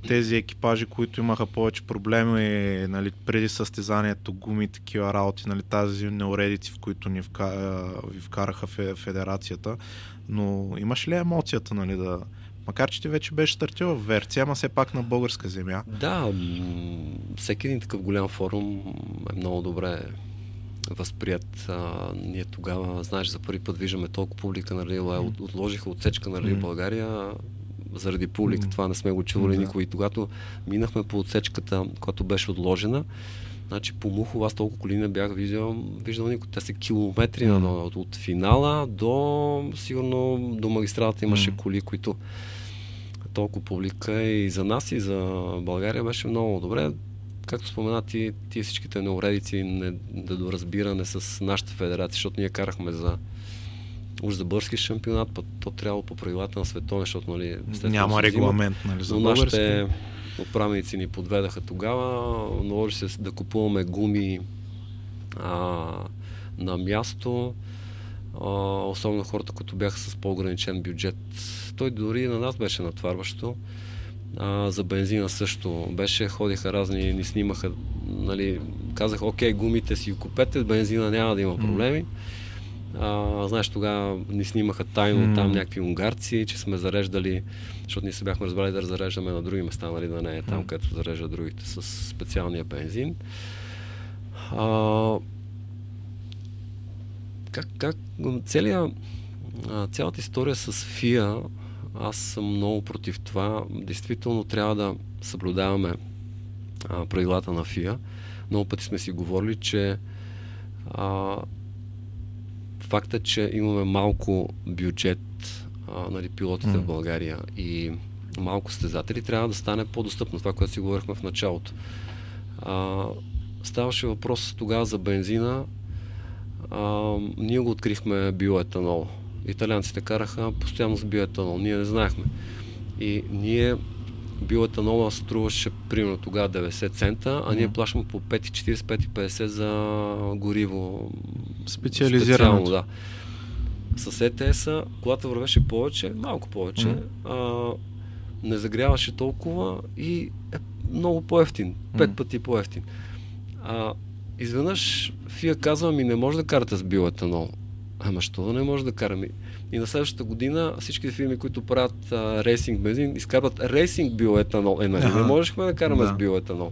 [0.07, 2.41] тези екипажи, които имаха повече проблеми
[2.87, 8.67] нали, преди състезанието, гуми, такива работи, нали, тази неуредици, в които ни вка, ви вкараха
[8.95, 9.77] федерацията.
[10.29, 12.19] Но имаш ли емоцията, нали, да,
[12.67, 15.83] Макар, че ти вече беше стартил в Верция, ама все пак на българска земя.
[15.87, 16.33] Да,
[17.37, 18.83] всеки един такъв голям форум
[19.33, 19.99] е много добре
[20.89, 21.65] възприят.
[21.69, 25.41] А, ние тогава, знаеш, за първи път виждаме толкова публика на Рил, mm.
[25.41, 26.59] отложиха отсечка на Рил mm.
[26.59, 27.31] България,
[27.95, 28.69] заради публика.
[28.69, 29.61] Това не сме го чували Да.
[29.61, 29.83] никой.
[29.83, 30.27] И когато
[30.67, 33.03] минахме по отсечката, която беше отложена,
[33.67, 36.47] значи по Мухово аз толкова коли не бях виждал, виждал никой.
[36.51, 41.57] Те са километри на от, от финала до сигурно до магистралата имаше Мгм.
[41.57, 42.15] коли, които
[43.33, 46.91] толкова публика и за нас и за България беше много добре.
[47.45, 53.17] Както спомена ти, тия всичките неуредици, не, недоразбиране с нашата федерация, защото ние карахме за
[54.21, 58.23] уж за бърски шампионат, път то трябвало по правилата на световен, защото нали, Няма взима.
[58.23, 59.87] регламент, нали, за Но нашите
[60.39, 62.63] отправници ни подведаха тогава.
[62.63, 64.39] Наложи се да купуваме гуми
[65.39, 65.87] а,
[66.57, 67.53] на място.
[68.41, 68.49] А,
[68.85, 71.17] особено хората, които бяха с по-ограничен бюджет.
[71.75, 73.55] Той дори на нас беше натварващо.
[74.37, 77.71] А, за бензина също беше, ходиха разни, ни снимаха,
[78.07, 78.59] нали,
[78.93, 82.05] казах, окей, гумите си купете, бензина няма да има проблеми.
[82.99, 85.35] А, знаеш, тогава ни снимаха тайно М.
[85.35, 87.43] там някакви унгарци, че сме зареждали,
[87.83, 90.57] защото ние се бяхме разбрали да зареждаме на други места, нали, да не е там,
[90.57, 90.65] М.
[90.67, 93.15] където зарежда другите с специалния бензин.
[94.51, 95.17] А,
[97.51, 97.95] как, как
[98.45, 98.91] целия,
[99.91, 101.35] цялата история с ФИА,
[101.93, 103.63] аз съм много против това.
[103.69, 105.93] Действително трябва да съблюдаваме
[106.89, 107.99] а, правилата на ФИА.
[108.49, 109.97] Много пъти сме си говорили, че
[110.91, 111.37] а,
[112.91, 115.19] факта, че имаме малко бюджет,
[115.87, 116.77] а, нали, пилотите М.
[116.77, 117.91] в България и
[118.39, 120.39] малко състезатели, трябва да стане по-достъпно.
[120.39, 121.73] Това, което си говорихме в началото.
[122.61, 123.03] А,
[123.63, 125.63] ставаше въпрос тогава за бензина.
[126.71, 129.07] А, ние го открихме биоетанол.
[129.47, 131.57] Италианците караха постоянно с биоетанол.
[131.57, 132.23] Ние не знаехме.
[132.99, 133.75] И ние
[134.41, 141.11] биоетанола струваше примерно тогава 90 цента, а ние плащаме по 5,40-5,50 за гориво.
[141.67, 142.65] Специализираното.
[142.65, 142.85] Специално,
[143.95, 144.11] да.
[144.11, 146.95] С ЕТС-а колата вървеше повече, малко повече,
[147.25, 147.67] а,
[148.43, 150.57] не загряваше толкова и е
[150.91, 151.75] много по-ефтин.
[151.97, 152.83] Пет пъти по-ефтин.
[153.63, 153.93] А,
[154.39, 157.49] изведнъж ФИА казва ми не може да карате с биоетанол.
[157.99, 159.29] Ама що да не може да караме?
[159.71, 164.79] И на следващата година всички фирми, които правят а, рейсинг бензин, изкарват рейсинг биоетанол.
[164.81, 166.09] Е, нали, не можехме да караме Да.
[166.09, 166.71] с биоетанол.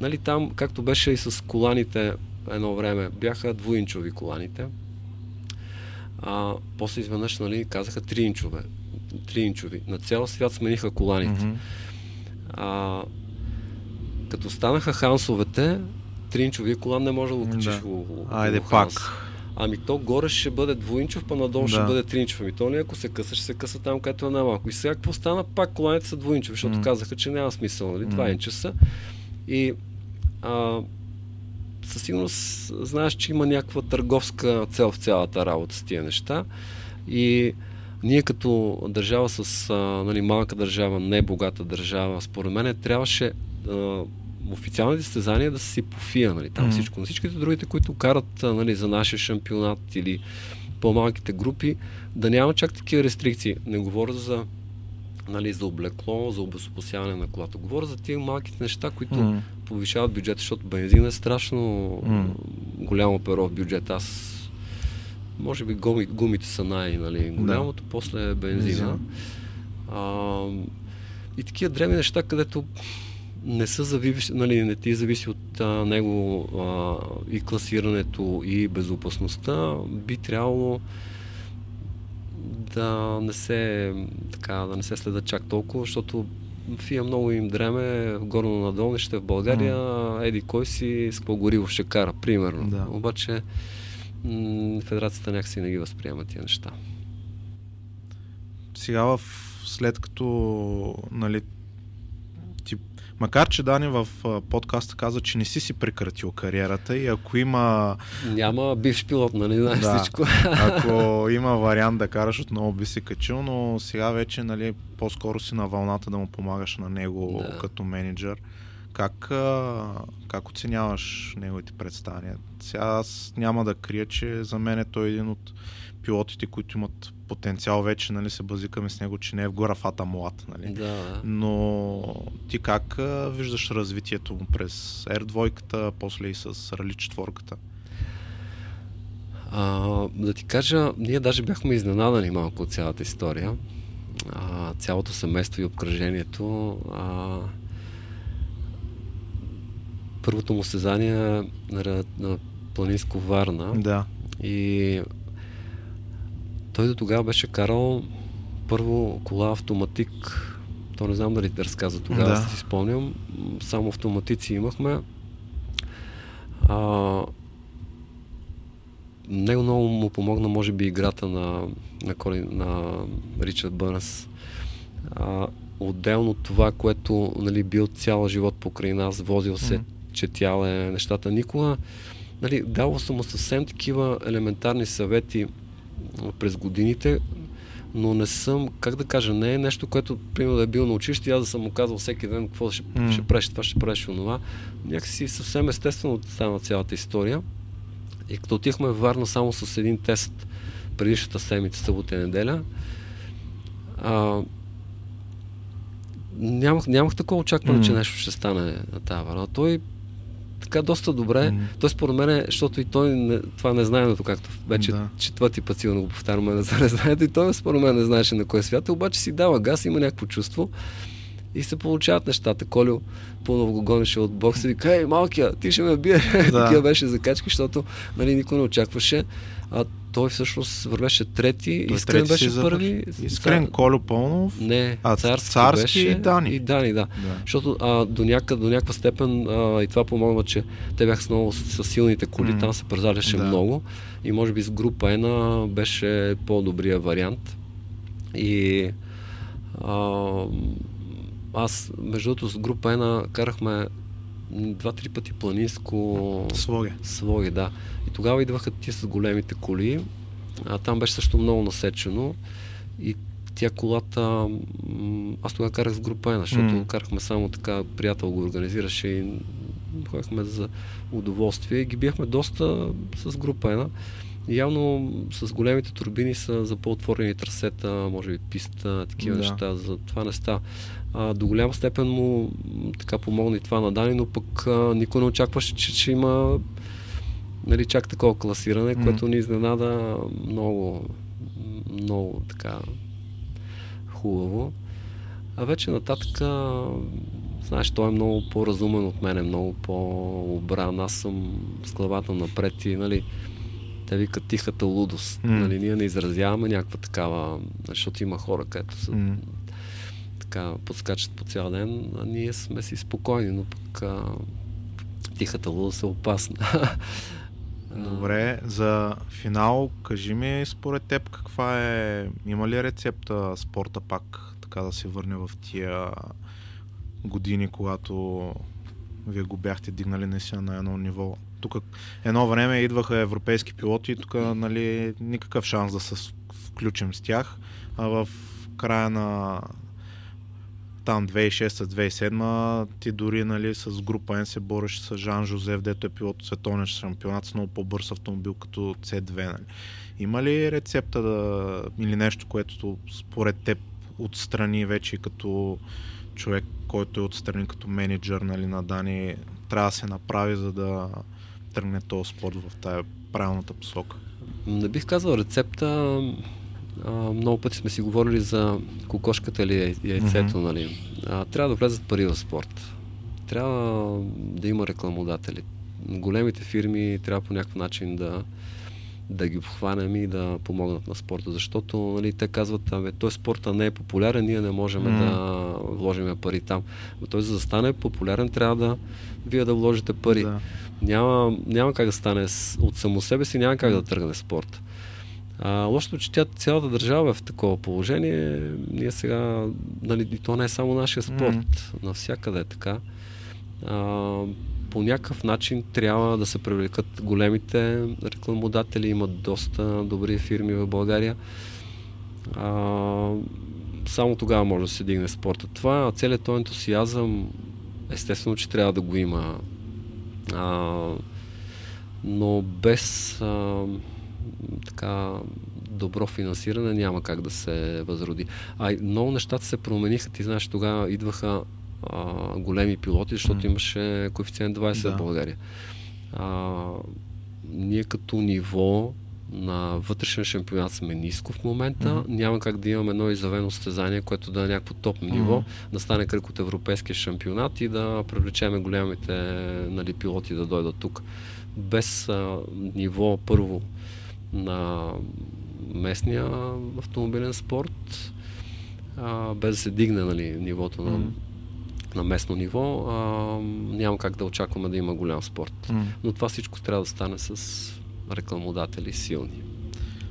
[0.00, 2.12] Нали, там, както беше и с коланите
[2.50, 4.66] едно време, бяха двуинчови коланите.
[6.22, 8.58] А, после изведнъж нали, казаха 3 инчове.
[9.14, 9.80] 3 инчови.
[9.86, 11.44] На цял свят смениха коланите.
[11.44, 11.56] Мгм.
[12.50, 13.02] А,
[14.28, 15.78] като станаха хансовете,
[16.30, 17.80] тринчовия колан не може да го качиш Да.
[18.30, 18.94] Айде Ханс.
[18.94, 19.27] пак.
[19.60, 21.86] Ами то горе ще бъде двуинчов, па надолу ще Да.
[21.86, 22.40] бъде тринчов.
[22.40, 24.68] Ами то ли ако се къса, ще се къса там, където е най-малко.
[24.68, 25.44] И сега какво стана?
[25.44, 26.82] Пак коланите са двуинчови, защото М.
[26.82, 27.92] казаха, че няма смисъл.
[27.92, 28.06] Нали?
[28.06, 28.72] Два инча са.
[29.48, 29.72] И
[30.42, 30.80] а,
[31.84, 36.44] със сигурност знаеш, че има някаква търговска цел в цялата работа с тия неща.
[37.08, 37.52] И
[38.02, 43.32] ние като държава с а, нали, малка държава, не богата държава, според мен трябваше
[43.68, 44.02] а,
[44.50, 46.72] официалните състезания да са си по ФИА, нали, там Мгм.
[46.72, 47.00] всичко.
[47.00, 50.20] На всичките другите, които карат нали, за нашия шампионат или
[50.80, 51.76] по-малките групи,
[52.16, 53.56] да няма чак такива рестрикции.
[53.66, 54.44] Не говоря за
[55.28, 57.58] нали, за облекло, за обезопасяване на колата.
[57.58, 59.42] Говоря за тия малките неща, които М.
[59.64, 61.60] повишават бюджета, защото бензин е страшно
[62.06, 62.34] М.
[62.78, 63.90] голямо перо в бюджет.
[63.90, 64.34] Аз
[65.38, 68.86] може би гуми, гумите са най- нали, голямото, после е бензина.
[68.88, 69.06] Бензин.
[69.92, 70.42] А,
[71.38, 72.64] и такива древни неща, където
[73.48, 76.96] не са зависи, нали, не ти зависи от а, него а,
[77.36, 80.80] и класирането и безопасността, би трябвало
[82.74, 83.92] да не се
[84.32, 86.26] така, да не се следа чак толкова, защото
[86.78, 89.76] фия много им дреме горно на долнище в България,
[90.22, 92.70] еди кой си с какво гориво ще кара, примерно.
[92.70, 92.86] Да.
[92.90, 93.42] Обаче
[94.24, 96.70] м- федерацията някакси не ги възприема тия неща.
[98.74, 99.20] Сега в,
[99.64, 101.42] след като нали,
[103.20, 104.08] макар че Дани в
[104.50, 109.56] подкаста каза, че не си си прекратил кариерата и ако има Няма бивш пилот, нали,
[109.56, 109.98] знаеш Да.
[109.98, 110.22] всичко.
[110.44, 115.54] ако има вариант да караш, отново би се качил, но сега вече нали, по-скоро си
[115.54, 117.58] на вълната да му помагаш на него Да.
[117.58, 118.36] като менеджер.
[118.92, 119.28] Как,
[120.28, 122.36] как оценяваш неговите представяния?
[122.60, 125.52] Сега аз няма да крия, че за мен е той един от
[126.02, 130.04] пилотите, които имат потенциал вече, нали, се базикаме с него, че не е в графата
[130.04, 130.44] млад.
[130.48, 130.72] Нали.
[130.74, 131.20] да, да.
[131.24, 132.02] Но
[132.48, 137.54] ти как а, виждаш развитието му през R2, после и с Рали 4?
[139.50, 143.56] А, да ти кажа, ние даже бяхме изненадани малко от цялата история.
[144.32, 146.78] А, цялото семейство и обкръжението.
[146.94, 147.38] А,
[150.22, 151.14] първото му състезание
[151.70, 152.38] на, на
[152.74, 154.04] Планинско Варна Да.
[154.42, 155.02] и
[156.78, 158.02] той до тогава беше карал
[158.68, 160.10] първо кола автоматик,
[160.96, 162.36] то не знам дали те разказа тогава, да.
[162.36, 163.14] си спомням,
[163.60, 164.98] само автоматици имахме.
[166.68, 167.22] А,
[169.28, 171.66] него много му помогна, може би, играта на,
[172.04, 172.94] на, Колин, на
[173.42, 174.28] Ричард Бърнс.
[175.10, 175.46] А,
[175.80, 180.12] отделно това, което нали, бил цял живот покрай нас, возил се, mm-hmm.
[180.12, 181.30] четял е нещата.
[181.30, 181.76] Никога,
[182.42, 185.46] нали, давал съм му съвсем такива елементарни съвети
[186.38, 187.18] през годините,
[187.94, 190.92] но не съм, как да кажа, не е нещо, което, примерно, да е бил на
[190.92, 193.12] училище, аз да съм му казвал всеки ден какво ще, mm.
[193.12, 194.38] ще правиш, това ще правиш, това.
[194.84, 197.42] Някакси съвсем естествено стана цялата история.
[198.30, 200.46] И като отихме в Варна само с един тест
[200.96, 202.62] предишната седмица, събота и неделя,
[203.98, 204.42] а,
[206.38, 207.86] нямах, нямах такова очакване, mm.
[207.86, 209.46] че нещо ще стане на тази Варна.
[209.46, 209.80] Той
[210.70, 211.38] така доста добре.
[211.38, 211.58] Mm.
[211.80, 215.08] Той според мен, защото и той не, това не знае, както вече да.
[215.18, 218.62] четвърти път сигурно го повтаряме, не знае, и той според мен не знаеше на кой
[218.62, 220.70] свят, обаче си дава газ, има някакво чувство
[221.54, 222.64] и се получават нещата.
[222.64, 223.00] Колю
[223.44, 226.20] пълно го гонеше от бокса и вика, ей, малкия, ти ще ме бие.
[226.50, 226.64] Да.
[226.64, 227.84] Такива беше закачки, защото
[228.16, 229.24] нали, никой не очакваше.
[229.70, 229.84] А
[230.18, 233.04] той всъщност вървеше трети, той Искрен трети беше първи.
[233.22, 233.70] Искрен, Цар...
[233.72, 236.50] Колю Пълнов, не, а царски, царски беше, и Дани.
[236.50, 237.06] И Дани, да.
[237.22, 237.36] да.
[237.40, 240.64] Защото а, до, няка, до някаква степен а, и това помогна, че
[240.96, 242.60] те бяха с много с, с силните коли, mm.
[242.60, 243.44] там се презаляше да.
[243.44, 243.82] много
[244.24, 247.56] и може би с група Ена беше по-добрия вариант.
[248.34, 248.90] И
[249.84, 250.32] а,
[251.54, 253.86] аз, между другото, с група Ена карахме
[254.50, 256.46] два-три пъти планинско...
[256.54, 256.90] Слоги.
[257.02, 257.70] Слоги, да.
[258.08, 260.00] И тогава идваха ти с големите коли.
[260.66, 262.34] А там беше също много насечено.
[263.02, 263.14] И
[263.54, 264.48] тя колата...
[265.42, 266.86] Аз тогава карах с група защото mm.
[266.86, 269.24] карахме само така, приятел го организираше и
[270.08, 270.68] ходихме за
[271.12, 271.84] удоволствие.
[271.84, 273.88] Ги бяхме доста с група Ена.
[274.48, 279.40] Явно с големите турбини са за по-отворени трасета, може би писта, такива да.
[279.42, 279.74] неща.
[279.74, 280.60] За това не става.
[281.14, 282.52] А, до голяма степен му
[282.98, 286.58] така помогна и това на Дани, но пък а, никой не очакваше, че ще има
[287.68, 289.04] нали, чак такова класиране, mm.
[289.04, 291.06] което ни изненада много,
[291.92, 292.78] много така
[294.06, 294.72] хубаво.
[295.56, 296.38] А вече нататък,
[297.64, 301.00] знаеш, той е много по-разумен от мен, много по-обран.
[301.00, 303.24] Аз съм с главата напред и, нали,
[304.06, 305.40] те викат тихата лудост.
[305.42, 305.48] Mm.
[305.48, 309.36] Нали, ние не изразяваме някаква такава, защото има хора, където са mm
[310.50, 314.24] така подскачат по цял ден, а ние сме си спокойни, но пък а,
[315.38, 316.56] тихата луда е опасна.
[317.96, 324.80] Добре, за финал, кажи ми според теб каква е, има ли рецепта спорта пак така
[324.82, 326.10] да се върне в тия
[327.24, 328.54] години, когато
[329.26, 331.36] вие го бяхте дигнали наистина на едно ниво.
[331.60, 331.76] Тук
[332.24, 337.56] едно време идваха европейски пилоти и тук нали, никакъв шанс да се включим с тях.
[337.96, 338.28] А в
[338.76, 339.60] края на
[341.08, 346.10] там 2006-2007 ти дори нали, с група N се бориш с Жан Жозеф, дето е
[346.10, 349.46] пилот световен шампионат с много по-бърз автомобил като C2.
[349.46, 349.64] Нали.
[350.18, 353.78] Има ли рецепта да, или нещо, което според теб
[354.18, 355.78] отстрани вече като
[356.34, 359.36] човек, който е отстрани като менеджер нали, на Дани,
[359.68, 361.08] трябва да се направи, за да
[361.74, 364.16] тръгне този спорт в тая правилната посока?
[364.66, 366.20] Не бих казал рецепта
[367.04, 368.78] а, много пъти сме си говорили за
[369.08, 370.62] кокошката или яйцето, mm-hmm.
[370.62, 370.98] нали.
[371.26, 372.94] А, трябва да влезат пари в спорт.
[373.48, 375.62] Трябва да има рекламодатели.
[376.08, 378.42] Големите фирми трябва по някакъв начин да,
[379.30, 383.74] да ги обхванем и да помогнат на спорта, защото нали, те казват, абе, той спорта
[383.74, 385.18] не е популярен, ние не можем mm.
[385.18, 386.82] да вложим пари там.
[387.20, 388.96] Но той за да стане популярен, трябва да
[389.46, 390.42] вие да вложите пари.
[390.42, 390.60] Да.
[391.02, 392.46] Няма, няма как да стане
[392.80, 394.82] от само себе си, няма как да тръгне спорт.
[395.58, 398.60] А, лошото, че тя, цялата държава е в такова положение.
[398.90, 399.66] Ние сега,
[400.02, 402.02] нали, и то не е само нашия спорт, mm-hmm.
[402.02, 402.98] навсякъде е така.
[403.86, 403.96] А,
[404.90, 411.36] по някакъв начин трябва да се привлекат големите рекламодатели, имат доста добри фирми в България.
[412.56, 413.30] А,
[414.06, 415.66] само тогава може да се дигне спорта.
[415.74, 417.50] Това, целият този ентусиазъм,
[418.10, 419.58] естествено, че трябва да го има.
[420.54, 421.02] А,
[422.24, 423.84] но без а,
[424.86, 425.32] така
[425.90, 428.46] добро финансиране няма как да се възроди.
[428.78, 430.30] А много нещата се промениха.
[430.30, 431.62] Ти знаеш, тогава идваха
[432.02, 433.66] а, големи пилоти, защото mm.
[433.66, 435.12] имаше коефициент 20 да.
[435.12, 435.56] в България.
[436.32, 436.76] А,
[437.68, 439.12] ние като ниво
[439.52, 442.08] на вътрешен шампионат сме ниско в момента.
[442.08, 442.28] Mm-hmm.
[442.28, 445.92] Няма как да имаме едно изявено състезание, което да е някакво топ ниво, mm-hmm.
[445.92, 449.32] да стане кръг от европейския шампионат и да привлечеме голямите
[449.90, 451.22] нали, пилоти да дойдат тук.
[451.76, 452.58] Без а,
[452.94, 453.82] ниво първо
[454.52, 455.10] на
[455.94, 456.50] местния
[456.98, 458.32] автомобилен спорт
[459.16, 461.30] а, без да се дигне нали, нивото на, mm.
[462.14, 463.14] на местно ниво, а,
[463.96, 465.86] няма как да очакваме да има голям спорт.
[465.88, 466.02] Mm.
[466.24, 467.92] Но това всичко трябва да стане с
[468.32, 469.62] рекламодатели силни.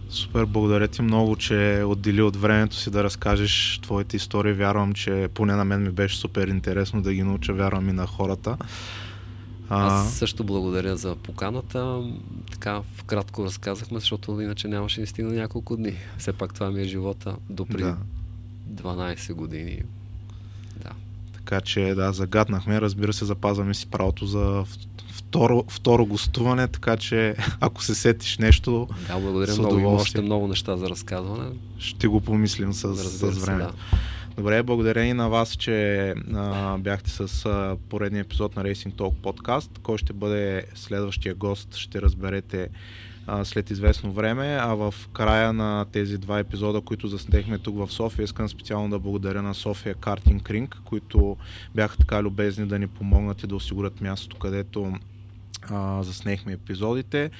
[0.09, 4.53] Супер, благодаря ти много, че отдели от времето си да разкажеш твоите истории.
[4.53, 8.07] Вярвам, че поне на мен ми беше супер интересно да ги науча, вярвам и на
[8.07, 8.57] хората.
[9.69, 12.03] Аз също благодаря за поканата.
[12.51, 15.93] Така вкратко разказахме, защото иначе нямаше ни стигна няколко дни.
[16.17, 17.97] Все пак това ми е живота до преди да.
[18.83, 19.81] 12 години.
[20.83, 20.89] Да.
[21.33, 22.81] Така че да, загаднахме.
[22.81, 24.65] Разбира се, запазваме си правото за
[25.11, 28.87] второ, второ гостуване, така че ако се сетиш нещо.
[29.07, 29.87] Да, благодаря много.
[29.87, 31.49] Още много неща за разказване.
[31.79, 33.63] Ще го помислим с, с време.
[33.63, 33.71] Да.
[34.37, 39.13] Добре, благодаря и на вас, че а, бяхте с а, поредния епизод на Racing Talk
[39.13, 39.79] подкаст.
[39.83, 42.69] Кой ще бъде следващия гост, ще разберете
[43.27, 44.57] а, след известно време.
[44.61, 48.99] А в края на тези два епизода, които заснехме тук в София, искам специално да
[48.99, 51.37] благодаря на София Картинг Ринг, които
[51.75, 54.93] бяха така любезни да ни помогнат и да осигурят мястото, където
[55.69, 57.31] а, заснехме епизодите.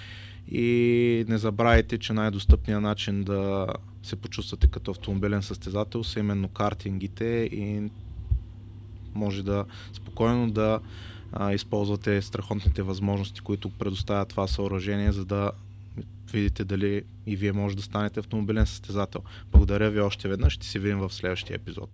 [0.51, 3.67] И не забравяйте, че най-достъпният начин да
[4.07, 7.89] се почувствате като автомобилен състезател са именно картингите и
[9.13, 10.79] може да спокойно да
[11.31, 15.51] а, използвате страхотните възможности, които предоставя това съоръжение, за да
[16.31, 19.21] видите дали и вие може да станете автомобилен състезател.
[19.51, 20.53] Благодаря ви още веднъж.
[20.53, 21.89] Ще се видим в следващия епизод.